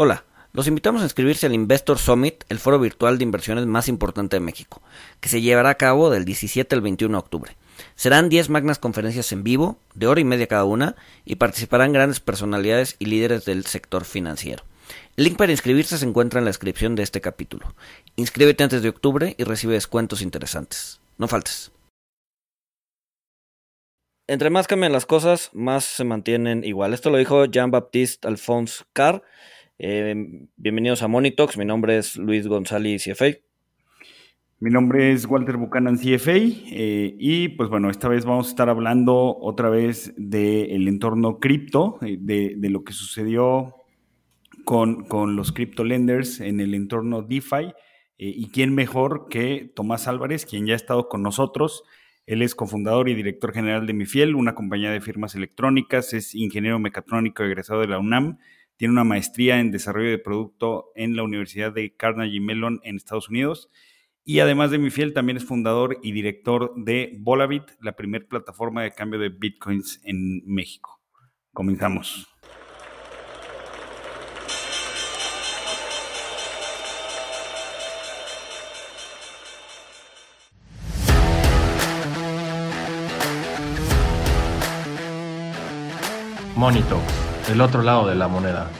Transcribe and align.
Hola, 0.00 0.22
los 0.52 0.68
invitamos 0.68 1.02
a 1.02 1.06
inscribirse 1.06 1.46
al 1.46 1.54
Investor 1.54 1.98
Summit, 1.98 2.44
el 2.50 2.60
foro 2.60 2.78
virtual 2.78 3.18
de 3.18 3.24
inversiones 3.24 3.66
más 3.66 3.88
importante 3.88 4.36
de 4.36 4.40
México, 4.40 4.80
que 5.18 5.28
se 5.28 5.40
llevará 5.40 5.70
a 5.70 5.74
cabo 5.74 6.08
del 6.08 6.24
17 6.24 6.72
al 6.72 6.82
21 6.82 7.12
de 7.12 7.18
octubre. 7.18 7.56
Serán 7.96 8.28
10 8.28 8.48
magnas 8.48 8.78
conferencias 8.78 9.32
en 9.32 9.42
vivo, 9.42 9.76
de 9.96 10.06
hora 10.06 10.20
y 10.20 10.24
media 10.24 10.46
cada 10.46 10.62
una, 10.66 10.94
y 11.24 11.34
participarán 11.34 11.92
grandes 11.92 12.20
personalidades 12.20 12.94
y 13.00 13.06
líderes 13.06 13.44
del 13.44 13.66
sector 13.66 14.04
financiero. 14.04 14.62
El 15.16 15.24
link 15.24 15.36
para 15.36 15.50
inscribirse 15.50 15.98
se 15.98 16.06
encuentra 16.06 16.38
en 16.38 16.44
la 16.44 16.50
descripción 16.50 16.94
de 16.94 17.02
este 17.02 17.20
capítulo. 17.20 17.74
Inscríbete 18.14 18.62
antes 18.62 18.82
de 18.82 18.90
octubre 18.90 19.34
y 19.36 19.42
recibe 19.42 19.74
descuentos 19.74 20.22
interesantes. 20.22 21.00
No 21.16 21.26
faltes. 21.26 21.72
Entre 24.28 24.50
más 24.50 24.68
cambian 24.68 24.92
las 24.92 25.06
cosas, 25.06 25.50
más 25.54 25.84
se 25.84 26.04
mantienen 26.04 26.62
igual. 26.62 26.94
Esto 26.94 27.10
lo 27.10 27.16
dijo 27.16 27.46
Jean-Baptiste 27.46 28.28
Alphonse 28.28 28.84
Carr 28.92 29.24
eh, 29.78 30.48
bienvenidos 30.56 31.02
a 31.02 31.08
Monitox, 31.08 31.56
mi 31.56 31.64
nombre 31.64 31.98
es 31.98 32.16
Luis 32.16 32.48
González, 32.48 33.04
CFA. 33.04 33.38
Mi 34.60 34.70
nombre 34.70 35.12
es 35.12 35.24
Walter 35.26 35.56
Buchanan, 35.56 35.98
CFA, 35.98 36.32
eh, 36.34 37.14
y 37.16 37.50
pues 37.50 37.70
bueno, 37.70 37.90
esta 37.90 38.08
vez 38.08 38.24
vamos 38.24 38.48
a 38.48 38.50
estar 38.50 38.68
hablando 38.68 39.36
otra 39.38 39.70
vez 39.70 40.12
del 40.16 40.88
entorno 40.88 41.38
cripto, 41.38 41.98
eh, 42.02 42.18
de, 42.20 42.68
lo 42.68 42.82
que 42.82 42.92
sucedió 42.92 43.76
con, 44.64 45.04
con 45.04 45.36
los 45.36 45.52
crypto 45.52 45.84
lenders 45.84 46.40
en 46.40 46.58
el 46.58 46.74
entorno 46.74 47.22
DeFi, 47.22 47.72
y 48.20 48.48
quién 48.48 48.74
mejor 48.74 49.28
que 49.30 49.70
Tomás 49.76 50.08
Álvarez, 50.08 50.44
quien 50.44 50.66
ya 50.66 50.72
ha 50.72 50.76
estado 50.76 51.08
con 51.08 51.22
nosotros. 51.22 51.84
Él 52.26 52.42
es 52.42 52.56
cofundador 52.56 53.08
y 53.08 53.14
director 53.14 53.52
general 53.52 53.86
de 53.86 53.92
Mifiel, 53.92 54.34
una 54.34 54.56
compañía 54.56 54.90
de 54.90 55.00
firmas 55.00 55.36
electrónicas, 55.36 56.12
es 56.14 56.34
ingeniero 56.34 56.80
mecatrónico 56.80 57.44
egresado 57.44 57.80
de 57.80 57.86
la 57.86 58.00
UNAM 58.00 58.38
tiene 58.78 58.92
una 58.92 59.04
maestría 59.04 59.58
en 59.58 59.72
desarrollo 59.72 60.08
de 60.08 60.18
producto 60.18 60.92
en 60.94 61.16
la 61.16 61.24
Universidad 61.24 61.72
de 61.72 61.94
Carnegie 61.96 62.40
Mellon 62.40 62.80
en 62.84 62.94
Estados 62.94 63.28
Unidos. 63.28 63.70
Y 64.24 64.38
además 64.38 64.70
de 64.70 64.78
mi 64.78 64.90
fiel, 64.90 65.12
también 65.12 65.36
es 65.36 65.44
fundador 65.44 65.98
y 66.00 66.12
director 66.12 66.72
de 66.76 67.16
Volavit, 67.18 67.64
la 67.80 67.96
primera 67.96 68.24
plataforma 68.26 68.84
de 68.84 68.92
cambio 68.92 69.18
de 69.18 69.30
bitcoins 69.30 70.00
en 70.04 70.42
México. 70.46 71.00
Comenzamos. 71.52 72.28
Monito 86.54 87.02
el 87.50 87.60
otro 87.62 87.82
lado 87.82 88.06
de 88.06 88.14
la 88.14 88.28
moneda. 88.28 88.70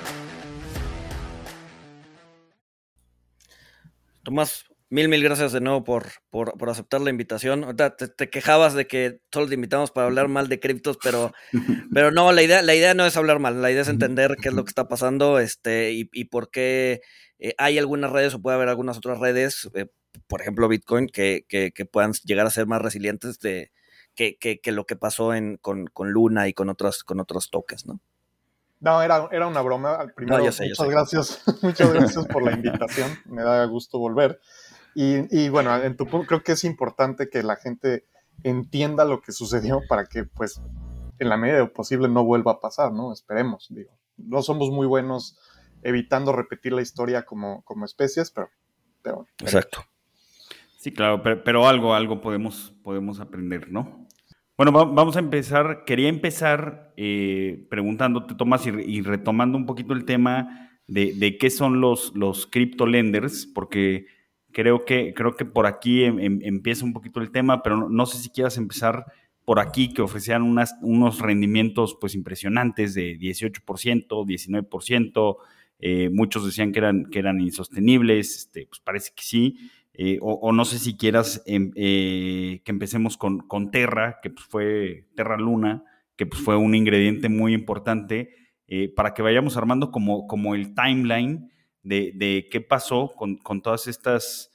Tomás, 4.22 4.66
mil, 4.90 5.08
mil 5.08 5.22
gracias 5.22 5.52
de 5.52 5.60
nuevo 5.60 5.84
por, 5.84 6.06
por, 6.28 6.68
aceptar 6.68 7.00
la 7.00 7.08
invitación. 7.08 7.64
Ahorita 7.64 7.96
te, 7.96 8.28
quejabas 8.28 8.74
de 8.74 8.86
que 8.86 9.20
solo 9.32 9.48
te 9.48 9.54
invitamos 9.54 9.90
para 9.90 10.06
hablar 10.06 10.28
mal 10.28 10.48
de 10.48 10.60
criptos, 10.60 10.98
pero, 11.02 11.32
pero 11.94 12.10
no, 12.10 12.30
la 12.32 12.42
idea, 12.42 12.60
la 12.60 12.74
idea 12.74 12.92
no 12.92 13.06
es 13.06 13.16
hablar 13.16 13.38
mal, 13.38 13.62
la 13.62 13.70
idea 13.70 13.82
es 13.82 13.88
entender 13.88 14.36
qué 14.40 14.50
es 14.50 14.54
lo 14.54 14.64
que 14.64 14.70
está 14.70 14.86
pasando 14.86 15.38
este, 15.38 15.92
y, 15.92 16.24
por 16.26 16.50
qué 16.50 17.00
eh, 17.38 17.54
hay 17.56 17.78
algunas 17.78 18.12
redes 18.12 18.34
o 18.34 18.42
puede 18.42 18.56
haber 18.56 18.68
algunas 18.68 18.98
otras 18.98 19.18
redes, 19.18 19.70
eh, 19.74 19.86
por 20.26 20.42
ejemplo 20.42 20.68
Bitcoin, 20.68 21.06
que, 21.06 21.46
puedan 21.90 22.12
llegar 22.24 22.46
a 22.46 22.50
ser 22.50 22.66
más 22.66 22.82
resilientes 22.82 23.38
de, 23.38 23.72
que, 24.14 24.36
que, 24.36 24.72
lo 24.72 24.84
que 24.84 24.96
pasó 24.96 25.32
en, 25.32 25.56
con, 25.56 25.86
con, 25.86 26.10
Luna 26.10 26.48
y 26.48 26.52
con 26.52 26.68
otros, 26.68 27.02
con 27.02 27.18
otros 27.18 27.48
toques, 27.48 27.86
¿no? 27.86 28.02
No, 28.80 29.02
era, 29.02 29.28
era 29.32 29.46
una 29.46 29.60
broma. 29.60 30.06
Primero, 30.14 30.44
muchas 30.44 30.88
gracias, 30.88 31.42
muchas 31.62 31.92
gracias 31.92 32.26
por 32.26 32.42
la 32.42 32.52
invitación. 32.52 33.10
Me 33.26 33.42
da 33.42 33.64
gusto 33.66 33.98
volver. 33.98 34.40
Y, 34.94 35.48
bueno, 35.48 35.76
en 35.76 35.96
tu 35.96 36.06
creo 36.06 36.42
que 36.42 36.52
es 36.52 36.64
importante 36.64 37.28
que 37.28 37.44
la 37.44 37.54
gente 37.54 38.04
entienda 38.42 39.04
lo 39.04 39.20
que 39.20 39.30
sucedió 39.30 39.80
para 39.88 40.06
que, 40.06 40.24
pues, 40.24 40.60
en 41.20 41.28
la 41.28 41.36
medida 41.36 41.58
de 41.58 41.64
lo 41.64 41.72
posible 41.72 42.08
no 42.08 42.24
vuelva 42.24 42.52
a 42.52 42.60
pasar, 42.60 42.92
¿no? 42.92 43.12
Esperemos, 43.12 43.68
digo. 43.70 43.92
No 44.16 44.42
somos 44.42 44.70
muy 44.70 44.88
buenos 44.88 45.38
evitando 45.82 46.32
repetir 46.32 46.72
la 46.72 46.82
historia 46.82 47.24
como, 47.24 47.62
como 47.62 47.84
especies, 47.84 48.32
pero, 48.32 48.50
pero 49.02 49.26
Exacto. 49.40 49.84
Sí, 50.78 50.92
claro, 50.92 51.22
pero, 51.22 51.44
pero, 51.44 51.68
algo, 51.68 51.94
algo 51.94 52.20
podemos, 52.20 52.74
podemos 52.82 53.20
aprender, 53.20 53.70
¿no? 53.70 54.07
Bueno, 54.58 54.72
vamos 54.72 55.14
a 55.14 55.20
empezar. 55.20 55.84
Quería 55.86 56.08
empezar 56.08 56.92
eh, 56.96 57.64
preguntándote, 57.70 58.34
Tomás, 58.34 58.66
y, 58.66 59.02
retomando 59.02 59.56
un 59.56 59.66
poquito 59.66 59.92
el 59.92 60.04
tema 60.04 60.72
de, 60.88 61.36
qué 61.38 61.48
son 61.48 61.80
los, 61.80 62.12
los 62.16 62.48
crypto 62.48 62.84
lenders, 62.84 63.46
porque 63.46 64.06
creo 64.50 64.84
que, 64.84 65.14
creo 65.14 65.36
que 65.36 65.44
por 65.44 65.66
aquí 65.66 66.02
em, 66.02 66.18
em, 66.18 66.40
empieza 66.42 66.84
un 66.84 66.92
poquito 66.92 67.20
el 67.20 67.30
tema, 67.30 67.62
pero 67.62 67.88
no, 67.88 68.04
sé 68.06 68.18
si 68.18 68.30
quieras 68.30 68.56
empezar 68.56 69.04
por 69.44 69.60
aquí, 69.60 69.94
que 69.94 70.02
ofrecían 70.02 70.42
unas, 70.42 70.74
unos 70.82 71.20
rendimientos 71.20 71.96
pues 72.00 72.16
impresionantes 72.16 72.94
de 72.94 73.16
18%, 73.16 73.62
19%, 74.08 75.36
eh, 75.78 76.10
muchos 76.12 76.44
decían 76.44 76.72
que 76.72 76.80
eran, 76.80 77.04
que 77.12 77.20
eran 77.20 77.40
insostenibles, 77.40 78.34
este, 78.34 78.66
pues 78.66 78.80
parece 78.80 79.12
que 79.14 79.22
sí. 79.22 79.70
Eh, 80.00 80.20
o, 80.22 80.52
no 80.52 80.64
sé 80.64 80.78
si 80.78 80.96
quieras 80.96 81.42
em, 81.44 81.72
eh, 81.74 82.62
que 82.64 82.70
empecemos 82.70 83.16
con, 83.16 83.40
con, 83.40 83.72
Terra, 83.72 84.20
que 84.22 84.30
pues, 84.30 84.46
fue 84.46 85.08
Terra 85.16 85.36
Luna, 85.36 85.82
que 86.14 86.24
pues, 86.24 86.40
fue 86.40 86.56
un 86.56 86.76
ingrediente 86.76 87.28
muy 87.28 87.52
importante, 87.52 88.32
eh, 88.68 88.94
para 88.94 89.12
que 89.12 89.22
vayamos 89.22 89.56
armando 89.56 89.90
como, 89.90 90.28
como 90.28 90.54
el 90.54 90.72
timeline 90.72 91.50
de, 91.82 92.46
qué 92.48 92.60
pasó 92.60 93.12
con, 93.16 93.40
todas 93.60 93.88
estas, 93.88 94.52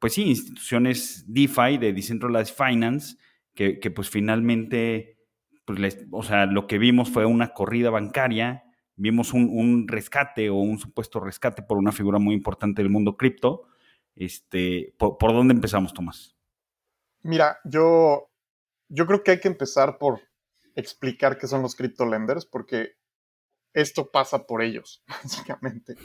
pues 0.00 0.14
sí, 0.14 0.24
instituciones 0.24 1.24
DeFi, 1.28 1.78
de 1.78 1.92
Decentralized 1.92 2.56
Finance, 2.56 3.16
que, 3.54 3.78
que 3.78 3.92
pues 3.92 4.10
finalmente, 4.10 5.18
pues 5.66 5.98
o 6.10 6.24
sea, 6.24 6.46
lo 6.46 6.66
que 6.66 6.78
vimos 6.78 7.10
fue 7.10 7.26
una 7.26 7.52
corrida 7.52 7.90
bancaria, 7.90 8.64
vimos 8.96 9.34
un 9.34 9.86
rescate 9.86 10.50
o 10.50 10.56
un 10.56 10.80
supuesto 10.80 11.20
rescate 11.20 11.62
por 11.62 11.78
una 11.78 11.92
figura 11.92 12.18
muy 12.18 12.34
importante 12.34 12.82
del 12.82 12.90
mundo 12.90 13.16
cripto, 13.16 13.68
este, 14.20 14.94
¿por, 14.98 15.16
dónde 15.18 15.54
empezamos, 15.54 15.94
Tomás? 15.94 16.36
Mira, 17.22 17.58
yo, 17.64 18.30
yo 18.88 19.06
creo 19.06 19.22
que 19.22 19.30
hay 19.30 19.40
que 19.40 19.48
empezar 19.48 19.96
por 19.96 20.20
explicar 20.76 21.38
qué 21.38 21.46
son 21.46 21.62
los 21.62 21.74
crypto 21.74 22.04
lenders, 22.04 22.44
porque 22.44 22.96
esto 23.72 24.10
pasa 24.10 24.46
por 24.46 24.62
ellos, 24.62 25.02
básicamente. 25.08 25.96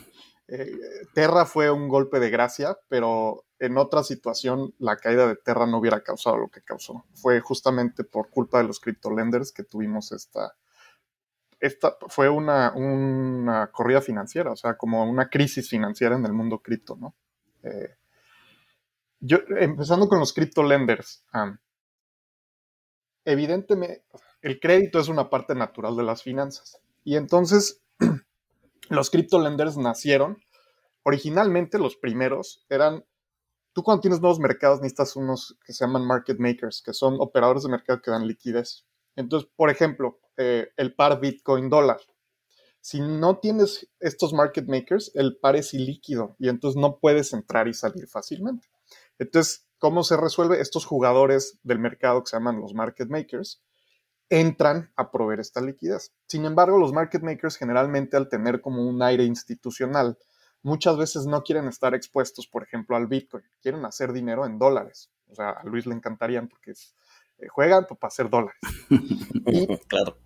Eh, 0.47 0.71
Terra 1.13 1.45
fue 1.45 1.69
un 1.69 1.89
golpe 1.89 2.21
de 2.21 2.29
gracia, 2.29 2.77
pero 2.87 3.45
en 3.59 3.77
otra 3.77 4.01
situación 4.03 4.73
la 4.79 4.95
caída 4.95 5.27
de 5.27 5.35
Terra 5.35 5.65
no 5.65 5.79
hubiera 5.79 6.01
causado 6.01 6.37
lo 6.37 6.47
que 6.47 6.63
causó. 6.63 7.05
Fue 7.15 7.41
justamente 7.41 8.05
por 8.05 8.29
culpa 8.29 8.59
de 8.59 8.63
los 8.63 8.79
crypto 8.79 9.11
lenders 9.13 9.51
que 9.51 9.63
tuvimos 9.63 10.13
esta, 10.13 10.55
esta 11.59 11.97
fue 12.07 12.29
una, 12.29 12.71
una 12.75 13.71
corrida 13.71 13.99
financiera, 13.99 14.51
o 14.51 14.55
sea, 14.55 14.77
como 14.77 15.03
una 15.03 15.29
crisis 15.29 15.69
financiera 15.69 16.15
en 16.15 16.25
el 16.25 16.31
mundo 16.31 16.59
cripto, 16.59 16.95
¿no? 16.95 17.13
Eh, 17.63 17.95
empezando 19.59 20.07
con 20.07 20.19
los 20.19 20.33
crypto 20.33 20.63
lenders, 20.63 21.23
evidentemente 23.25 24.03
el 24.41 24.59
crédito 24.59 24.99
es 24.99 25.07
una 25.07 25.29
parte 25.29 25.55
natural 25.55 25.95
de 25.95 26.03
las 26.03 26.21
finanzas. 26.21 26.79
Y 27.03 27.15
entonces 27.15 27.81
los 28.89 29.09
crypto 29.09 29.39
lenders 29.39 29.75
nacieron, 29.75 30.37
originalmente 31.01 31.79
los 31.79 31.95
primeros 31.95 32.63
eran, 32.69 33.03
tú 33.73 33.81
cuando 33.81 34.01
tienes 34.01 34.21
nuevos 34.21 34.39
mercados 34.39 34.81
necesitas 34.81 35.15
unos 35.15 35.57
que 35.65 35.73
se 35.73 35.83
llaman 35.83 36.05
market 36.05 36.37
makers, 36.37 36.83
que 36.83 36.93
son 36.93 37.15
operadores 37.19 37.63
de 37.63 37.69
mercado 37.69 38.01
que 38.03 38.11
dan 38.11 38.27
liquidez. 38.27 38.85
Entonces, 39.15 39.49
por 39.55 39.71
ejemplo, 39.71 40.19
eh, 40.37 40.69
el 40.77 40.93
par 40.93 41.19
Bitcoin 41.19 41.69
dólar. 41.69 41.99
Si 42.81 43.01
no 43.01 43.39
tienes 43.39 43.89
estos 43.99 44.31
market 44.31 44.67
makers, 44.67 45.11
el 45.15 45.37
par 45.37 45.55
es 45.55 45.73
ilíquido 45.73 46.35
y 46.37 46.49
entonces 46.49 46.79
no 46.79 46.99
puedes 46.99 47.33
entrar 47.33 47.67
y 47.67 47.73
salir 47.73 48.07
fácilmente. 48.07 48.67
Entonces, 49.19 49.67
¿cómo 49.77 50.03
se 50.03 50.17
resuelve? 50.17 50.61
Estos 50.61 50.85
jugadores 50.85 51.59
del 51.63 51.79
mercado 51.79 52.23
que 52.23 52.29
se 52.29 52.35
llaman 52.37 52.59
los 52.59 52.73
market 52.73 53.09
makers 53.09 53.61
entran 54.29 54.91
a 54.95 55.11
proveer 55.11 55.39
esta 55.39 55.61
liquidez. 55.61 56.13
Sin 56.27 56.45
embargo, 56.45 56.77
los 56.77 56.93
market 56.93 57.21
makers 57.21 57.57
generalmente 57.57 58.17
al 58.17 58.29
tener 58.29 58.61
como 58.61 58.87
un 58.87 59.01
aire 59.03 59.23
institucional, 59.23 60.17
muchas 60.63 60.97
veces 60.97 61.27
no 61.27 61.43
quieren 61.43 61.67
estar 61.67 61.93
expuestos, 61.93 62.47
por 62.47 62.63
ejemplo, 62.63 62.95
al 62.95 63.07
Bitcoin, 63.07 63.43
quieren 63.61 63.85
hacer 63.85 64.13
dinero 64.13 64.45
en 64.45 64.57
dólares. 64.57 65.11
O 65.29 65.35
sea, 65.35 65.51
a 65.51 65.63
Luis 65.63 65.85
le 65.85 65.93
encantarían 65.93 66.47
porque 66.47 66.71
eh, 66.71 67.47
juegan 67.47 67.85
para 67.85 68.07
hacer 68.07 68.29
dólares. 68.29 68.59
y, 68.89 69.77
claro. 69.87 70.17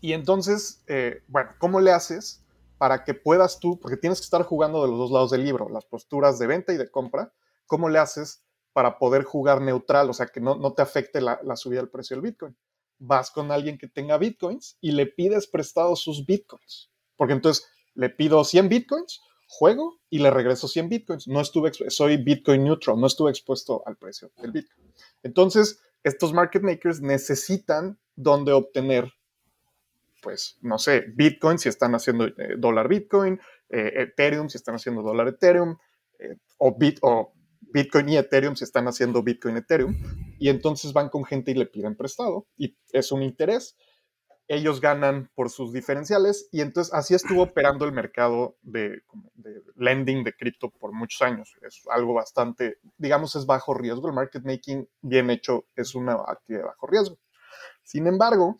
Y 0.00 0.14
entonces, 0.14 0.82
eh, 0.86 1.22
bueno, 1.28 1.50
¿cómo 1.58 1.80
le 1.80 1.92
haces 1.92 2.42
para 2.78 3.04
que 3.04 3.14
puedas 3.14 3.60
tú, 3.60 3.78
porque 3.78 3.96
tienes 3.96 4.18
que 4.18 4.24
estar 4.24 4.42
jugando 4.42 4.82
de 4.82 4.88
los 4.88 4.98
dos 4.98 5.12
lados 5.12 5.30
del 5.30 5.44
libro, 5.44 5.68
las 5.68 5.84
posturas 5.84 6.40
de 6.40 6.48
venta 6.48 6.72
y 6.72 6.76
de 6.76 6.90
compra, 6.90 7.32
¿cómo 7.72 7.88
le 7.88 7.98
haces 7.98 8.44
para 8.74 8.98
poder 8.98 9.24
jugar 9.24 9.62
neutral, 9.62 10.10
o 10.10 10.12
sea, 10.12 10.26
que 10.26 10.42
no, 10.42 10.56
no 10.56 10.74
te 10.74 10.82
afecte 10.82 11.22
la, 11.22 11.40
subida 11.56 11.80
del 11.80 11.88
precio 11.88 12.14
del 12.14 12.22
Bitcoin? 12.22 12.54
Vas 12.98 13.30
con 13.30 13.50
alguien 13.50 13.78
que 13.78 13.88
tenga 13.88 14.18
Bitcoins 14.18 14.76
y 14.82 14.92
le 14.92 15.06
pides 15.06 15.46
prestado 15.46 15.96
sus 15.96 16.26
Bitcoins, 16.26 16.90
porque 17.16 17.32
entonces 17.32 17.66
le 17.94 18.10
pido 18.10 18.44
100 18.44 18.68
bitcoins, 18.68 19.22
juego 19.46 20.02
y 20.10 20.18
le 20.18 20.30
regreso 20.30 20.68
100 20.68 20.90
bitcoins. 20.90 21.28
No 21.28 21.40
estuve, 21.40 21.72
soy 21.88 22.18
bitcoin 22.18 22.62
neutral, 22.62 23.00
no 23.00 23.06
estuve 23.06 23.30
expuesto 23.30 23.82
al 23.86 23.96
precio 23.96 24.30
del 24.36 24.52
bitcoin. 24.52 24.92
Entonces, 25.22 25.80
estos 26.02 26.34
market 26.34 26.62
makers 26.62 27.00
necesitan 27.00 27.98
donde 28.14 28.52
obtener, 28.52 29.10
pues, 30.20 30.58
no 30.60 30.78
sé, 30.78 31.06
bitcoin 31.14 31.58
si 31.58 31.70
están 31.70 31.94
haciendo 31.94 32.26
eh, 32.26 32.56
dólar 32.58 32.86
bitcoin, 32.86 33.40
eh, 33.70 33.92
Ethereum 33.96 34.50
si 34.50 34.58
están 34.58 34.74
haciendo 34.74 35.00
dólar 35.00 35.28
Ethereum, 35.28 35.78
eh, 36.18 36.36
o, 36.58 36.76
bit, 36.76 36.98
o 37.00 37.32
Bitcoin 37.72 38.08
y 38.08 38.16
Ethereum 38.16 38.56
si 38.56 38.64
están 38.64 38.86
haciendo 38.86 39.22
Bitcoin 39.22 39.56
Ethereum. 39.56 39.96
Y 40.38 40.48
entonces 40.48 40.92
van 40.92 41.08
con 41.08 41.24
gente 41.24 41.50
y 41.50 41.54
le 41.54 41.66
piden 41.66 41.96
prestado. 41.96 42.46
Y 42.56 42.76
es 42.92 43.12
un 43.12 43.22
interés 43.22 43.76
ellos 44.48 44.82
ganan 44.82 45.30
por 45.34 45.48
sus 45.48 45.72
diferenciales 45.72 46.48
y 46.52 46.60
entonces 46.60 46.92
así 46.92 47.14
estuvo 47.14 47.42
operando 47.42 47.86
el 47.86 47.92
mercado 47.92 48.58
de, 48.60 49.02
lending 49.76 50.24
de 50.24 50.34
cripto 50.34 50.70
por 50.70 50.92
muchos 50.92 51.22
años. 51.22 51.54
Es 51.62 51.82
algo 51.90 52.12
bastante, 52.12 52.78
digamos, 52.98 53.34
es 53.34 53.46
bajo 53.46 53.72
riesgo. 53.72 54.08
El 54.08 54.14
market 54.14 54.44
making 54.44 54.86
bien 55.00 55.30
hecho 55.30 55.64
es 55.74 55.94
una 55.94 56.16
actividad 56.26 56.64
de 56.64 56.66
bajo 56.66 56.86
riesgo. 56.86 57.18
Sin 57.82 58.06
embargo, 58.06 58.58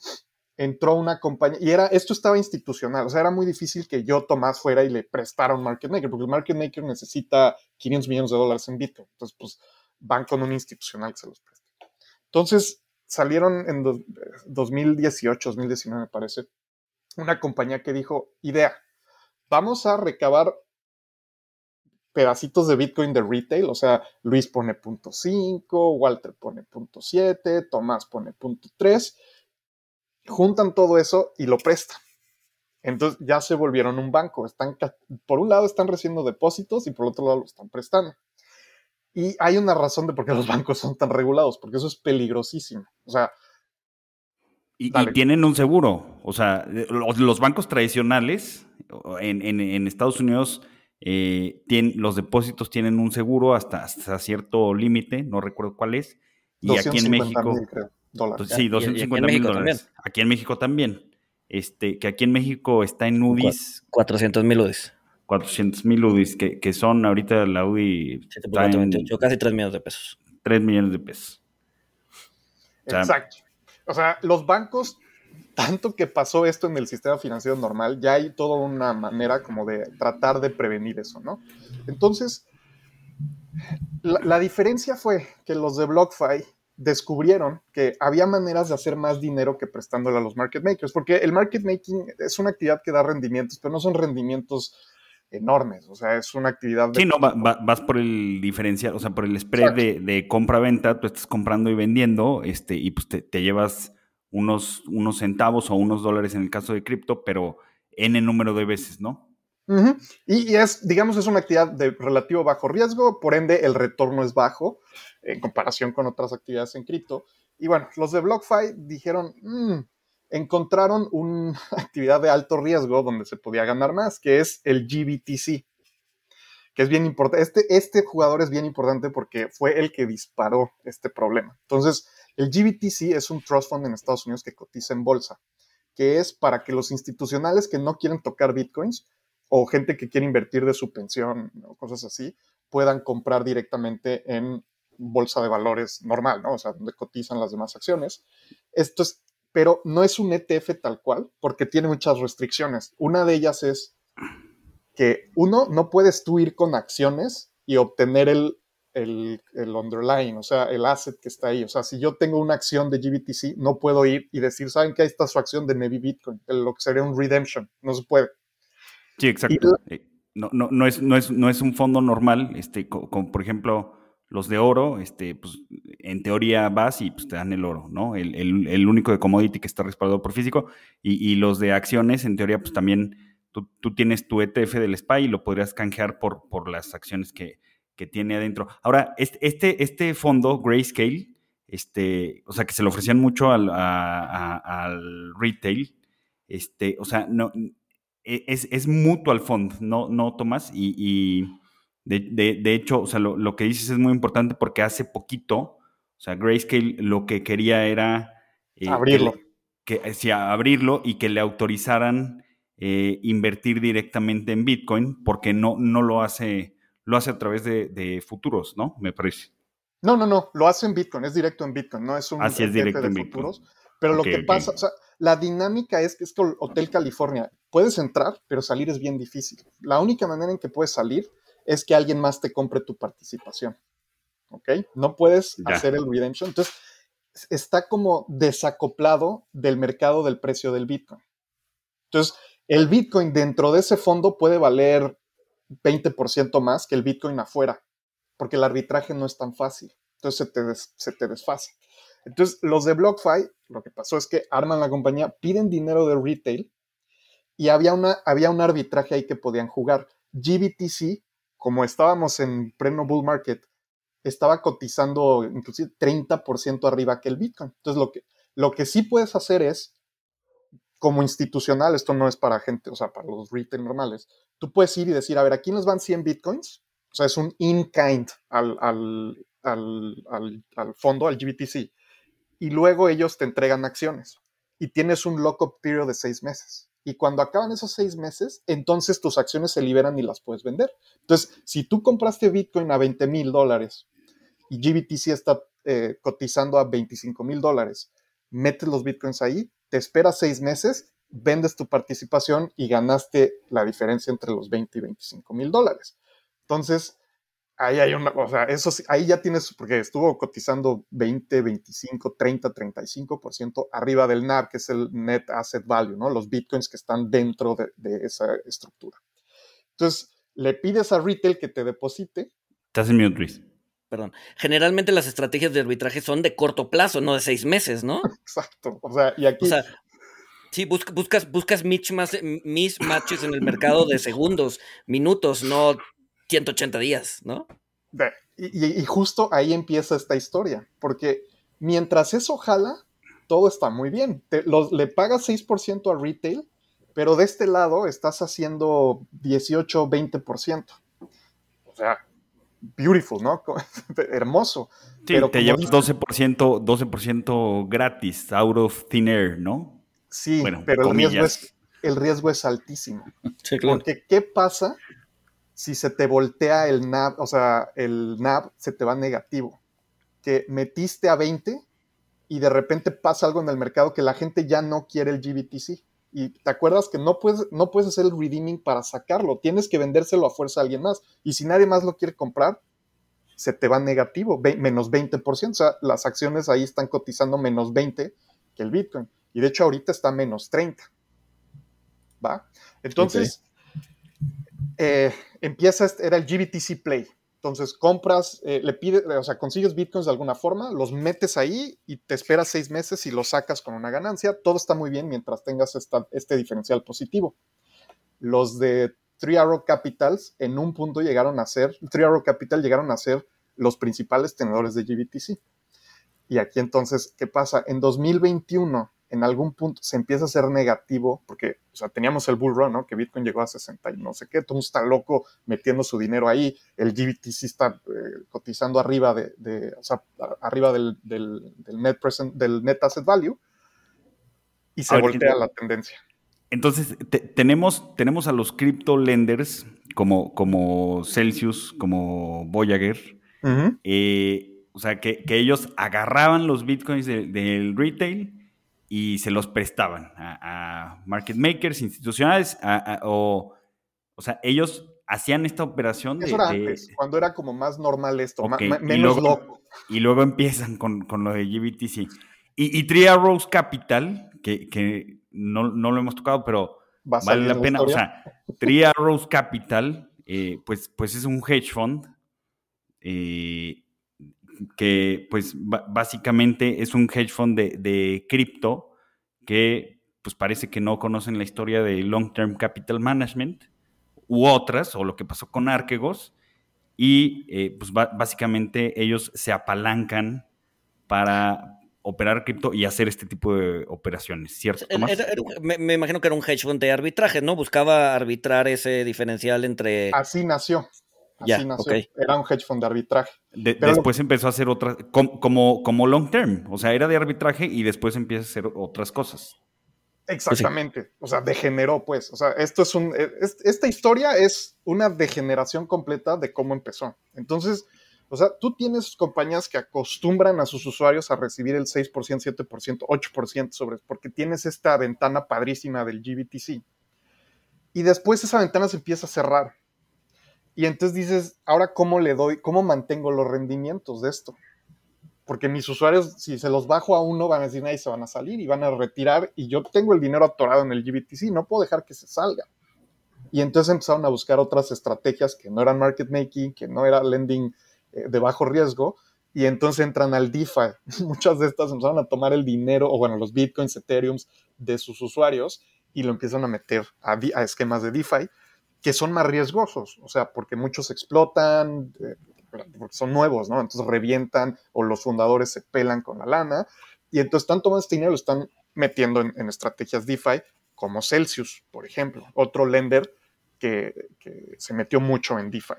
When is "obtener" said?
157.76-158.30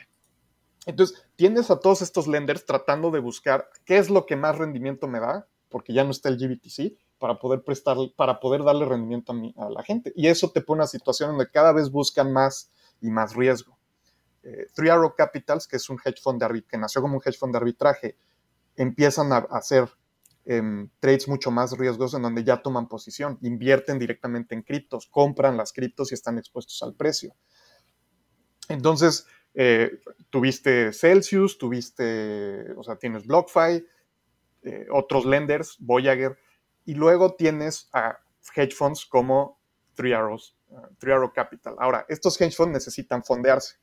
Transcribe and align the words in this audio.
Entonces, 0.85 1.25
tienes 1.35 1.69
a 1.71 1.79
todos 1.79 2.01
estos 2.01 2.27
lenders 2.27 2.65
tratando 2.65 3.11
de 3.11 3.19
buscar 3.19 3.69
qué 3.83 3.97
es 3.97 4.09
lo 4.09 4.25
que 4.25 4.35
más 4.35 4.57
rendimiento 4.57 5.07
me 5.07 5.19
da, 5.19 5.47
porque 5.69 5.91
ya 5.91 6.03
no 6.03 6.11
está 6.11 6.29
el 6.29 6.37
GBTC, 6.37 6.97
para 7.17 7.39
poder 7.39 7.63
prestar, 7.63 7.97
para 8.15 8.39
poder 8.39 8.63
darle 8.63 8.85
rendimiento 8.85 9.33
a, 9.33 9.65
a 9.65 9.69
la 9.69 9.83
gente. 9.83 10.13
Y 10.15 10.27
eso 10.27 10.51
te 10.51 10.61
pone 10.61 10.79
una 10.79 10.87
situación 10.87 11.31
donde 11.31 11.49
cada 11.49 11.73
vez 11.73 11.89
buscan 11.89 12.31
más 12.31 12.69
y 13.03 13.11
más 13.11 13.35
riesgo. 13.35 13.77
Eh, 14.41 14.67
Three 14.73 14.89
Arrow 14.89 15.13
Capitals, 15.15 15.67
que 15.67 15.75
es 15.75 15.89
un 15.89 15.99
hedge 16.03 16.21
fund 16.21 16.41
de 16.41 16.63
que 16.63 16.77
nació 16.77 17.01
como 17.01 17.17
un 17.17 17.21
hedge 17.23 17.37
fund 17.37 17.53
de 17.53 17.57
arbitraje, 17.57 18.17
empiezan 18.75 19.31
a, 19.31 19.37
hacer 19.51 19.87
em, 20.45 20.89
trades 20.99 21.27
mucho 21.27 21.51
más 21.51 21.77
riesgosos 21.77 22.15
en 22.15 22.23
donde 22.23 22.43
ya 22.43 22.61
toman 22.61 22.87
posición, 22.87 23.37
invierten 23.41 23.99
directamente 23.99 24.55
en 24.55 24.63
criptos, 24.63 25.07
compran 25.07 25.57
las 25.57 25.71
criptos 25.71 26.11
y 26.11 26.15
están 26.15 26.37
expuestos 26.37 26.81
al 26.81 26.95
precio. 26.95 27.35
Entonces, 28.69 29.27
eh, 29.53 29.99
tuviste 30.29 30.93
Celsius, 30.93 31.57
tuviste, 31.57 32.71
o 32.75 32.83
sea, 32.83 32.95
tienes 32.95 33.27
BlockFi, 33.27 33.85
eh, 34.63 34.87
otros 34.91 35.25
lenders, 35.25 35.77
Voyager, 35.79 36.37
y 36.85 36.95
luego 36.95 37.35
tienes 37.35 37.89
a 37.93 38.17
hedge 38.55 38.73
funds 38.73 39.05
como 39.05 39.61
Three 39.93 40.13
Arrows, 40.13 40.57
Three 40.99 41.13
Arrow 41.13 41.31
Capital. 41.33 41.75
Ahora, 41.79 42.05
estos 42.07 42.39
hedge 42.39 42.55
funds 42.55 42.73
necesitan 42.73 43.23
fondearse. 43.23 43.75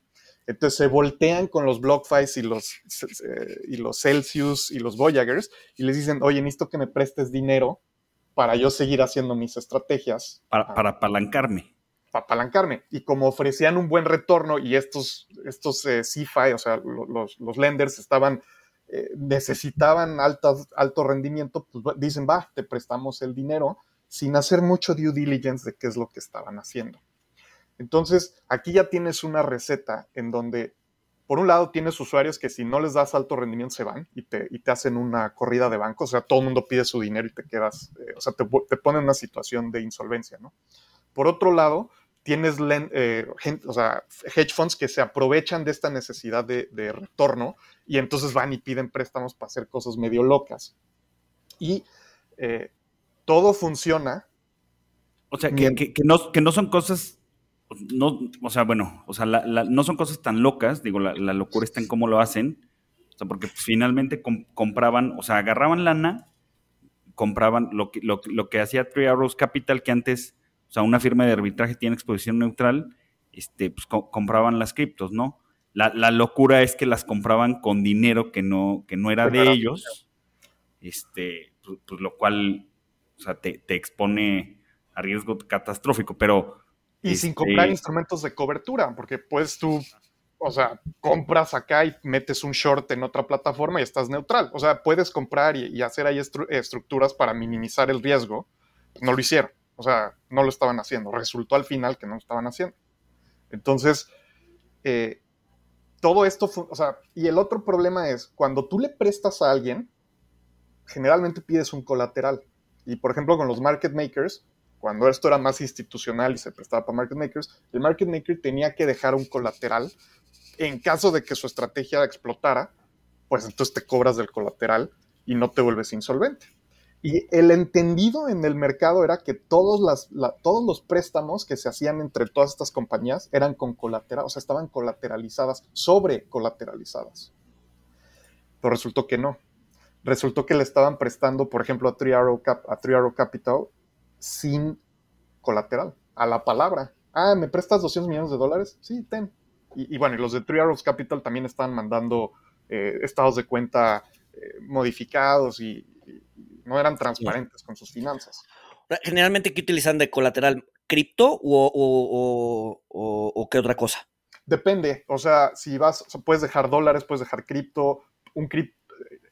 Entonces 0.47 0.77
se 0.77 0.87
voltean 0.87 1.47
con 1.47 1.65
los 1.65 1.81
BlockFi 1.81 2.25
y 2.35 2.41
los, 2.41 2.73
eh, 3.03 3.61
y 3.67 3.77
los 3.77 3.99
Celsius 3.99 4.71
y 4.71 4.79
los 4.79 4.97
Voyagers 4.97 5.51
y 5.77 5.83
les 5.83 5.97
dicen, 5.97 6.19
oye, 6.21 6.41
necesito 6.41 6.69
que 6.69 6.77
me 6.77 6.87
prestes 6.87 7.31
dinero 7.31 7.79
para 8.33 8.55
yo 8.55 8.69
seguir 8.69 9.01
haciendo 9.01 9.35
mis 9.35 9.55
estrategias. 9.57 10.43
Para, 10.49 10.73
para 10.73 10.89
apalancarme. 10.91 11.75
Para 12.11 12.23
apalancarme. 12.23 12.83
Y 12.89 13.03
como 13.03 13.27
ofrecían 13.27 13.77
un 13.77 13.87
buen 13.87 14.05
retorno 14.05 14.57
y 14.57 14.75
estos, 14.75 15.27
estos 15.45 15.85
eh, 15.85 16.01
CFI, 16.01 16.53
o 16.53 16.57
sea, 16.57 16.77
los, 16.77 17.39
los 17.39 17.57
lenders 17.57 17.99
estaban, 17.99 18.41
eh, 18.87 19.09
necesitaban 19.15 20.19
alto 20.19 21.03
rendimiento, 21.03 21.67
pues 21.71 21.83
dicen, 21.97 22.25
va, 22.27 22.51
te 22.55 22.63
prestamos 22.63 23.21
el 23.21 23.35
dinero 23.35 23.77
sin 24.11 24.35
hacer 24.35 24.61
mucho 24.61 24.93
due 24.93 25.13
diligence 25.13 25.63
de 25.63 25.77
qué 25.77 25.87
es 25.87 25.95
lo 25.95 26.09
que 26.09 26.19
estaban 26.19 26.59
haciendo. 26.59 26.99
Entonces, 27.77 28.35
aquí 28.49 28.73
ya 28.73 28.89
tienes 28.89 29.23
una 29.23 29.41
receta 29.41 30.09
en 30.13 30.31
donde, 30.31 30.75
por 31.27 31.39
un 31.39 31.47
lado, 31.47 31.69
tienes 31.69 31.97
usuarios 31.97 32.37
que 32.37 32.49
si 32.49 32.65
no 32.65 32.81
les 32.81 32.91
das 32.91 33.15
alto 33.15 33.37
rendimiento 33.37 33.73
se 33.73 33.85
van 33.85 34.09
y 34.13 34.23
te, 34.23 34.49
hacen 34.65 34.97
una 34.97 35.33
corrida 35.33 35.69
de 35.69 35.77
banco, 35.77 36.03
o 36.03 36.07
sea, 36.07 36.19
todo 36.19 36.39
el 36.39 36.45
mundo 36.45 36.67
pide 36.67 36.83
su 36.83 36.99
dinero 36.99 37.25
y 37.25 37.33
te 37.33 37.45
quedas, 37.45 37.93
eh, 37.99 38.13
o 38.17 38.19
sea, 38.19 38.33
te, 38.33 38.45
te 38.67 38.75
pone 38.75 38.97
en 38.97 39.05
una 39.05 39.13
situación 39.13 39.71
de 39.71 39.79
insolvencia, 39.79 40.37
¿no? 40.41 40.53
Por 41.13 41.27
otro 41.27 41.53
lado, 41.53 41.89
tienes 42.23 42.57
eh, 42.91 43.27
hedge 44.35 44.53
funds 44.53 44.75
que 44.75 44.89
se 44.89 44.99
aprovechan 44.99 45.63
de 45.63 45.71
esta 45.71 45.89
necesidad 45.89 46.43
de, 46.43 46.67
retorno 46.91 47.55
y 47.85 47.97
entonces 47.97 48.33
van 48.33 48.51
y 48.51 48.57
piden 48.57 48.91
préstamos 48.91 49.33
para 49.33 49.47
hacer 49.47 49.69
cosas 49.69 49.95
medio 49.95 50.21
locas. 50.21 50.75
Y 51.59 51.85
eh, 52.35 52.71
todo 53.31 53.53
funciona. 53.53 54.27
O 55.29 55.37
sea, 55.37 55.51
que, 55.51 55.93
no, 56.03 56.33
que 56.33 56.41
no 56.41 56.51
son 56.51 56.69
cosas 56.69 57.21
no, 57.93 58.19
o 58.41 58.49
sea, 58.49 58.63
bueno, 58.63 59.05
o 59.07 59.13
sea, 59.13 59.25
no 59.25 59.83
son 59.85 59.95
cosas 59.95 60.21
tan 60.21 60.43
locas, 60.43 60.83
digo, 60.83 60.99
la, 60.99 61.33
locura 61.33 61.63
está 61.63 61.79
en 61.79 61.87
cómo 61.87 62.05
lo 62.07 62.19
hacen, 62.19 62.67
o 63.15 63.17
sea, 63.17 63.25
porque 63.29 63.47
finalmente 63.47 64.21
compraban, 64.53 65.13
o 65.17 65.23
sea, 65.23 65.37
agarraban 65.37 65.85
lana, 65.85 66.27
compraban 67.15 67.69
lo 67.71 67.91
que, 67.91 68.01
lo, 68.01 68.49
que 68.49 68.59
hacía 68.59 68.89
Three 68.89 69.05
Arrows 69.05 69.37
Capital, 69.37 69.83
que 69.83 69.93
antes, 69.93 70.35
o 70.67 70.71
sea, 70.73 70.83
una 70.83 70.99
firma 70.99 71.25
de 71.25 71.31
arbitraje 71.31 71.75
tiene 71.75 71.93
exposición 71.93 72.39
neutral, 72.39 72.93
este, 73.31 73.71
pues 73.71 73.87
compraban 73.87 74.59
las 74.59 74.73
criptos, 74.73 75.13
¿no? 75.13 75.39
La, 75.73 76.11
locura 76.11 76.63
es 76.63 76.75
que 76.75 76.85
las 76.85 77.05
compraban 77.05 77.61
con 77.61 77.83
dinero 77.83 78.33
que 78.33 78.43
no, 78.43 78.83
que 78.85 78.97
no 78.97 79.11
era 79.11 79.29
de 79.29 79.49
ellos, 79.49 80.09
este, 80.81 81.53
pues, 81.63 81.79
pues, 81.87 82.01
lo 82.01 82.17
cual 82.17 82.67
o 83.21 83.23
sea, 83.23 83.35
te, 83.35 83.63
expone 83.75 84.59
a 84.93 85.01
riesgo 85.01 85.37
catastrófico, 85.37 86.17
pero... 86.17 86.57
Y 87.03 87.15
sin 87.15 87.33
comprar 87.33 87.65
este 87.65 87.71
instrumentos 87.71 88.21
de 88.21 88.33
cobertura, 88.33 88.95
porque 88.95 89.17
pues 89.17 89.57
tú, 89.57 89.79
o 90.37 90.51
sea, 90.51 90.79
compras 90.99 91.53
acá 91.53 91.85
y 91.85 91.95
metes 92.03 92.43
un 92.43 92.51
short 92.51 92.91
en 92.91 93.03
otra 93.03 93.25
plataforma 93.25 93.79
y 93.79 93.83
estás 93.83 94.09
neutral. 94.09 94.51
O 94.53 94.59
sea, 94.59 94.83
puedes 94.83 95.09
comprar 95.09 95.55
y, 95.55 95.81
hacer 95.81 96.05
ahí 96.05 96.19
estructuras 96.49 97.13
para 97.13 97.33
minimizar 97.33 97.89
el 97.89 98.03
riesgo. 98.03 98.47
No 99.01 99.13
lo 99.13 99.19
hicieron. 99.19 99.51
O 99.75 99.83
sea, 99.83 100.15
no 100.29 100.43
lo 100.43 100.49
estaban 100.49 100.79
haciendo. 100.79 101.11
Resultó 101.11 101.55
al 101.55 101.65
final 101.65 101.97
que 101.97 102.05
no 102.05 102.13
lo 102.13 102.19
estaban 102.19 102.45
haciendo. 102.45 102.75
Entonces, 103.49 104.07
eh, 104.83 105.23
todo 106.01 106.25
esto, 106.25 106.51
o 106.69 106.75
sea, 106.75 106.97
y 107.15 107.27
el 107.27 107.39
otro 107.39 107.63
problema 107.63 108.09
es, 108.09 108.27
cuando 108.27 108.67
tú 108.67 108.77
le 108.77 108.89
prestas 108.89 109.41
a 109.41 109.49
alguien, 109.49 109.89
generalmente 110.85 111.41
pides 111.41 111.73
un 111.73 111.83
colateral. 111.83 112.43
Y 112.85 112.95
por 112.95 113.11
ejemplo, 113.11 113.37
con 113.37 113.47
los 113.47 113.61
market 113.61 113.93
makers, 113.93 114.43
cuando 114.79 115.07
esto 115.07 115.27
era 115.27 115.37
más 115.37 115.61
institucional 115.61 116.33
y 116.33 116.37
se 116.37 116.51
prestaba 116.51 116.85
para 116.85 116.95
market 116.95 117.17
makers, 117.17 117.61
el 117.71 117.79
market 117.79 118.07
maker 118.07 118.41
tenía 118.41 118.73
que 118.73 118.85
dejar 118.85 119.15
un 119.15 119.25
colateral 119.25 119.91
en 120.57 120.79
caso 120.79 121.11
de 121.11 121.23
que 121.23 121.35
su 121.35 121.47
estrategia 121.47 122.03
explotara, 122.03 122.73
pues 123.29 123.45
entonces 123.45 123.73
te 123.73 123.85
cobras 123.85 124.17
del 124.17 124.31
colateral 124.31 124.91
y 125.25 125.35
no 125.35 125.51
te 125.51 125.61
vuelves 125.61 125.93
insolvente. 125.93 126.47
Y 127.03 127.25
el 127.35 127.49
entendido 127.49 128.29
en 128.29 128.45
el 128.45 128.53
mercado 128.53 129.03
era 129.03 129.17
que 129.17 129.33
todos, 129.33 129.79
las, 129.79 130.09
todos 130.43 130.63
los 130.63 130.81
préstamos 130.81 131.45
que 131.45 131.57
se 131.57 131.67
hacían 131.67 131.99
entre 131.99 132.27
todas 132.27 132.51
estas 132.51 132.69
compañías 132.69 133.29
eran 133.31 133.55
con 133.55 133.73
colateral, 133.73 134.25
o 134.25 134.29
sea, 134.29 134.39
estaban 134.39 134.67
colateralizadas, 134.67 135.63
sobre 135.73 136.25
colateralizadas. 136.25 137.33
Pero 138.61 138.71
resultó 138.71 139.07
que 139.07 139.17
no 139.17 139.37
resultó 140.03 140.45
que 140.45 140.55
le 140.55 140.63
estaban 140.63 140.97
prestando, 140.97 141.49
por 141.49 141.61
ejemplo, 141.61 141.89
a 141.89 141.97
Three 141.97 142.13
Arrow, 142.13 142.41
Capital 143.15 143.67
sin 144.19 144.79
colateral, 145.41 145.95
a 146.15 146.25
la 146.25 146.43
palabra. 146.43 146.93
Ah, 147.13 147.35
¿me 147.35 147.47
prestas 147.47 147.81
200 147.81 148.07
millones 148.07 148.31
de 148.31 148.37
dólares? 148.37 148.77
Sí, 148.81 149.03
ten. 149.03 149.31
Y, 149.75 149.97
bueno, 149.97 150.15
y 150.15 150.17
los 150.17 150.33
de 150.33 150.41
Three 150.41 150.59
Arrows 150.59 150.83
Capital 150.83 151.21
también 151.21 151.45
están 151.45 151.73
mandando 151.73 152.33
eh, 152.67 152.99
estados 153.01 153.35
de 153.35 153.45
cuenta 153.45 154.03
eh, 154.33 154.59
modificados 154.61 155.59
y, 155.59 155.87
no 156.63 156.79
eran 156.79 156.95
transparentes 156.95 157.63
con 157.63 157.75
sus 157.75 157.91
finanzas. 157.91 158.43
Generalmente, 159.03 159.53
¿qué 159.53 159.61
utilizan 159.61 159.97
de 159.97 160.09
colateral? 160.09 160.63
¿Cripto 160.87 161.39
o, 161.43 162.81
o, 162.87 163.49
qué 163.49 163.57
otra 163.57 163.75
cosa? 163.75 164.07
Depende, 164.45 165.03
o 165.07 165.17
sea, 165.17 165.51
si 165.55 165.77
vas, 165.77 166.05
puedes 166.23 166.41
dejar 166.41 166.69
dólares, 166.69 167.03
puedes 167.03 167.21
dejar 167.21 167.45
cripto, 167.45 168.03
un 168.35 168.47
cripto 168.47 168.80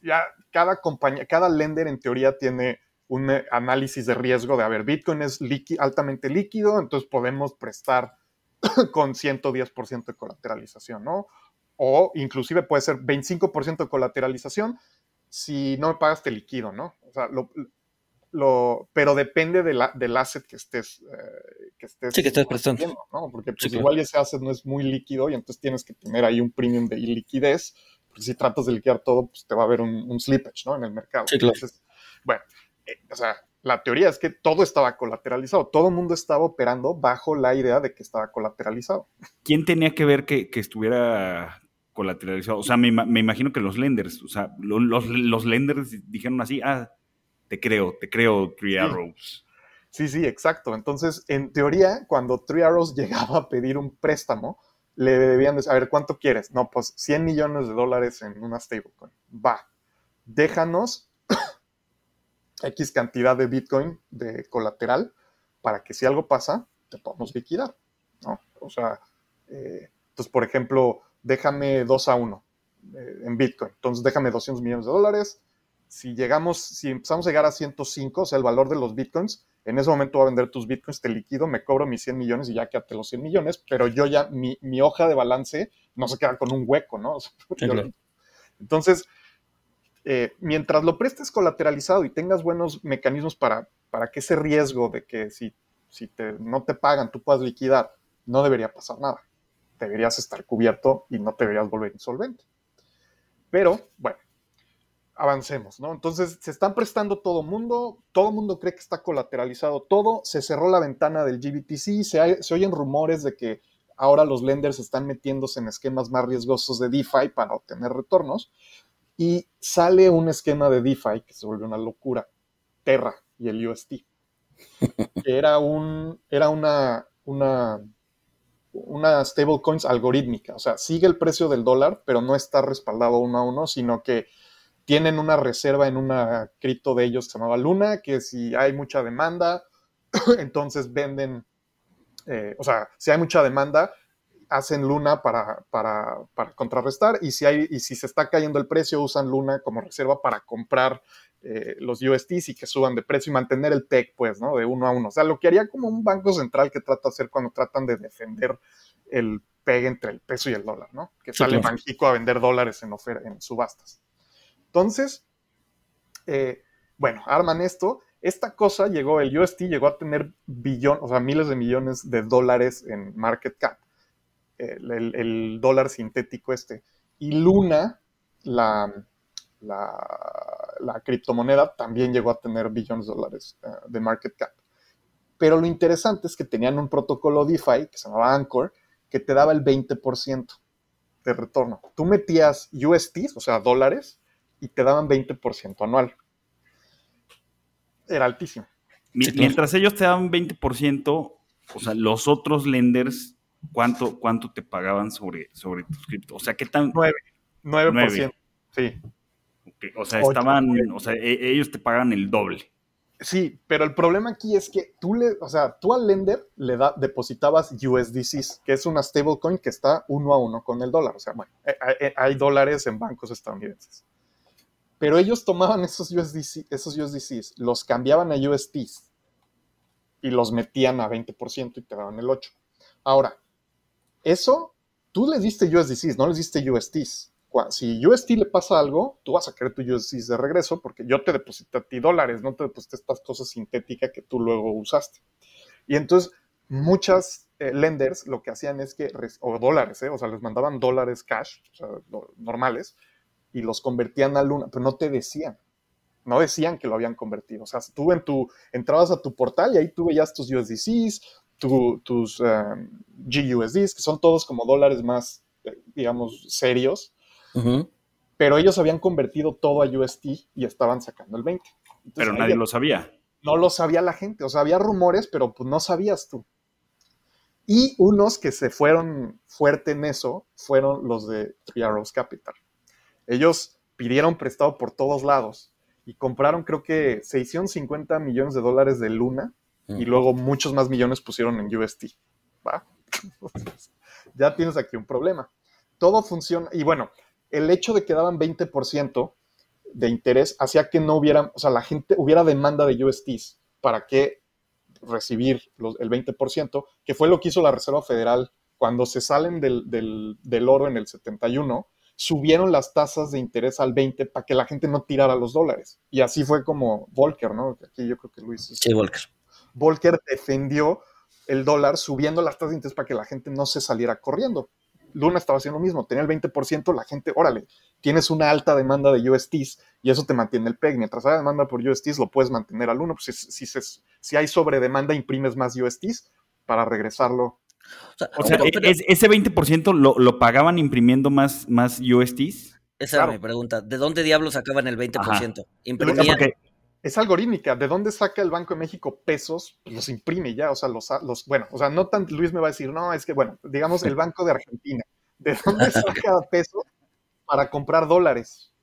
ya 0.02 0.24
cada 0.52 0.78
compañía, 0.78 1.26
cada 1.26 1.50
lender 1.50 1.88
en 1.88 2.00
teoría 2.00 2.38
tiene 2.38 2.80
un 3.08 3.30
eh, 3.30 3.46
análisis 3.52 4.06
de 4.06 4.14
riesgo 4.14 4.56
de, 4.56 4.64
a 4.64 4.68
ver, 4.68 4.84
Bitcoin 4.84 5.22
es 5.22 5.40
altamente 5.80 6.30
líquido, 6.30 6.80
entonces 6.80 7.10
podemos 7.10 7.56
prestar 7.56 8.16
con 8.92 9.14
110% 9.14 10.06
de 10.06 10.14
colateralización, 10.14 11.04
¿no? 11.04 11.28
O 11.76 12.12
inclusive 12.16 12.64
puede 12.64 12.82
ser 12.82 12.98
25% 12.98 13.78
de 13.78 13.90
colateralización 13.90 14.78
si 15.30 15.78
no 15.78 15.90
me 15.90 15.96
pagas 15.96 16.24
te 16.24 16.32
liquido, 16.32 16.72
¿no? 16.72 16.96
O 17.02 17.12
sea, 17.12 17.30
lo, 18.32 18.90
pero 18.94 19.16
depende 19.16 19.64
de 19.64 19.74
la, 19.74 19.92
del 19.96 20.16
asset 20.18 20.46
que 20.46 20.56
estés, 20.56 21.02
eh, 21.02 21.72
que 21.78 21.86
estés, 21.88 22.14
sí, 22.14 22.22
que 22.22 22.28
estés 22.28 22.46
prestando, 22.46 22.86
¿no? 23.12 23.30
Porque 23.32 23.54
pues, 23.54 23.74
igual 23.74 23.98
ese 24.00 24.18
asset 24.18 24.42
no 24.42 24.52
es 24.52 24.66
muy 24.66 24.84
líquido 24.84 25.30
y 25.30 25.34
entonces 25.34 25.60
tienes 25.60 25.84
que 25.84 25.94
tener 25.94 26.26
ahí 26.26 26.42
un 26.42 26.52
premium 26.52 26.88
de 26.88 27.00
iliquidez 28.16 28.26
si 28.26 28.36
tratas 28.36 28.66
de 28.66 28.74
liquidar 28.74 29.00
todo, 29.00 29.28
pues 29.28 29.46
te 29.46 29.56
va 29.56 29.64
a 29.64 29.66
haber 29.66 29.82
un, 29.82 30.20
slippage, 30.20 30.64
¿no? 30.66 30.76
En 30.76 30.84
el 30.84 30.92
mercado. 30.92 31.26
Entonces, 31.32 31.84
bueno, 32.24 32.42
eh, 32.86 33.00
o 33.12 33.16
sea, 33.16 33.36
la 33.62 33.84
teoría 33.84 34.10
es 34.10 34.18
que 34.18 34.30
todo 34.30 34.64
estaba 34.64 34.96
colateralizado, 34.96 35.68
todo 35.68 35.90
el 35.90 35.94
mundo 35.94 36.14
estaba 36.14 36.44
operando 36.44 36.96
bajo 36.96 37.36
la 37.36 37.56
idea 37.56 37.80
de 37.80 37.94
que 37.94 38.04
estaba 38.04 38.32
colateralizado. 38.32 39.10
¿Quién 39.44 39.66
tenía 39.66 39.94
que 39.94 40.06
ver 40.06 40.26
que, 40.26 40.50
estuviera 40.54 41.62
colateralizado? 41.94 42.60
O 42.60 42.64
sea, 42.64 42.78
me, 42.78 42.88
imagino 42.88 43.52
que 43.52 43.60
los 43.60 43.78
lenders, 43.78 44.22
o 44.24 44.28
sea, 44.28 44.54
los, 44.60 45.08
los, 45.08 45.46
lenders 45.46 46.10
dijeron 46.10 46.40
así, 46.42 46.62
ah, 46.64 46.92
te 47.50 47.60
creo, 47.60 47.96
te 48.00 48.10
creo, 48.10 48.54
Three 48.58 48.78
Arrows. 48.78 49.46
Sí, 49.90 50.08
sí, 50.08 50.26
exacto. 50.26 50.76
Entonces, 50.76 51.26
en 51.28 51.52
teoría, 51.52 52.06
cuando 52.08 52.40
Three 52.46 52.62
Arrows 52.62 52.96
llegaba 52.96 53.40
a 53.40 53.50
pedir 53.50 53.78
un 53.78 53.98
préstamo, 53.98 54.60
le 55.00 55.18
debían 55.18 55.56
decir, 55.56 55.72
a 55.72 55.76
ver, 55.76 55.88
¿cuánto 55.88 56.20
quieres? 56.20 56.52
No, 56.52 56.70
pues 56.70 56.92
100 56.98 57.24
millones 57.24 57.70
de 57.70 57.74
dólares 57.74 58.22
en 58.22 58.44
una 58.44 58.60
stablecoin. 58.60 59.14
Va, 59.34 59.70
déjanos 60.26 61.10
X 62.64 62.92
cantidad 62.92 63.38
de 63.38 63.48
Bitcoin 63.48 63.98
de 64.12 64.44
colateral 64.50 65.14
para 65.62 65.86
que 65.86 65.94
si 65.94 66.06
algo 66.06 66.28
pasa, 66.28 66.68
te 66.90 66.98
podemos 66.98 67.34
liquidar, 67.34 67.78
¿no? 68.26 68.42
O 68.60 68.70
sea, 68.70 69.00
eh, 69.48 69.90
entonces, 70.10 70.30
por 70.30 70.44
ejemplo, 70.44 71.00
déjame 71.24 71.86
2 71.86 72.10
a 72.10 72.16
1 72.16 72.44
eh, 72.96 73.22
en 73.24 73.38
Bitcoin. 73.38 73.72
Entonces, 73.76 74.04
déjame 74.04 74.32
200 74.32 74.62
millones 74.62 74.86
de 74.86 74.92
dólares. 74.92 75.42
Si 75.90 76.16
llegamos, 76.16 76.60
si 76.62 76.92
empezamos 76.92 77.28
a 77.28 77.32
llegar 77.32 77.46
a 77.46 77.52
105, 77.52 78.22
o 78.24 78.26
sea, 78.28 78.38
el 78.38 78.44
valor 78.46 78.70
de 78.70 78.78
los 78.78 78.96
Bitcoins, 78.96 79.48
en 79.66 79.80
ese 79.80 79.90
momento 79.92 80.20
voy 80.20 80.28
a 80.28 80.32
vender 80.32 80.52
tus 80.52 80.68
Bitcoins, 80.68 81.02
te 81.02 81.10
liquido, 81.10 81.48
me 81.48 81.66
cobro 81.66 81.88
mis 81.88 82.04
100 82.04 82.18
millones 82.18 82.50
y 82.50 82.56
ya 82.56 82.70
quédate 82.70 82.96
los 82.96 83.10
100 83.10 83.24
millones, 83.24 83.64
pero 83.70 83.88
yo 83.88 84.06
ya, 84.08 84.30
mi, 84.30 84.58
mi 84.62 84.82
hoja 84.82 85.10
de 85.10 85.16
balance 85.16 85.72
no 85.96 86.08
se 86.08 86.20
queda 86.20 86.38
con 86.38 86.54
un 86.54 86.66
hueco, 86.68 87.00
¿no? 87.00 87.16
O 87.18 87.22
sea, 87.22 87.34
Sí, 87.58 87.70
yo- 87.70 87.70
claro. 87.70 87.92
entonces, 88.60 89.06
eh, 90.06 90.34
mientras 90.40 90.84
lo 90.84 90.98
prestes 90.98 91.32
colateralizado 91.32 92.06
y 92.06 92.10
tengas 92.10 92.44
buenos 92.44 92.84
mecanismos 92.84 93.36
para, 93.36 93.70
para 93.90 94.10
que 94.12 94.20
ese 94.22 94.36
riesgo 94.36 94.90
de 94.90 95.06
que 95.06 95.30
si, 95.30 95.54
si 95.90 96.08
te- 96.08 96.34
no 96.40 96.64
te 96.64 96.74
pagan 96.74 97.12
tú 97.12 97.22
puedas 97.22 97.42
liquidar, 97.42 97.94
no 98.26 98.44
debería 98.44 98.74
pasar 98.74 99.00
nada. 99.00 99.22
Deberías 99.80 100.20
estar 100.20 100.46
cubierto 100.46 101.06
y 101.10 101.20
no 101.20 101.34
te 101.36 101.46
deberías 101.46 101.70
volver 101.70 101.92
insolvente. 101.94 102.44
Pero, 103.50 103.80
bueno, 103.98 104.18
avancemos, 105.20 105.80
¿no? 105.80 105.92
Entonces, 105.94 106.40
se 106.42 106.52
están 106.52 106.76
prestando 106.76 107.20
todo 107.20 107.44
mundo, 107.44 108.00
todo 108.14 108.32
mundo 108.32 108.60
cree 108.60 108.74
que 108.74 108.80
está 108.80 109.04
colateralizado 109.04 109.82
todo, 109.84 110.22
se 110.24 110.42
cerró 110.42 110.70
la 110.70 110.80
ventana 110.80 111.26
del 111.26 111.40
GBTC, 111.40 112.04
se, 112.04 112.20
hay- 112.22 112.38
se 112.42 112.54
oyen 112.54 112.72
rumores 112.72 113.24
de 113.24 113.36
que 113.36 113.62
ahora 113.98 114.26
los 114.26 114.42
lenders 114.44 114.80
están 114.80 115.08
metiéndose 115.08 115.60
en 115.60 115.68
esquemas 115.68 116.10
más 116.10 116.26
riesgosos 116.26 116.80
de 116.80 116.90
DeFi 116.90 117.30
para 117.36 117.54
obtener 117.54 117.92
retornos, 117.94 118.52
y 119.18 119.48
sale 119.60 120.10
un 120.10 120.30
esquema 120.30 120.70
de 120.70 120.82
DeFi 120.82 121.22
que 121.26 121.34
se 121.34 121.46
volvió 121.46 121.66
una 121.68 121.78
locura, 121.78 122.28
Terra 122.84 123.16
y 123.40 123.50
el 123.50 123.68
UST, 123.68 124.06
que 125.24 125.38
era, 125.38 125.60
un, 125.60 126.20
era 126.30 126.50
una, 126.50 127.08
una, 127.26 127.82
una 128.74 129.26
stablecoins 129.26 129.86
algorítmica, 129.86 130.56
o 130.56 130.60
sea, 130.60 130.78
sigue 130.78 131.08
el 131.08 131.18
precio 131.18 131.50
del 131.50 131.64
dólar, 131.64 132.04
pero 132.06 132.22
no 132.22 132.36
está 132.36 132.62
respaldado 132.62 133.18
uno 133.20 133.38
a 133.40 133.44
uno, 133.44 133.68
sino 133.68 134.04
que 134.04 134.28
tienen 134.90 135.20
una 135.20 135.38
reserva 135.38 135.88
en 135.88 135.98
una 135.98 136.52
cripto 136.60 136.96
de 136.96 137.04
ellos 137.04 137.28
que 137.28 137.34
se 137.34 137.38
llamaba 137.38 137.58
Luna, 137.58 138.02
que 138.02 138.22
si 138.22 138.56
hay 138.56 138.74
mucha 138.74 139.04
demanda, 139.04 139.64
entonces 140.40 140.92
venden, 140.92 141.46
eh, 142.26 142.56
o 142.58 142.64
sea, 142.64 142.90
si 142.98 143.12
hay 143.12 143.20
mucha 143.20 143.44
demanda, 143.44 143.94
hacen 144.50 144.82
Luna 144.82 145.22
para, 145.22 145.64
para, 145.70 146.18
para 146.34 146.54
contrarrestar 146.54 147.20
y 147.22 147.30
si, 147.30 147.46
hay, 147.46 147.68
y 147.70 147.80
si 147.82 147.96
se 147.96 148.08
está 148.08 148.32
cayendo 148.32 148.58
el 148.58 148.66
precio, 148.66 149.00
usan 149.00 149.30
Luna 149.30 149.60
como 149.60 149.80
reserva 149.80 150.24
para 150.24 150.40
comprar 150.40 151.04
eh, 151.44 151.76
los 151.78 152.02
USDs 152.02 152.50
y 152.50 152.56
que 152.56 152.66
suban 152.66 152.96
de 152.96 153.04
precio 153.04 153.30
y 153.30 153.34
mantener 153.36 153.74
el 153.74 153.86
PEC, 153.86 154.16
pues, 154.18 154.42
¿no? 154.42 154.58
De 154.58 154.66
uno 154.66 154.88
a 154.88 154.92
uno. 154.92 155.10
O 155.10 155.12
sea, 155.12 155.24
lo 155.24 155.40
que 155.40 155.50
haría 155.50 155.68
como 155.68 155.88
un 155.88 156.04
banco 156.04 156.34
central 156.34 156.72
que 156.72 156.82
trata 156.82 157.02
de 157.04 157.10
hacer 157.10 157.30
cuando 157.30 157.52
tratan 157.52 157.86
de 157.86 157.98
defender 157.98 158.58
el 159.12 159.40
PEG 159.64 159.86
entre 159.86 160.12
el 160.14 160.20
peso 160.20 160.50
y 160.50 160.54
el 160.54 160.66
dólar, 160.66 160.90
¿no? 160.94 161.12
Que 161.24 161.32
Sí, 161.32 161.38
sale 161.38 161.62
claro. 161.62 161.78
A 162.08 162.12
vender 162.14 162.40
dólares 162.40 162.82
en, 162.82 162.92
en 163.24 163.40
subastas. 163.40 164.02
Entonces, 164.70 165.26
eh, 166.28 166.62
bueno, 166.98 167.24
arman 167.26 167.62
esto. 167.62 168.02
Esta 168.22 168.56
cosa 168.56 168.88
llegó, 168.88 169.20
el 169.22 169.36
UST 169.36 169.62
llegó 169.62 169.88
a 169.88 169.98
tener 169.98 170.34
billón, 170.46 171.00
o 171.02 171.08
sea, 171.08 171.20
miles 171.20 171.48
de 171.48 171.56
millones 171.56 172.10
de 172.10 172.22
dólares 172.22 172.86
en 172.88 173.16
market 173.16 173.58
cap. 173.58 173.80
El, 174.58 175.60
dólar 175.62 175.90
sintético 175.90 176.54
este. 176.54 176.84
Y 177.18 177.32
Luna, 177.32 178.00
la, 178.44 178.94
criptomoneda, 181.04 181.76
también 181.76 182.14
llegó 182.14 182.30
a 182.30 182.40
tener 182.40 182.70
billones 182.70 183.08
de 183.08 183.14
dólares 183.14 183.58
eh, 183.64 183.70
de 183.88 184.00
market 184.00 184.36
cap. 184.36 184.52
Pero 185.38 185.60
lo 185.60 185.66
interesante 185.66 186.28
es 186.28 186.36
que 186.36 186.44
tenían 186.44 186.78
un 186.78 186.90
protocolo 186.90 187.46
DeFi 187.46 187.88
que 187.88 187.98
se 187.98 188.10
llamaba 188.10 188.36
Anchor, 188.36 188.74
que 189.10 189.22
te 189.22 189.34
daba 189.34 189.54
el 189.54 189.64
20% 189.64 190.46
de 191.24 191.34
retorno. 191.34 191.82
Tú 191.96 192.06
metías 192.06 192.70
USDs, 192.74 193.38
o 193.38 193.40
sea, 193.40 193.62
dólares, 193.62 194.20
y 194.60 194.68
te 194.68 194.84
daban 194.84 195.08
20% 195.08 195.76
anual. 195.82 196.16
Era 198.08 198.26
altísimo. 198.26 198.68
Mientras 199.14 199.74
ellos 199.74 199.96
te 199.96 200.04
daban 200.04 200.32
20%, 200.32 201.08
o 201.74 201.80
sea, 201.80 201.94
los 201.94 202.28
otros 202.28 202.66
lenders, 202.66 203.36
¿cuánto, 203.72 204.20
cuánto 204.20 204.52
te 204.52 204.62
pagaban 204.62 205.12
sobre, 205.12 205.50
sobre 205.54 205.84
tus 205.84 206.06
cripto? 206.06 206.36
O 206.36 206.40
sea, 206.40 206.56
¿qué 206.56 206.66
tan...? 206.66 206.92
9%. 206.94 207.14
9%. 207.64 207.92
Nueve. 207.94 208.32
Sí. 208.72 209.02
Ok, 209.66 209.86
O 209.98 210.06
sea, 210.06 210.22
estaban, 210.22 210.70
o 210.92 211.00
sea, 211.00 211.14
e- 211.14 211.52
ellos 211.52 211.72
te 211.72 211.80
pagan 211.80 212.14
el 212.14 212.30
doble. 212.30 212.72
Sí, 213.22 213.60
pero 213.68 213.84
el 213.84 213.94
problema 213.94 214.30
aquí 214.30 214.56
es 214.56 214.70
que 214.70 214.94
tú 215.00 215.14
le, 215.14 215.36
o 215.42 215.50
sea, 215.50 215.78
tú 215.78 215.94
al 215.94 216.08
lender 216.08 216.48
le 216.56 216.78
da, 216.78 216.94
depositabas 216.96 217.72
USDCs, 217.74 218.62
que 218.64 218.72
es 218.72 218.86
una 218.86 219.04
stablecoin 219.04 219.58
que 219.58 219.70
está 219.70 220.06
uno 220.08 220.34
a 220.34 220.38
uno 220.38 220.64
con 220.64 220.82
el 220.82 220.90
dólar. 220.90 221.18
O 221.18 221.20
sea, 221.20 221.34
bueno, 221.34 221.52
eh, 221.66 221.76
eh, 222.00 222.14
hay 222.16 222.36
dólares 222.36 222.88
en 222.88 222.98
bancos 222.98 223.30
estadounidenses. 223.32 224.06
Pero 225.00 225.18
ellos 225.18 225.46
tomaban 225.46 225.84
esos, 225.84 226.12
USDC, 226.12 226.68
esos 226.70 226.98
USDCs, 226.98 227.58
los 227.58 227.84
cambiaban 227.84 228.32
a 228.32 228.36
USDs 228.36 229.10
y 230.22 230.30
los 230.30 230.52
metían 230.52 231.00
a 231.00 231.10
20% 231.10 231.78
y 231.78 231.82
te 231.82 231.96
daban 231.96 232.20
el 232.20 232.26
8%. 232.26 232.52
Ahora, 233.06 233.38
eso, 234.24 234.76
tú 235.12 235.28
les 235.28 235.42
diste 235.42 235.66
USDCs, 235.66 236.18
no 236.18 236.28
les 236.28 236.38
diste 236.38 236.70
USDs. 236.70 237.34
Si 237.72 238.06
USD 238.06 238.32
le 238.32 238.46
pasa 238.46 238.78
algo, 238.78 239.20
tú 239.24 239.32
vas 239.34 239.48
a 239.48 239.56
querer 239.56 239.74
tu 239.74 239.82
USDs 239.82 240.28
de 240.28 240.38
regreso 240.38 240.82
porque 240.82 241.04
yo 241.08 241.24
te 241.24 241.32
deposité 241.32 241.80
a 241.80 241.82
ti 241.82 242.00
dólares, 242.00 242.44
no 242.44 242.54
te 242.54 242.66
deposité 242.66 242.98
estas 242.98 243.22
cosas 243.22 243.50
sintéticas 243.50 244.12
que 244.14 244.22
tú 244.22 244.40
luego 244.40 244.72
usaste. 244.74 245.22
Y 245.88 245.96
entonces, 245.96 246.32
muchas 246.68 247.50
eh, 247.58 247.74
lenders 247.74 248.28
lo 248.28 248.44
que 248.44 248.52
hacían 248.52 248.80
es 248.82 248.94
que, 248.94 249.12
o 249.40 249.58
dólares, 249.58 250.02
eh, 250.04 250.10
o 250.10 250.18
sea, 250.18 250.28
les 250.28 250.42
mandaban 250.42 250.80
dólares 250.80 251.24
cash, 251.24 251.62
o 251.82 252.34
normales, 252.38 252.96
y 253.54 253.62
los 253.62 253.82
convertían 253.82 254.38
a 254.38 254.44
Luna, 254.44 254.68
pero 254.72 254.84
no 254.84 254.96
te 254.96 255.10
decían. 255.10 255.58
No 256.26 256.40
decían 256.40 256.78
que 256.78 256.88
lo 256.88 256.96
habían 256.96 257.16
convertido. 257.16 257.64
O 257.64 257.66
sea, 257.66 257.80
tú 257.94 258.12
en 258.12 258.24
tu, 258.24 258.50
entrabas 258.72 259.10
a 259.12 259.22
tu 259.22 259.34
portal 259.36 259.74
y 259.74 259.78
ahí 259.78 259.92
tú 259.92 260.06
veías 260.06 260.34
tus 260.34 260.52
USDCs, 260.52 261.22
tu- 261.58 262.00
tus 262.04 262.40
um, 262.40 262.90
GUSDs, 263.18 263.96
que 263.96 264.02
son 264.02 264.20
todos 264.20 264.46
como 264.46 264.66
dólares 264.66 265.02
más, 265.04 265.44
eh, 265.64 265.82
digamos, 265.96 266.46
serios, 266.50 267.14
Ujú. 267.56 267.90
pero 268.38 268.58
ellos 268.58 268.78
habían 268.78 269.00
convertido 269.00 269.56
todo 269.56 269.82
a 269.82 269.88
USD 269.88 270.48
y 270.56 270.66
estaban 270.66 271.02
sacando 271.02 271.38
el 271.38 271.44
20. 271.44 271.64
Entonces, 272.06 272.12
Pero 272.16 272.34
nadie 272.34 272.54
ya- 272.54 272.60
lo 272.60 272.68
sabía. 272.68 273.12
no 273.42 273.58
lo 273.58 273.70
sabía 273.70 274.02
la 274.02 274.14
gente. 274.14 274.44
O 274.44 274.50
sea, 274.50 274.62
había 274.62 274.78
rumores, 274.78 275.28
pero 275.28 275.54
pues 275.54 275.68
no 275.70 275.80
sabías 275.80 276.30
tú. 276.30 276.46
Y 277.66 277.96
unos 277.98 278.38
que 278.38 278.52
se 278.52 278.70
fueron 278.70 279.40
fuerte 279.48 279.92
en 279.92 280.06
eso 280.06 280.46
fueron 280.56 281.08
los 281.08 281.28
de 281.28 281.56
Three 281.66 281.84
Arrows 281.84 282.12
Capital. 282.12 282.54
Ellos 283.30 283.78
pidieron 283.96 284.38
prestado 284.38 284.78
por 284.78 284.92
todos 284.92 285.24
lados 285.24 285.72
y 286.06 286.16
compraron, 286.16 286.64
creo 286.64 286.82
que 286.84 287.22
se 287.24 287.40
hicieron 287.40 287.68
50 287.68 288.18
millones 288.20 288.54
de 288.56 288.62
dólares 288.62 289.00
de 289.00 289.10
Luna 289.10 289.54
y 289.88 290.06
luego 290.06 290.34
muchos 290.34 290.74
más 290.74 290.90
millones 290.90 291.22
pusieron 291.22 291.60
en 291.60 291.76
USD. 291.76 292.12
¿va? 292.68 292.86
Entonces, 293.24 293.92
ya 294.36 294.56
tienes 294.56 294.78
aquí 294.78 294.98
un 294.98 295.06
problema. 295.06 295.50
Todo 295.98 296.22
funciona. 296.24 296.70
Y 296.72 296.84
bueno, 296.84 297.10
el 297.52 297.70
hecho 297.70 297.94
de 297.94 298.06
que 298.06 298.14
daban 298.14 298.38
20% 298.40 299.34
de 299.94 300.08
interés 300.10 300.56
hacía 300.60 300.90
que 300.90 301.00
no 301.00 301.16
hubiera, 301.16 301.52
o 301.56 301.60
sea, 301.60 301.70
la 301.72 301.82
gente 301.82 302.16
hubiera 302.18 302.44
demanda 302.44 302.86
de 302.86 303.04
USDs 303.04 303.60
para 303.82 304.06
que 304.06 304.42
recibir 305.02 305.72
los- 305.78 306.00
el 306.00 306.10
20%, 306.10 306.86
que 307.06 307.14
fue 307.16 307.28
lo 307.28 307.40
que 307.40 307.50
hizo 307.50 307.62
la 307.62 307.72
Reserva 307.72 308.02
Federal 308.02 308.52
cuando 308.78 309.06
se 309.06 309.22
salen 309.22 309.60
del, 309.62 309.90
del- 309.90 310.38
del 310.44 310.70
oro 310.70 310.88
en 310.88 310.98
el 310.98 311.08
71, 311.08 311.88
subieron 312.20 312.74
las 312.74 312.94
tasas 312.94 313.32
de 313.32 313.40
interés 313.40 313.80
al 313.80 313.94
20 313.94 314.26
para 314.26 314.46
que 314.46 314.54
la 314.54 314.66
gente 314.66 314.90
no 314.90 315.04
tirara 315.04 315.38
los 315.38 315.54
dólares. 315.54 316.02
Y 316.12 316.20
así 316.20 316.44
fue 316.44 316.66
como 316.66 317.08
Volcker, 317.12 317.56
¿no? 317.56 317.78
Aquí 317.82 318.06
yo 318.06 318.18
creo 318.18 318.30
que 318.30 318.42
Luis 318.42 318.70
es- 318.72 318.80
Sí, 318.82 318.94
Volker. 318.94 319.22
Volcker 319.74 320.20
defendió 320.30 321.00
el 321.48 321.64
dólar 321.64 321.96
subiendo 321.96 322.42
las 322.42 322.58
tasas 322.58 322.72
de 322.72 322.76
interés 322.76 322.94
para 322.94 323.06
que 323.06 323.14
la 323.14 323.24
gente 323.24 323.50
no 323.52 323.66
se 323.66 323.80
saliera 323.80 324.18
corriendo. 324.20 324.70
Luna 325.14 325.38
estaba 325.38 325.58
haciendo 325.60 325.80
lo 325.80 325.84
mismo, 325.86 326.06
tenía 326.08 326.22
el 326.22 326.28
20%, 326.28 326.92
la 326.92 327.06
gente, 327.06 327.32
órale, 327.38 327.68
tienes 328.02 328.30
una 328.30 328.50
alta 328.50 328.76
demanda 328.76 329.14
de 329.14 329.30
USDs 329.30 329.80
y 330.02 330.12
eso 330.12 330.26
te 330.26 330.34
mantiene 330.34 330.68
el 330.68 330.78
PEG. 330.78 330.98
Mientras 330.98 331.26
haya 331.26 331.38
demanda 331.38 331.70
por 331.70 331.80
USDs, 331.80 332.20
lo 332.20 332.30
puedes 332.30 332.52
mantener 332.52 332.90
al 332.90 333.00
1. 333.00 333.16
Pues 333.16 333.38
si, 333.50 333.66
si, 333.66 333.80
si 334.20 334.36
hay 334.36 334.48
sobredemanda, 334.50 335.14
imprimes 335.16 335.56
más 335.56 335.74
USDs 335.78 336.30
para 336.66 336.84
regresarlo. 336.84 337.59
O 338.16 338.18
sea, 338.18 338.30
O 338.38 338.44
sea, 338.44 338.58
pero- 338.58 338.86
e- 338.86 338.92
es- 338.92 339.04
ese 339.08 339.28
20% 339.30 339.94
lo, 339.94 340.16
lo 340.18 340.40
pagaban 340.40 340.78
imprimiendo 340.78 341.30
más, 341.30 341.68
más 341.70 342.00
USDs. 342.00 342.80
esa 343.00 343.16
era 343.18 343.26
claro. 343.26 343.32
mi 343.34 343.40
pregunta. 343.40 343.82
¿De 343.82 343.98
dónde 343.98 344.24
diablos 344.24 344.54
sacaban 344.54 344.88
el 344.88 344.98
20%? 344.98 345.62
O 345.62 345.66
sea, 345.66 345.66
Imprimían. 345.86 346.38
porque 346.38 346.54
Es 347.02 347.18
algorítmica. 347.18 347.76
¿De 347.78 347.88
dónde 347.88 348.12
saca 348.12 348.42
el 348.42 348.50
Banco 348.52 348.74
de 348.74 348.80
México 348.82 349.22
pesos? 349.24 349.80
Pues 349.84 349.96
los 349.96 350.10
imprime 350.10 350.54
ya. 350.54 350.70
O 350.72 350.76
sea, 350.76 350.90
los, 350.90 351.08
los 351.24 351.46
bueno, 351.46 351.66
o 351.72 351.78
sea, 351.78 351.90
no 351.90 352.08
tan 352.08 352.26
Luis 352.30 352.52
me 352.52 352.60
va 352.60 352.68
a 352.68 352.72
decir, 352.72 352.90
no, 352.92 353.14
es 353.14 353.26
que, 353.26 353.32
bueno, 353.34 353.58
digamos 353.64 354.04
el 354.04 354.16
Banco 354.16 354.44
de 354.44 354.52
Argentina. 354.52 355.04
¿De 355.38 355.58
dónde 355.66 355.90
saca 355.92 356.42
pesos 356.52 356.84
para 357.46 357.70
comprar 357.70 358.08
dólares? 358.08 358.74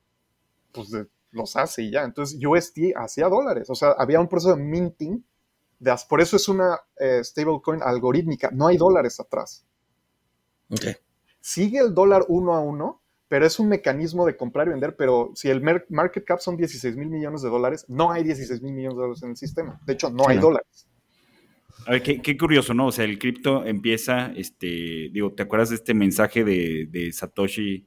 Pues 0.73 0.91
de- 0.91 1.07
los 1.33 1.55
hace 1.57 1.83
y 1.83 1.91
ya. 1.91 2.05
Entonces 2.05 2.39
USD 2.43 2.95
hacía 2.97 3.29
dólares. 3.29 3.69
O 3.69 3.75
sea, 3.75 3.91
había 3.99 4.19
un 4.21 4.29
proceso 4.29 4.57
de 4.57 4.63
minting 4.63 5.23
por 6.09 6.21
eso 6.21 6.37
es 6.37 6.49
una 6.49 6.79
eh, 6.99 7.21
stablecoin 7.23 7.83
algorítmica, 7.83 8.51
no 8.53 8.69
hay 8.69 8.77
dólares 8.77 9.21
atrás. 9.21 9.65
Sigue 11.41 11.79
el 11.79 11.95
dólar 11.95 12.25
uno 12.29 12.55
a 12.55 12.61
uno, 12.61 13.03
pero 13.29 13.47
es 13.47 13.59
un 13.59 13.69
mecanismo 13.69 14.27
de 14.27 14.37
comprar 14.37 14.69
y 14.69 14.71
vender, 14.71 14.97
pero 14.97 15.33
si 15.35 15.49
el 15.49 15.63
market 15.63 16.25
cap 16.25 16.39
son 16.41 16.57
16 16.57 16.97
mil 16.97 17.09
millones 17.09 17.43
de 17.43 17.49
dólares, 17.49 17.85
no 17.89 18.11
hay 18.11 18.25
16 18.25 18.63
mil 18.63 18.73
millones 18.73 18.97
de 18.97 19.03
dólares 19.03 19.23
en 19.23 19.31
el 19.31 19.37
sistema. 19.37 19.81
De 19.85 19.93
hecho, 19.93 20.11
no 20.11 20.29
hay 20.29 20.39
dólares. 20.39 20.87
A 21.87 21.93
ver, 21.93 22.03
qué, 22.03 22.37
curioso, 22.37 22.75
¿no? 22.75 22.89
O 22.89 22.93
sea, 22.93 23.05
el 23.05 23.19
cripto 23.19 23.65
empieza, 23.65 24.33
este, 24.35 25.11
digo, 25.13 25.33
¿te 25.35 25.45
acuerdas 25.45 25.69
de 25.69 25.77
este 25.77 25.95
mensaje 25.95 26.43
de, 26.43 27.11
Satoshi 27.13 27.87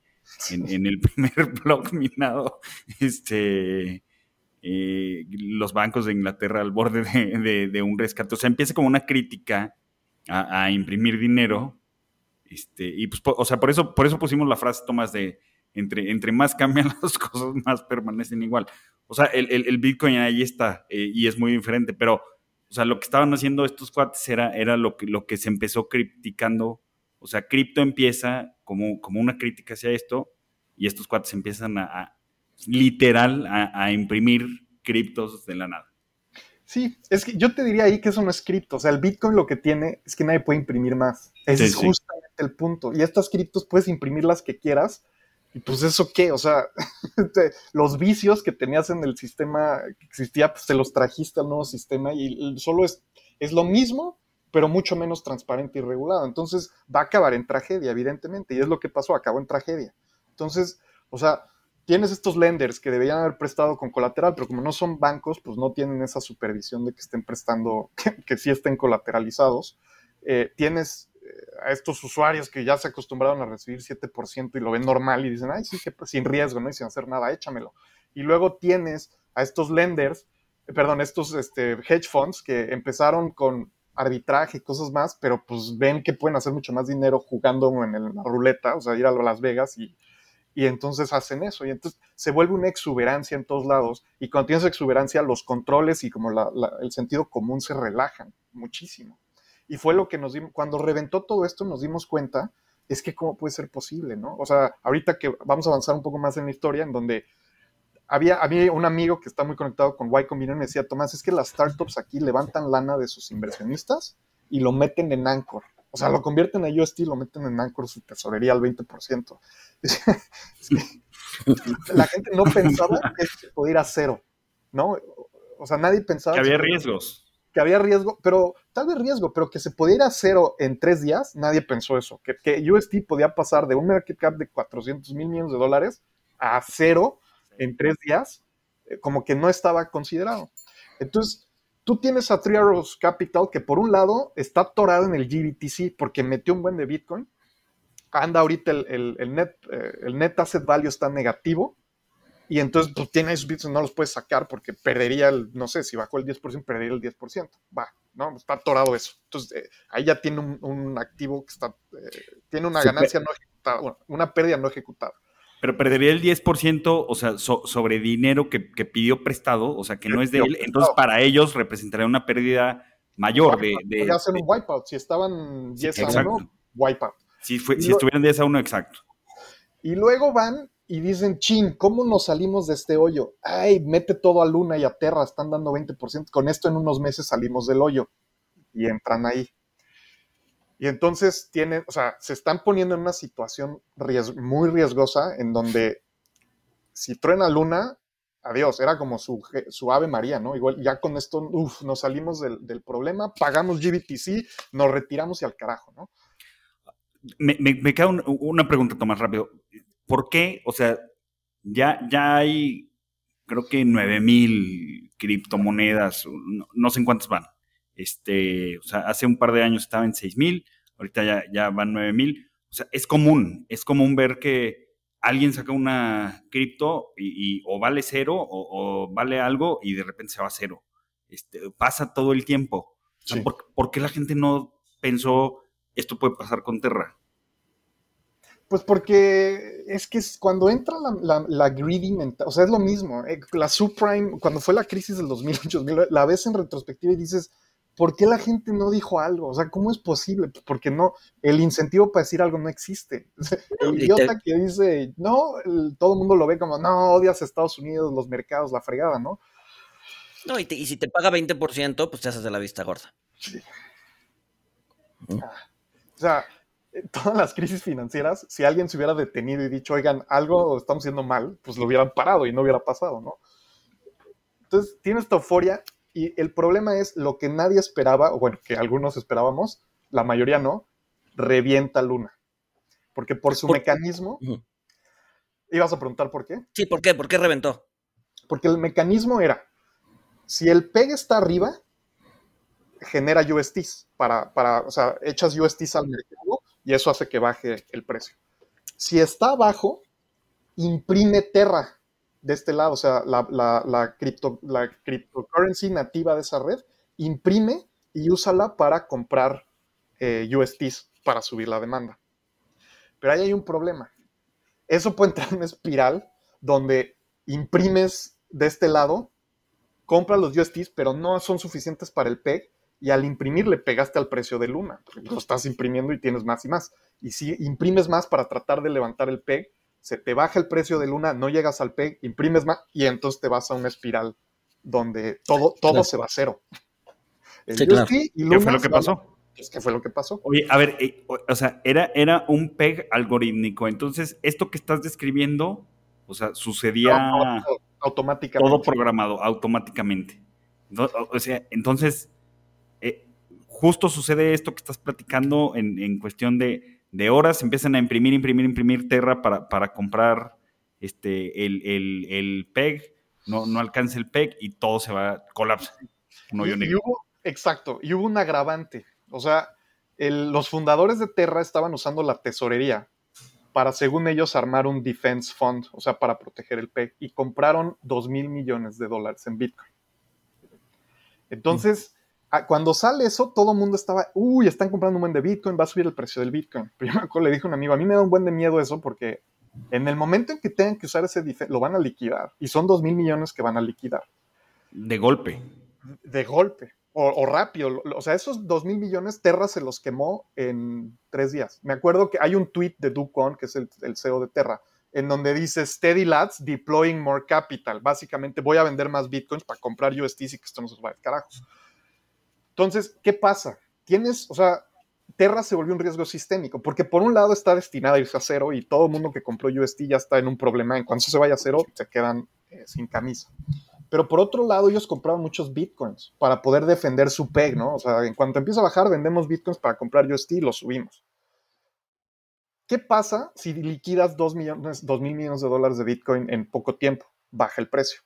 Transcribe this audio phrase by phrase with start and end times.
[0.52, 2.60] en, el primer blog minado?
[2.99, 4.04] Este,
[4.62, 8.36] eh, los bancos de Inglaterra al borde de, un rescate.
[8.36, 9.76] O sea, empieza como una crítica
[10.28, 11.78] a, imprimir dinero.
[12.45, 15.39] Este, y pues, o sea, por eso, por eso pusimos la frase, Tomás, de
[15.74, 18.65] entre, entre más cambian las cosas, más permanecen igual.
[19.08, 22.22] O sea, el, Bitcoin ahí está eh, y es muy diferente, pero
[22.69, 25.50] o sea, lo que estaban haciendo estos cuates era, era lo, que, lo que se
[25.50, 26.84] empezó criticando.
[27.17, 30.32] O sea, cripto empieza como, como una crítica hacia esto
[30.76, 32.18] y estos cuates empiezan a,
[32.67, 34.45] literal a, imprimir
[34.84, 35.86] criptos de la nada.
[36.65, 38.76] Sí, es que yo te diría ahí que eso no es cripto.
[38.76, 41.32] O sea, el Bitcoin lo que tiene es que nadie puede imprimir más.
[41.45, 42.91] Ese es justamente el punto.
[42.93, 45.04] Y estas criptos puedes imprimir las que quieras
[45.54, 46.67] y pues eso qué, o sea,
[47.74, 51.65] los vicios que tenías en el sistema que existía, pues te los trajiste al nuevo
[51.65, 53.02] sistema y solo es,
[53.39, 54.19] es lo mismo,
[54.52, 56.26] pero mucho menos transparente y regulado.
[56.26, 59.93] Entonces va a acabar en tragedia, evidentemente, y es lo que pasó, acabó en tragedia.
[60.30, 61.43] Entonces, o sea,
[61.89, 65.58] tienes estos lenders que deberían haber prestado con colateral, pero como no son bancos, pues
[65.58, 67.89] no tienen esa supervisión de que estén prestando,
[68.28, 69.80] que, sí estén colateralizados.
[70.21, 71.10] Eh, tienes
[71.65, 75.32] a estos usuarios que ya se acostumbraron a recibir 7% y lo ven normal y
[75.32, 76.69] dicen, ay, sí, que pues, sin riesgo, ¿no?
[76.69, 77.73] Y sin hacer nada, échamelo.
[78.13, 80.28] Y luego tienes a estos lenders,
[80.67, 85.75] eh, perdón, estos este, hedge funds que empezaron con arbitraje y cosas más, pero pues
[85.75, 89.12] ven que pueden hacer mucho más dinero jugando en la ruleta, o sea, ir a
[89.12, 89.97] Las Vegas y,
[90.56, 91.66] y entonces hacen eso.
[91.66, 94.04] Y entonces se vuelve una exuberancia en todos lados.
[94.20, 96.32] Y cuando tienes exuberancia, los controles y como
[96.82, 99.20] el sentido común se relajan muchísimo.
[99.68, 102.52] Y fue lo que nos dimos, cuando reventó todo esto nos dimos cuenta,
[102.88, 104.36] es que cómo puede ser posible, ¿no?
[104.38, 107.26] O sea, ahorita que vamos a avanzar un poco más en la historia, en donde
[108.08, 111.22] había, había un amigo que está muy conectado con Y Combinator me decía, Tomás, es
[111.22, 114.18] que las startups aquí levantan lana de sus inversionistas
[114.50, 115.64] y lo meten en Anchor.
[115.91, 119.39] O sea, lo convierten a UST y lo meten en Anchor su tesorería al 20%.
[121.93, 124.21] la gente no pensaba que podía ir a cero,
[124.71, 124.97] ¿no?
[125.58, 126.36] O sea, nadie pensaba...
[126.36, 130.12] Que había riesgos que había riesgo, pero tal vez riesgo, pero que se pudiera a
[130.12, 132.21] cero en tres días, nadie pensó eso.
[132.23, 136.04] Que, que UST podía pasar de un market cap de 400 mil millones de dólares
[136.38, 137.19] a cero
[137.58, 138.43] en tres días,
[138.86, 140.49] eh, como que no estaba considerado.
[140.99, 141.49] Entonces,
[141.89, 145.97] tú tienes a Three Arrows Capital que por un lado está atorado en el GBTC
[145.97, 147.28] porque metió un buen de Bitcoin.
[148.12, 151.80] Anda ahorita el, el, net, eh, el net asset value está negativo
[152.47, 155.84] y entonces pues tiene esos bits no los puedes sacar porque perdería el, no sé,
[155.84, 157.49] si bajó el 10%, perdería el 10%.
[157.75, 158.38] Va, ¿no?
[158.38, 159.13] Está atorado eso.
[159.23, 163.82] Entonces eh, ahí ya tiene un, activo que está, eh, tiene una ganancia no ejecutada,
[163.82, 165.13] bueno, una pérdida no ejecutada.
[165.62, 170.22] Pero perdería el 10%, o sea, sobre dinero que, pidió prestado, o sea, que no
[170.22, 170.58] es de él.
[170.62, 172.86] Entonces, para ellos representaría una pérdida
[173.17, 174.86] mayor de, de, Podría hacer un wipeout.
[174.88, 177.13] Si estaban 10 a 1, wipeout.
[177.41, 179.00] Si, fue, si estuvieran 10 a 1, exacto.
[179.82, 183.36] Y luego van y dicen, chin, ¿cómo nos salimos de este hoyo?
[183.43, 186.32] Ay, mete todo a Luna y a Terra, están dando 20%.
[186.32, 188.10] Con esto en unos meses salimos del hoyo
[188.74, 189.48] y entran ahí.
[190.80, 193.82] Y entonces tienen, o sea, se están poniendo en una situación
[194.38, 196.02] muy riesgosa en donde
[196.94, 197.98] si truena Luna,
[198.44, 200.56] adiós, era como su, su ave María, ¿no?
[200.56, 205.46] Igual ya con esto, uff, nos salimos del, del, problema, pagamos GBTC, nos retiramos y
[205.46, 206.10] al carajo, ¿no?
[207.38, 209.50] Me, me, queda una pregunta, Tomás, rápido.
[210.06, 210.62] ¿Por qué?
[210.65, 210.98] O sea,
[211.63, 212.89] ya, ya hay,
[213.46, 216.26] creo que 9000 criptomonedas,
[216.74, 217.44] no, sé en cuántas van.
[218.00, 220.64] Este, o sea, hace un par de años estaba en 6000,
[220.98, 222.50] ahorita ya, ya van 9000.
[222.72, 224.88] O sea, es común, es común ver que
[225.20, 230.42] alguien saca una cripto y, o vale cero o, vale algo y de repente se
[230.42, 230.82] va a cero.
[231.28, 232.96] Este, pasa todo el tiempo.
[233.76, 235.58] ¿por, qué la gente no pensó
[235.94, 237.18] esto puede pasar con Terra?
[238.70, 243.26] Pues porque es que cuando entra la, la, greedy mental, o sea, es lo mismo.
[243.26, 247.52] Eh, la subprime, cuando fue la crisis del 2008, la ves en retrospectiva y dices,
[248.00, 249.50] ¿por qué la gente no dijo algo?
[249.50, 250.50] O sea, ¿cómo es posible?
[250.66, 253.28] Porque no, el incentivo para decir algo no existe.
[253.82, 255.56] El idiota que dice, no,
[255.98, 259.20] todo el mundo lo ve como, no, odias a Estados Unidos, los mercados, la fregada,
[259.20, 259.42] ¿no?
[260.46, 263.14] No, y, si te paga 20%, pues te haces de la vista gorda.
[263.36, 263.60] Sí.
[265.28, 266.46] O sea,
[267.12, 271.24] todas las crisis financieras, si alguien se hubiera detenido y dicho, oigan, algo estamos haciendo
[271.24, 273.40] mal, pues lo hubieran parado y no hubiera pasado, ¿no?
[274.62, 278.76] Entonces, tiene esta euforia Y el problema es lo que nadie esperaba, o bueno, que
[278.76, 280.88] algunos esperábamos, la mayoría no,
[281.36, 282.34] revienta Luna.
[283.13, 284.39] Porque por su Por- mecanismo,
[285.72, 286.60] ibas a preguntar por qué.
[286.74, 287.13] Sí, ¿por qué?
[287.13, 287.86] ¿Por qué reventó?
[288.48, 289.63] Porque el mecanismo era,
[290.45, 291.80] si el PEG está arriba,
[293.02, 297.86] genera USTs, para, para, o sea, echas USTs al mercado y eso hace que baje
[297.91, 298.36] el precio.
[298.98, 300.02] Si está abajo,
[300.76, 301.99] imprime Terra
[302.41, 306.80] de este lado, o sea, la, cripto, la cryptocurrency nativa de esa red,
[307.17, 309.65] imprime y úsala para comprar
[310.19, 312.19] eh, USTs para subir la demanda.
[313.19, 314.12] Pero ahí hay un problema.
[314.88, 319.32] Eso puede entrar en una espiral donde imprimes de este lado,
[320.06, 322.71] compras los USTs, pero no son suficientes para el PEG,
[323.02, 325.02] y al imprimir le pegaste al precio de Luna.
[325.23, 326.91] Lo estás imprimiendo y tienes más y más.
[327.21, 329.71] Y si imprimes más para tratar de levantar el PEG,
[330.02, 333.42] se te baja el precio de Luna, no llegas al PEG, imprimes más, y entonces
[333.42, 334.36] te vas a una espiral
[334.84, 336.04] donde todo, todo Claro.
[336.04, 336.62] se va a cero.
[337.66, 338.04] El Sí, claro.
[338.04, 339.38] UST y ¿Qué fue lo que pasó?
[339.56, 340.40] Pues, ¿Qué fue lo que pasó?
[340.44, 343.88] Oye, a ver, eh, o, o sea, era, era un PEG algorítmico.
[343.88, 345.86] Entonces, esto que estás describiendo,
[346.28, 348.70] o sea, sucedía Auto- automáticamente.
[348.72, 350.42] todo programado automáticamente.
[351.30, 352.30] O sea, entonces,
[353.02, 353.28] eh,
[353.68, 358.34] justo sucede esto que estás platicando en, en cuestión de, de horas, empiezan a imprimir,
[358.34, 360.56] imprimir, imprimir Terra para, para comprar
[361.00, 363.13] este, el, el, el PEG,
[363.48, 365.93] no, no alcanza el PEG y todo se va, colapsa.
[366.52, 367.00] Y negro.
[367.04, 369.06] hubo- exacto, y hubo un agravante.
[369.32, 369.69] O sea,
[370.17, 373.08] el- los fundadores de Terra estaban usando la tesorería
[373.74, 377.98] para, según ellos, armar un defense fund, o sea, para proteger el PEG, y compraron
[378.02, 379.91] 2 mil millones de dólares en Bitcoin.
[381.50, 382.15] Entonces,
[382.68, 385.84] cuando sale eso, todo el mundo estaba, uy, están comprando un buen de Bitcoin, va
[385.84, 386.92] a subir el precio del Bitcoin.
[386.98, 388.46] Pero yo me acuerdo, le dije a un amigo, a mí me da un buen
[388.46, 389.42] de miedo eso porque
[389.92, 392.88] en el momento en que tengan que usar ese lo van a liquidar, y son
[392.88, 394.24] 2 mil millones que van a liquidar
[394.92, 395.62] De golpe.
[396.24, 398.02] de golpe o, o rápido.
[398.16, 401.80] O sea, esos 2 mil millones, Terra se los quemó en tres días.
[401.84, 404.82] Me acuerdo que hay un tweet de Ducon, que es el, el CEO de Terra,
[405.12, 408.00] en donde dice Steady Lads deploying more capital.
[408.00, 411.16] Básicamente, voy a vender más bitcoins para comprar USDs y que esto no se vaya
[411.16, 411.50] al carajo.
[412.80, 413.78] Entonces, ¿qué pasa?
[414.06, 414.86] Tienes, o sea,
[415.36, 418.39] Terra se volvió un riesgo sistémico, porque por un lado está destinada a irse a
[418.39, 420.98] cero y todo el mundo que compró USD ya está en un problema.
[420.98, 423.50] En cuanto se vaya a cero, se quedan eh, sin camisa.
[424.10, 427.96] Pero por otro lado, ellos compraron muchos bitcoins para poder defender su PEG, ¿no?
[427.96, 431.26] O sea, en cuanto empieza a bajar, vendemos bitcoins para comprar USD y los subimos.
[432.88, 436.96] ¿Qué pasa si liquidas 2 millones, 2 mil millones de dólares de bitcoin en poco
[436.96, 437.26] tiempo?
[437.52, 438.22] Baja el precio.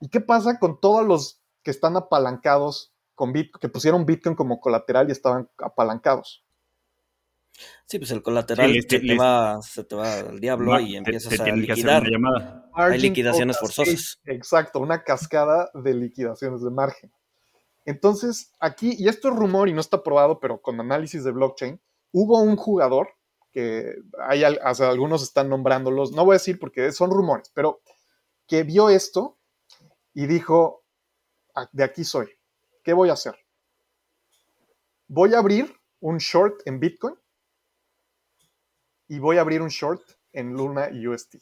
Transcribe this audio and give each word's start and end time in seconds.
¿Y 0.00 0.08
qué 0.08 0.22
pasa 0.22 0.58
con 0.58 0.80
todos 0.80 1.06
los 1.06 1.42
que 1.62 1.70
están 1.70 1.98
apalancados 1.98 2.93
con 3.14 3.32
Bitcoin, 3.32 3.60
que 3.60 3.68
pusieron 3.68 4.04
Bitcoin 4.06 4.34
como 4.36 4.60
colateral 4.60 5.08
y 5.08 5.12
estaban 5.12 5.48
apalancados? 5.58 6.44
Sí, 7.86 7.98
pues 7.98 8.10
el 8.10 8.22
colateral 8.22 8.72
Sí, 8.72 8.78
este- 8.78 8.98
se, 9.00 9.06
te 9.06 9.16
va, 9.16 9.62
se 9.62 9.84
te 9.84 9.94
va 9.94 10.14
al 10.18 10.40
diablo 10.40 10.72
Va, 10.72 10.80
y 10.80 10.96
empiezas 10.96 11.30
te 11.36 11.40
a 11.40 11.44
tienen 11.44 11.64
que 11.64 11.72
hacer 11.72 11.84
liquidar. 11.84 12.02
una 12.02 12.10
llamada. 12.10 12.70
Hay 12.74 12.98
liquidaciones 12.98 13.58
forzosas. 13.58 14.20
Exacto, 14.24 14.80
una 14.80 15.04
cascada 15.04 15.70
de 15.74 15.94
liquidaciones 15.94 16.62
de 16.62 16.70
margen. 16.70 17.12
Entonces, 17.84 18.52
aquí, 18.58 18.94
y 18.98 19.08
esto 19.08 19.28
es 19.28 19.36
rumor 19.36 19.68
y 19.68 19.72
no 19.74 19.80
está 19.80 20.02
probado, 20.02 20.40
pero 20.40 20.60
con 20.60 20.80
análisis 20.80 21.22
de 21.22 21.30
blockchain, 21.32 21.80
hubo 22.12 22.40
un 22.40 22.56
jugador 22.56 23.10
que 23.52 23.94
hay, 24.26 24.42
al- 24.42 24.58
o 24.64 24.74
sea, 24.74 24.88
algunos 24.88 25.22
están 25.22 25.48
nombrándolos, 25.48 26.10
no 26.12 26.24
voy 26.24 26.32
a 26.34 26.38
decir 26.38 26.58
porque 26.58 26.90
son 26.90 27.10
rumores, 27.10 27.52
pero 27.54 27.80
que 28.48 28.64
vio 28.64 28.88
esto 28.88 29.38
y 30.12 30.26
dijo, 30.26 30.82
"Ah, 31.54 31.68
de 31.72 31.84
aquí 31.84 32.02
soy, 32.04 32.28
¿qué 32.84 32.92
voy 32.92 33.08
a 33.08 33.14
hacer? 33.14 33.34
Voy 35.08 35.34
a 35.34 35.38
abrir 35.38 35.74
un 36.00 36.18
short 36.18 36.60
en 36.66 36.78
Bitcoin 36.78 37.14
y 39.08 39.18
voy 39.18 39.38
a 39.38 39.40
abrir 39.40 39.60
un 39.62 39.68
short 39.68 40.02
en 40.32 40.52
Luna 40.52 40.90
y 40.92 41.06
UST 41.06 41.36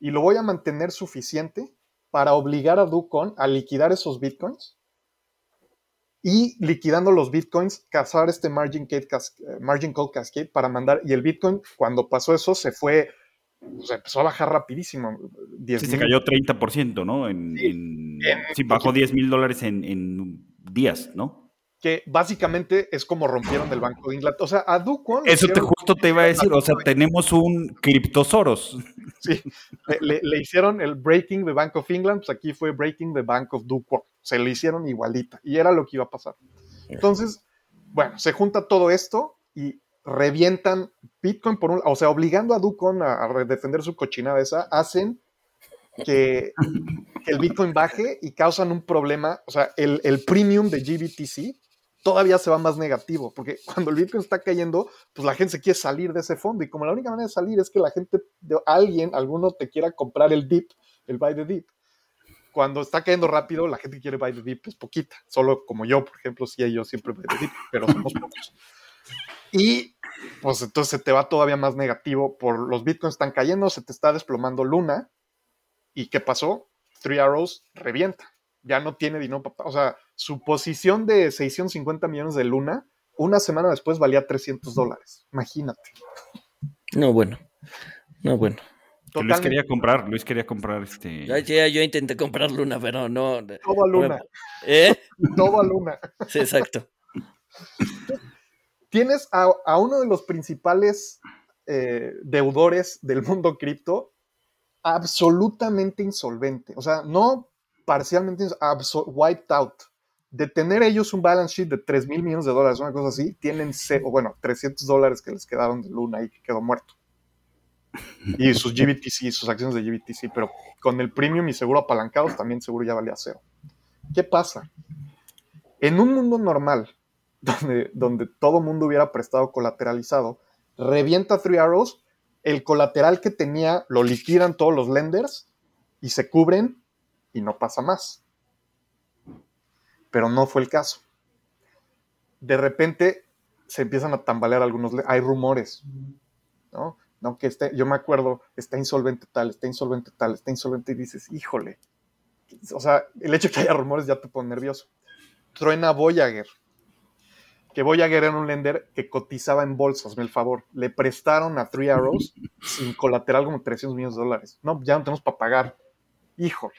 y 0.00 0.10
lo 0.10 0.20
voy 0.20 0.36
a 0.36 0.42
mantener 0.42 0.90
suficiente 0.90 1.74
para 2.10 2.34
obligar 2.34 2.78
a 2.78 2.84
Ducon 2.84 3.34
a 3.38 3.46
liquidar 3.46 3.90
esos 3.92 4.20
bitcoins 4.20 4.76
y 6.22 6.56
liquidando 6.64 7.10
los 7.10 7.30
bitcoins, 7.30 7.86
cazar 7.90 8.28
este 8.28 8.48
margin, 8.48 8.86
call 8.86 9.06
cas- 9.06 9.34
eh, 9.40 9.58
margin 9.60 9.92
call 9.92 10.10
cascade 10.12 10.46
para 10.46 10.68
mandar. 10.68 11.00
Y 11.04 11.12
el 11.12 11.22
bitcoin, 11.22 11.60
cuando 11.76 12.08
pasó 12.08 12.34
eso, 12.34 12.54
se 12.54 12.72
fue, 12.72 13.10
o 13.60 13.82
sea, 13.82 13.96
empezó 13.96 14.20
a 14.20 14.24
bajar 14.24 14.50
rapidísimo. 14.50 15.18
10 15.58 15.80
Sí, 15.82 15.86
se 15.86 15.98
cayó 15.98 16.22
30%, 16.22 17.04
¿no? 17.04 17.28
En, 17.28 17.56
Sí, 17.56 17.66
en- 17.66 18.03
en- 18.32 18.42
sí, 18.54 18.62
bajó 18.64 18.92
10 18.92 19.12
mil 19.12 19.30
dólares 19.30 19.62
en, 19.62 19.84
en 19.84 20.46
días, 20.58 21.10
¿no? 21.14 21.42
Que 21.80 22.02
básicamente 22.06 22.88
es 22.96 23.04
como 23.04 23.26
rompieron 23.28 23.70
el 23.70 23.78
Banco 23.80 24.08
de 24.08 24.16
Inglaterra. 24.16 24.44
O 24.44 24.48
sea, 24.48 24.64
a 24.66 24.78
Ducon. 24.78 25.22
Eso 25.26 25.46
te 25.48 25.60
justo 25.60 25.94
te 25.94 26.08
iba 26.08 26.22
a 26.22 26.26
decir, 26.26 26.50
o 26.50 26.60
sea, 26.62 26.74
tenemos 26.84 27.30
un 27.32 27.68
criptosoros. 27.80 28.78
Sí, 29.20 29.42
le, 29.88 29.98
le- 30.00 30.20
le 30.22 30.40
hicieron 30.40 30.80
el 30.80 30.94
breaking 30.94 31.44
de 31.44 31.52
Bank 31.52 31.76
of 31.76 31.90
England, 31.90 32.20
pues 32.24 32.30
aquí 32.30 32.54
fue 32.54 32.70
breaking 32.72 33.12
the 33.12 33.20
Bank 33.22 33.52
of 33.52 33.64
Duquon. 33.66 34.00
Se 34.22 34.38
le 34.38 34.50
hicieron 34.50 34.88
igualita 34.88 35.40
y 35.42 35.58
era 35.58 35.72
lo 35.72 35.84
que 35.84 35.96
iba 35.98 36.04
a 36.04 36.10
pasar. 36.10 36.34
Entonces, 36.88 37.44
bueno, 37.92 38.18
se 38.18 38.32
junta 38.32 38.66
todo 38.66 38.90
esto 38.90 39.36
y 39.54 39.80
revientan 40.06 40.90
Bitcoin 41.22 41.58
por 41.58 41.70
un, 41.70 41.80
o 41.84 41.96
sea, 41.96 42.08
obligando 42.08 42.54
a 42.54 42.58
Ducon 42.58 43.02
a, 43.02 43.24
a 43.24 43.44
defender 43.44 43.82
su 43.82 43.94
cochinada 43.94 44.40
esa, 44.40 44.62
hacen 44.70 45.20
que, 46.04 46.52
que 47.24 47.32
el 47.32 47.38
Bitcoin 47.38 47.72
baje 47.72 48.18
y 48.22 48.32
causan 48.32 48.70
un 48.70 48.82
problema, 48.82 49.40
o 49.46 49.50
sea, 49.50 49.70
el, 49.76 50.00
el 50.04 50.24
premium 50.24 50.68
de 50.68 50.80
GBTC 50.80 51.56
todavía 52.04 52.38
se 52.38 52.50
va 52.50 52.58
más 52.58 52.76
negativo, 52.76 53.32
porque 53.34 53.56
cuando 53.64 53.90
el 53.90 53.96
Bitcoin 53.96 54.22
está 54.22 54.40
cayendo, 54.40 54.88
pues 55.12 55.24
la 55.24 55.34
gente 55.34 55.52
se 55.52 55.60
quiere 55.60 55.78
salir 55.78 56.12
de 56.12 56.20
ese 56.20 56.36
fondo 56.36 56.62
y 56.62 56.70
como 56.70 56.84
la 56.84 56.92
única 56.92 57.10
manera 57.10 57.26
de 57.26 57.32
salir 57.32 57.58
es 57.58 57.70
que 57.70 57.80
la 57.80 57.90
gente, 57.90 58.20
alguien, 58.66 59.14
alguno 59.14 59.50
te 59.52 59.68
quiera 59.68 59.90
comprar 59.90 60.32
el 60.32 60.46
dip, 60.46 60.70
el 61.06 61.18
buy 61.18 61.34
the 61.34 61.44
dip. 61.44 61.68
Cuando 62.52 62.82
está 62.82 63.02
cayendo 63.02 63.26
rápido, 63.26 63.66
la 63.66 63.78
gente 63.78 64.00
quiere 64.00 64.16
buy 64.16 64.32
the 64.32 64.42
dip 64.42 64.68
es 64.68 64.76
poquita, 64.76 65.16
solo 65.26 65.64
como 65.66 65.84
yo, 65.84 66.04
por 66.04 66.16
ejemplo, 66.18 66.46
sí, 66.46 66.70
yo 66.72 66.84
siempre 66.84 67.12
buy 67.12 67.24
the 67.26 67.38
dip, 67.40 67.50
pero 67.72 67.88
somos 67.88 68.12
pocos. 68.12 68.54
Y 69.50 69.96
pues 70.42 70.62
entonces 70.62 70.90
se 70.90 70.98
te 70.98 71.12
va 71.12 71.28
todavía 71.28 71.56
más 71.56 71.74
negativo 71.76 72.36
por 72.38 72.58
los 72.58 72.84
bitcoins 72.84 73.14
están 73.14 73.30
cayendo, 73.30 73.70
se 73.70 73.82
te 73.82 73.92
está 73.92 74.12
desplomando 74.12 74.64
Luna. 74.64 75.10
¿Y 75.94 76.08
qué 76.08 76.20
pasó? 76.20 76.70
Three 77.04 77.18
Arrows 77.18 77.66
revienta. 77.74 78.34
Ya 78.62 78.80
no 78.80 78.96
tiene 78.96 79.18
dinero. 79.18 79.42
O 79.58 79.70
sea, 79.70 79.94
su 80.14 80.40
posición 80.40 81.04
de 81.04 81.30
650 81.30 82.08
millones 82.08 82.34
de 82.34 82.44
Luna, 82.44 82.86
una 83.18 83.40
semana 83.40 83.68
después 83.68 83.98
valía 83.98 84.26
300 84.26 84.74
dólares. 84.74 85.26
Imagínate. 85.30 85.82
No, 86.96 87.12
bueno. 87.12 87.38
No, 88.22 88.38
bueno. 88.38 88.56
Luis 89.22 89.38
quería 89.38 89.64
comprar, 89.64 90.08
Luis 90.08 90.24
quería 90.24 90.46
comprar 90.46 90.82
este. 90.82 91.26
Yo, 91.26 91.36
yo, 91.36 91.82
intenté 91.82 92.16
comprar 92.16 92.50
Luna, 92.50 92.80
pero 92.80 93.08
no. 93.08 93.46
Todo 93.46 93.84
a 93.84 93.88
Luna. 93.88 94.18
¿Eh? 94.66 94.96
Todo 95.36 95.60
a 95.60 95.64
Luna. 95.64 96.00
Sí, 96.26 96.40
exacto. 96.40 96.88
Tienes 98.88 99.28
a, 99.30 99.78
uno 99.78 100.00
de 100.00 100.06
los 100.06 100.22
principales 100.22 101.20
eh, 101.66 102.12
deudores 102.22 102.98
del 103.02 103.22
mundo 103.22 103.56
cripto 103.58 104.13
absolutamente 104.84 106.02
insolvente. 106.02 106.74
O 106.76 106.82
sea, 106.82 107.02
no 107.02 107.48
parcialmente 107.84 108.46
wiped 109.06 109.50
out. 109.50 109.74
De 110.30 110.48
tener 110.48 110.82
ellos 110.82 111.12
un 111.12 111.22
balance 111.22 111.54
sheet 111.54 111.68
de 111.68 111.78
3 111.78 112.08
mil 112.08 112.22
millones 112.22 112.44
de 112.44 112.52
dólares, 112.52 112.80
una 112.80 112.92
cosa 112.92 113.08
así, 113.08 113.34
tienen, 113.34 113.72
o 114.04 114.10
bueno, 114.10 114.36
300 114.40 114.86
dólares 114.86 115.22
que 115.22 115.30
les 115.30 115.46
quedaron 115.46 115.80
de 115.80 115.90
Luna 115.90 116.22
y 116.22 116.28
que 116.28 116.42
quedó 116.42 116.60
muerto. 116.60 116.94
Y 118.38 118.52
sus 118.54 118.74
GBTC, 118.78 119.30
sus 119.30 119.48
acciones 119.48 119.74
de 119.74 119.82
GBTC, 119.82 120.32
pero 120.34 120.50
con 120.80 121.00
el 121.00 121.12
premium 121.12 121.48
y 121.48 121.54
seguro 121.54 121.80
apalancados 121.80 122.36
también 122.36 122.60
seguro 122.60 122.84
ya 122.84 122.94
valía 122.94 123.14
cero. 123.16 123.40
¿Qué 124.12 124.24
pasa? 124.24 124.70
En 125.80 126.00
un 126.00 126.12
mundo 126.12 126.36
normal, 126.38 126.90
donde, 127.40 127.90
donde 127.94 128.26
todo 128.26 128.60
mundo 128.60 128.86
hubiera 128.86 129.12
prestado 129.12 129.52
colateralizado, 129.52 130.40
revienta 130.76 131.38
Three 131.38 131.58
Arrows, 131.58 132.03
el 132.44 132.62
colateral 132.62 133.20
que 133.20 133.30
tenía 133.30 133.84
lo 133.88 134.02
liquidan 134.02 134.56
todos 134.56 134.74
los 134.74 134.88
lenders 134.88 135.48
y 136.00 136.10
se 136.10 136.30
cubren 136.30 136.82
y 137.32 137.40
no 137.40 137.58
pasa 137.58 137.82
más. 137.82 138.22
Pero 140.10 140.28
no 140.28 140.46
fue 140.46 140.62
el 140.62 140.68
caso. 140.68 141.00
De 142.40 142.56
repente 142.56 143.24
se 143.66 143.82
empiezan 143.82 144.12
a 144.12 144.22
tambalear 144.22 144.62
algunos, 144.62 144.92
hay 145.06 145.20
rumores, 145.20 145.82
¿no? 146.70 146.98
¿no? 147.20 147.38
Que 147.38 147.46
esté, 147.46 147.74
yo 147.74 147.86
me 147.86 147.96
acuerdo, 147.96 148.42
está 148.54 148.76
insolvente 148.76 149.26
tal, 149.32 149.50
está 149.50 149.66
insolvente 149.66 150.10
tal, 150.14 150.34
está 150.34 150.50
insolvente 150.50 150.92
y 150.92 150.96
dices, 150.96 151.32
híjole. 151.32 151.78
O 152.72 152.80
sea, 152.80 153.04
el 153.18 153.32
hecho 153.32 153.48
de 153.48 153.54
que 153.54 153.60
haya 153.60 153.72
rumores 153.72 154.06
ya 154.06 154.20
te 154.20 154.28
pone 154.28 154.50
nervioso. 154.50 154.86
Truena 155.54 155.92
Voyager, 155.92 156.46
que 157.74 157.82
Voyager 157.82 158.24
era 158.24 158.36
un 158.36 158.46
lender 158.46 158.90
que 158.94 159.10
cotizaba 159.10 159.62
en 159.62 159.76
bolsas, 159.76 160.16
me 160.16 160.22
el 160.22 160.30
favor. 160.30 160.64
Le 160.72 160.90
prestaron 160.90 161.58
a 161.58 161.68
Three 161.68 161.90
Arrows 161.90 162.34
sin 162.62 162.94
colateral 162.94 163.44
como 163.44 163.60
300 163.60 163.94
millones 163.94 164.16
de 164.16 164.22
dólares. 164.22 164.58
No, 164.62 164.80
ya 164.82 164.96
no 164.96 165.04
tenemos 165.04 165.20
para 165.20 165.36
pagar. 165.36 165.76
Híjole 166.36 166.74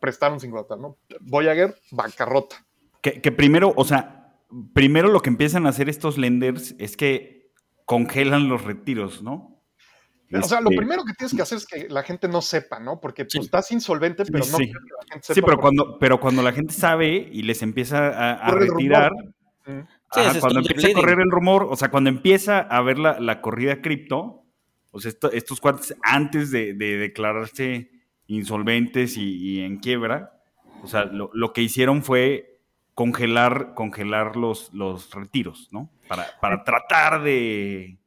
prestaron 0.00 0.40
sin 0.40 0.50
colateral, 0.50 0.82
¿no? 0.82 0.98
Voyager, 1.20 1.74
bancarrota. 1.90 2.64
Que, 3.00 3.20
que, 3.20 3.32
primero, 3.32 3.72
o 3.76 3.84
sea, 3.84 4.34
primero 4.72 5.08
lo 5.08 5.20
que 5.20 5.30
empiezan 5.30 5.66
a 5.66 5.70
hacer 5.70 5.88
estos 5.88 6.18
lenders 6.18 6.74
es 6.78 6.96
que 6.96 7.52
congelan 7.84 8.48
los 8.48 8.64
retiros, 8.64 9.22
¿no? 9.22 9.54
O 10.30 10.42
sea, 10.42 10.60
lo 10.60 10.68
este 10.68 10.76
primero 10.76 11.04
que 11.04 11.14
tienes 11.14 11.34
que 11.34 11.40
hacer 11.40 11.56
es 11.56 11.66
que 11.66 11.88
la 11.88 12.02
gente 12.02 12.28
no 12.28 12.42
sepa, 12.42 12.78
¿no? 12.78 13.00
Porque 13.00 13.24
pues, 13.24 13.42
estás 13.42 13.72
insolvente, 13.72 14.24
pero 14.26 14.40
no 14.40 14.58
sí. 14.58 14.66
que 14.66 14.72
la 14.72 15.06
gente 15.10 15.26
sepa. 15.26 15.34
Sí, 15.34 15.40
pero 15.42 15.58
cuando, 15.58 15.98
pero 15.98 16.20
cuando 16.20 16.42
la 16.42 16.52
gente 16.52 16.74
sabe 16.74 17.30
y 17.32 17.42
les 17.42 17.62
empieza 17.62 18.34
a, 18.34 18.50
retirar, 18.50 19.10
cuando 20.40 20.60
empieza 20.60 20.88
a 20.88 20.92
correr 20.92 21.20
el 21.20 21.30
rumor, 21.30 21.66
o 21.70 21.76
sea, 21.76 21.90
cuando 21.90 22.10
empieza 22.10 22.58
a 22.60 22.82
ver 22.82 22.98
la, 22.98 23.20
la 23.20 23.40
corrida 23.40 23.80
cripto, 23.80 24.44
o 24.90 25.00
sea, 25.00 25.12
estos 25.32 25.60
cuates 25.60 25.94
antes 26.02 26.50
de, 26.50 26.74
de 26.74 26.96
declararse 26.96 27.90
insolventes 28.26 29.16
y, 29.16 29.60
en 29.60 29.78
quiebra, 29.78 30.40
o 30.82 30.86
sea, 30.86 31.04
lo, 31.04 31.52
que 31.52 31.62
hicieron 31.62 32.02
fue 32.02 32.60
congelar, 32.94 33.74
congelar 33.74 34.36
los, 34.36 34.72
los 34.72 35.10
retiros, 35.12 35.68
¿no? 35.72 35.90
Para, 36.08 36.26
para 36.40 36.62
tratar 36.62 37.22
de, 37.22 37.98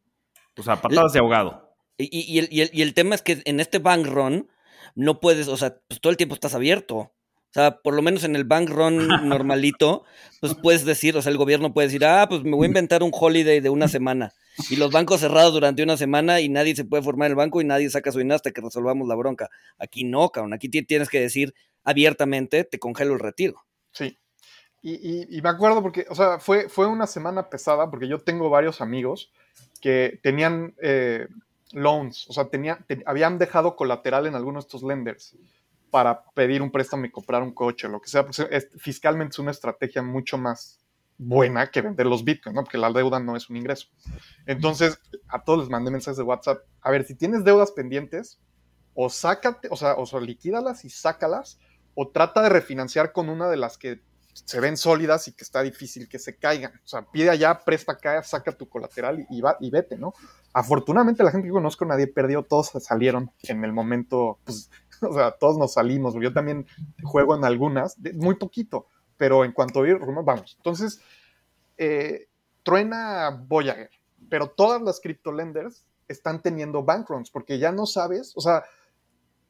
o 0.57 0.63
sea, 0.63 0.81
patadas 0.81 1.13
de 1.13 1.19
ahogado. 1.19 1.75
Y, 1.97 2.39
el, 2.39 2.47
y, 2.51 2.81
el, 2.81 2.93
tema 2.93 3.15
es 3.15 3.21
que 3.21 3.41
en 3.45 3.59
este 3.59 3.79
bank 3.79 4.07
run 4.07 4.49
no 4.95 5.19
puedes, 5.19 5.47
o 5.47 5.57
sea, 5.57 5.77
pues 5.87 6.01
todo 6.01 6.11
el 6.11 6.17
tiempo 6.17 6.33
estás 6.33 6.55
abierto. 6.55 7.11
O 7.51 7.53
sea, 7.53 7.81
por 7.81 7.93
lo 7.93 8.01
menos 8.01 8.23
en 8.23 8.37
el 8.37 8.45
bank 8.45 8.69
run 8.69 9.07
normalito, 9.27 10.05
pues 10.39 10.55
puedes 10.55 10.85
decir, 10.85 11.17
o 11.17 11.21
sea, 11.21 11.33
el 11.33 11.37
gobierno 11.37 11.73
puede 11.73 11.89
decir, 11.89 12.05
ah, 12.05 12.25
pues 12.29 12.43
me 12.43 12.55
voy 12.55 12.65
a 12.65 12.67
inventar 12.67 13.03
un 13.03 13.11
holiday 13.13 13.59
de 13.59 13.69
una 13.69 13.89
semana. 13.89 14.33
Y 14.69 14.77
los 14.77 14.91
bancos 14.91 15.19
cerrados 15.19 15.53
durante 15.53 15.83
una 15.83 15.97
semana 15.97 16.39
y 16.39 16.47
nadie 16.47 16.75
se 16.75 16.85
puede 16.85 17.03
formar 17.03 17.29
el 17.29 17.35
banco 17.35 17.59
y 17.59 17.65
nadie 17.65 17.89
saca 17.89 18.11
su 18.11 18.19
dinero 18.19 18.35
hasta 18.35 18.51
que 18.51 18.61
resolvamos 18.61 19.05
la 19.05 19.15
bronca. 19.15 19.49
Aquí 19.77 20.05
no, 20.05 20.29
cabrón. 20.29 20.53
Aquí 20.53 20.69
tienes 20.69 21.09
que 21.09 21.19
decir 21.19 21.53
abiertamente, 21.83 22.63
te 22.63 22.79
congelo 22.79 23.13
el 23.13 23.19
retiro. 23.19 23.65
Sí. 23.91 24.17
Y, 24.81 25.41
me 25.41 25.49
acuerdo 25.49 25.81
porque, 25.81 26.05
o 26.09 26.15
sea, 26.15 26.39
fue, 26.39 26.69
fue 26.69 26.87
una 26.87 27.05
semana 27.05 27.49
pesada 27.49 27.91
porque 27.91 28.07
yo 28.07 28.19
tengo 28.19 28.49
varios 28.49 28.79
amigos 28.81 29.31
que 29.79 30.19
tenían 30.23 30.73
eh, 30.81 31.27
loans, 31.73 32.27
o 32.29 32.33
sea, 32.33 32.45
tenían, 32.45 32.85
habían 33.05 33.37
dejado 33.37 33.75
colateral 33.75 34.25
en 34.25 34.35
algunos 34.35 34.63
de 34.63 34.67
estos 34.67 34.83
lenders 34.83 35.35
para 35.91 36.23
pedir 36.33 36.61
un 36.61 36.71
préstamo 36.71 37.05
y 37.05 37.11
comprar 37.11 37.43
un 37.43 37.53
coche, 37.53 37.87
lo 37.87 38.01
que 38.01 38.09
sea, 38.09 38.23
porque 38.23 38.67
fiscalmente 38.77 39.33
es 39.33 39.39
una 39.39 39.51
estrategia 39.51 40.01
mucho 40.01 40.37
más 40.37 40.79
buena 41.17 41.69
que 41.69 41.81
vender 41.81 42.07
los 42.07 42.23
bitcoins, 42.23 42.55
¿no? 42.55 42.63
Porque 42.63 42.79
la 42.79 42.91
deuda 42.91 43.19
no 43.19 43.35
es 43.35 43.49
un 43.49 43.57
ingreso. 43.57 43.87
Entonces, 44.47 44.99
a 45.27 45.43
todos 45.43 45.59
les 45.59 45.69
mandé 45.69 45.91
mensajes 45.91 46.17
de 46.17 46.23
WhatsApp. 46.23 46.63
A 46.81 46.89
ver, 46.89 47.05
si 47.05 47.13
tienes 47.13 47.43
deudas 47.43 47.71
pendientes, 47.71 48.39
o 48.95 49.09
sácate, 49.09 49.67
o 49.69 49.75
sea, 49.75 49.93
o 49.95 50.05
sea, 50.05 50.19
liquídalas 50.19 50.83
y 50.83 50.89
sácalas, 50.89 51.59
o 51.93 52.09
trata 52.09 52.41
de 52.41 52.49
refinanciar 52.49 53.11
con 53.11 53.29
una 53.29 53.49
de 53.49 53.57
las 53.57 53.77
que 53.77 54.01
se 54.33 54.59
ven 54.59 54.77
sólidas 54.77 55.27
y 55.27 55.33
que 55.33 55.43
está 55.43 55.61
difícil 55.61 56.07
que 56.07 56.17
se 56.17 56.37
caigan. 56.37 56.73
O 56.83 56.87
sea, 56.87 57.03
pide 57.03 57.29
allá, 57.29 57.59
presta 57.59 57.93
acá, 57.93 58.23
saca 58.23 58.51
tu 58.51 58.67
colateral 58.67 59.25
y, 59.29 59.41
va, 59.41 59.57
y 59.59 59.69
vete, 59.69 59.97
¿no? 59.97 60.13
Afortunadamente, 60.53 61.23
la 61.23 61.31
gente 61.31 61.47
que 61.47 61.53
conozco, 61.53 61.85
nadie 61.85 62.07
perdió, 62.07 62.43
todos 62.43 62.71
salieron 62.79 63.31
en 63.43 63.63
el 63.63 63.73
momento, 63.73 64.39
pues, 64.43 64.69
o 65.09 65.13
sea, 65.13 65.31
todos 65.31 65.57
nos 65.57 65.73
salimos. 65.73 66.15
Yo 66.21 66.33
también 66.33 66.65
juego 67.03 67.35
en 67.35 67.45
algunas, 67.45 67.97
muy 68.13 68.35
poquito, 68.35 68.87
pero 69.17 69.43
en 69.43 69.51
cuanto 69.51 69.81
a 69.81 69.87
ir, 69.87 69.99
vamos. 69.99 70.55
Entonces, 70.57 71.01
eh, 71.77 72.27
truena 72.63 73.43
Voyager, 73.47 73.89
pero 74.29 74.49
todas 74.49 74.81
las 74.81 74.99
criptolenders 74.99 75.83
están 76.07 76.41
teniendo 76.41 76.83
bankruns 76.83 77.31
porque 77.31 77.57
ya 77.57 77.71
no 77.71 77.85
sabes, 77.85 78.33
o 78.35 78.41
sea, 78.41 78.63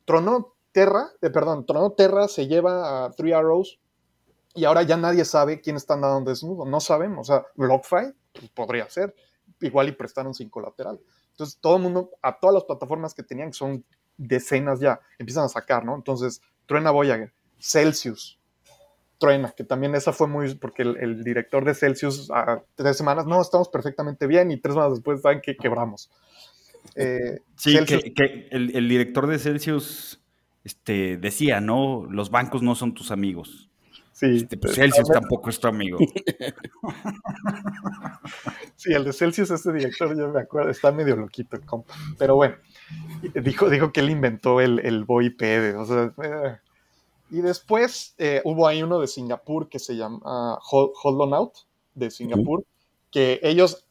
tronó 0.06 0.54
Terra, 0.72 1.10
eh, 1.22 1.30
perdón, 1.30 1.66
tronó 1.66 1.92
Terra, 1.92 2.28
se 2.28 2.48
lleva 2.48 3.06
a 3.06 3.12
Three 3.12 3.34
Arrows 3.34 3.80
y 4.54 4.66
ahora 4.66 4.84
ya 4.84 4.96
nadie 4.96 5.26
sabe 5.26 5.60
quién 5.60 5.76
está 5.76 5.96
andando 5.96 6.30
desnudo, 6.30 6.66
no 6.66 6.80
sabemos, 6.80 7.30
o 7.30 7.34
sea, 7.34 7.46
BlockFi 7.56 8.14
pues, 8.34 8.50
podría 8.52 8.90
ser, 8.90 9.14
igual 9.60 9.90
y 9.90 9.92
prestaron 9.94 10.34
sin 10.34 10.50
colateral. 10.50 11.00
Entonces, 11.32 11.58
todo 11.60 11.78
el 11.78 11.84
mundo, 11.84 12.12
a 12.22 12.40
todas 12.40 12.54
las 12.54 12.64
plataformas 12.66 13.14
que 13.14 13.24
tenían, 13.24 13.50
que 13.50 13.58
son 13.58 13.86
decenas 14.22 14.80
ya, 14.80 15.00
empiezan 15.18 15.46
a 15.46 15.50
sacar, 15.50 15.84
¿no? 15.84 15.96
Entonces, 15.96 16.42
truena 16.66 16.92
Voyager, 16.92 17.34
Celsius, 17.60 18.40
truena, 19.18 19.54
que 19.56 19.64
también 19.64 19.96
esa 19.96 20.14
fue 20.14 20.28
muy, 20.28 20.56
porque 20.56 20.84
el, 20.84 21.24
director 21.24 21.66
de 21.66 21.74
Celsius 21.74 22.30
a 22.32 22.62
tres 22.76 22.98
semanas, 22.98 23.26
no, 23.26 23.42
estamos 23.42 23.70
perfectamente 23.70 24.28
bien 24.28 24.52
y 24.52 24.58
tres 24.58 24.74
semanas 24.74 24.94
después 24.94 25.22
saben 25.22 25.42
que 25.42 25.56
quebramos. 25.56 26.10
Eh, 26.96 27.40
sí, 27.56 27.78
que, 27.86 28.48
el, 28.52 28.90
director 28.90 29.28
de 29.28 29.38
Celsius 29.38 30.20
este, 30.64 31.18
decía, 31.18 31.62
¿no? 31.62 32.08
Los 32.10 32.32
bancos 32.32 32.64
no 32.64 32.76
son 32.76 32.94
tus 32.94 33.12
amigos. 33.12 33.70
Sí. 34.14 34.38
Este, 34.38 34.58
pues, 34.58 34.76
Celsius 34.76 35.08
tampoco 35.08 35.50
es 35.50 35.60
tu 35.60 35.68
amigo. 35.68 35.98
sí, 38.76 38.94
el 38.94 39.04
de 39.04 39.14
Celsius, 39.14 39.52
este 39.52 39.74
director, 39.74 40.18
yo 40.18 40.30
me 40.30 40.42
acuerdo, 40.42 40.70
está 40.70 40.92
medio 40.92 41.16
loquito 41.16 41.60
compa. 41.66 41.94
Pero 42.18 42.36
bueno, 42.36 42.56
dijo, 43.44 43.70
dijo 43.70 43.92
que 43.92 44.00
él 44.00 44.10
inventó 44.10 44.62
el, 44.62 44.80
el 44.80 45.04
VoIP, 45.04 45.42
o 45.78 45.86
sea, 45.86 46.14
eh, 46.24 46.58
y 47.32 47.42
después 47.42 48.14
eh, 48.18 48.42
hubo 48.44 48.68
ahí 48.68 48.84
uno 48.84 49.00
de 49.00 49.08
Singapur 49.08 49.70
que 49.70 49.80
se 49.80 49.96
llama 49.96 50.58
uh, 50.58 50.60
Hold, 50.72 51.22
On 51.22 51.34
Out, 51.34 51.54
de 51.96 52.12
Singapur, 52.12 52.66
que 53.10 53.40
ellos 53.42 53.86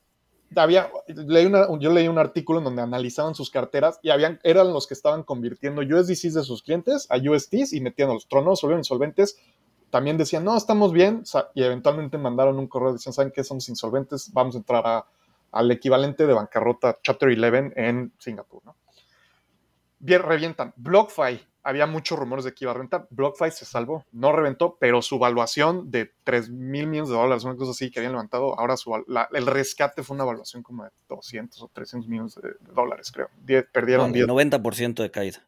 había, 0.56 0.90
leí 1.06 1.46
una, 1.46 1.66
yo 1.78 1.92
leí 1.92 2.08
un 2.08 2.18
artículo 2.18 2.58
en 2.58 2.64
donde 2.64 2.82
analizaban 2.82 3.34
sus 3.34 3.50
carteras 3.50 3.98
y 4.02 4.10
habían, 4.10 4.40
eran 4.42 4.72
los 4.72 4.86
que 4.86 4.94
estaban 4.94 5.22
convirtiendo 5.22 5.80
USDCs 5.80 6.34
de 6.34 6.42
sus 6.42 6.62
clientes 6.62 7.06
a 7.08 7.16
USDs 7.16 7.72
y 7.72 7.80
metiendo 7.80 8.14
los 8.14 8.28
tronos, 8.28 8.60
volvieron 8.60 8.80
insolventes. 8.80 9.38
También 9.90 10.18
decían, 10.18 10.44
no, 10.44 10.56
estamos 10.56 10.92
bien, 10.92 11.24
y 11.54 11.62
eventualmente 11.62 12.18
mandaron 12.18 12.58
un 12.58 12.68
correo 12.68 12.92
diciendo, 12.92 13.14
¿saben 13.14 13.32
qué? 13.34 13.42
Somos 13.42 13.68
insolventes, 13.68 14.32
vamos 14.32 14.54
a 14.54 14.58
entrar 14.58 14.86
a, 14.86 15.06
al 15.50 15.70
equivalente 15.70 16.26
de 16.26 16.32
bancarrota 16.32 16.98
Chapter 17.02 17.28
11 17.28 17.72
en 17.74 18.12
Singapur, 18.18 18.64
¿no? 18.64 18.76
Bien, 20.00 20.22
revientan. 20.22 20.72
BlockFi, 20.76 21.46
había 21.62 21.86
muchos 21.86 22.18
rumores 22.18 22.44
de 22.44 22.54
que 22.54 22.64
iba 22.64 22.72
a 22.72 22.74
reventar. 22.74 23.06
BlockFi 23.10 23.50
se 23.50 23.66
salvó, 23.66 24.04
no 24.12 24.32
reventó, 24.32 24.76
pero 24.80 25.02
su 25.02 25.18
valuación 25.18 25.90
de 25.90 26.10
3 26.24 26.48
mil 26.48 26.86
millones 26.86 27.10
de 27.10 27.16
dólares, 27.16 27.44
una 27.44 27.56
cosa 27.56 27.72
así 27.72 27.90
que 27.90 28.00
habían 28.00 28.12
levantado, 28.12 28.58
ahora 28.58 28.78
su, 28.78 28.94
el 28.94 29.46
rescate 29.46 30.02
fue 30.02 30.14
una 30.14 30.24
valuación 30.24 30.62
como 30.62 30.84
de 30.84 30.90
200 31.08 31.62
o 31.62 31.68
300 31.68 32.08
millones 32.08 32.34
de, 32.36 32.54
dólares, 32.72 33.12
creo. 33.12 33.28
perdieron 33.72 34.10
10. 34.10 34.26
90% 34.26 35.02
de 35.02 35.10
caída. 35.10 35.46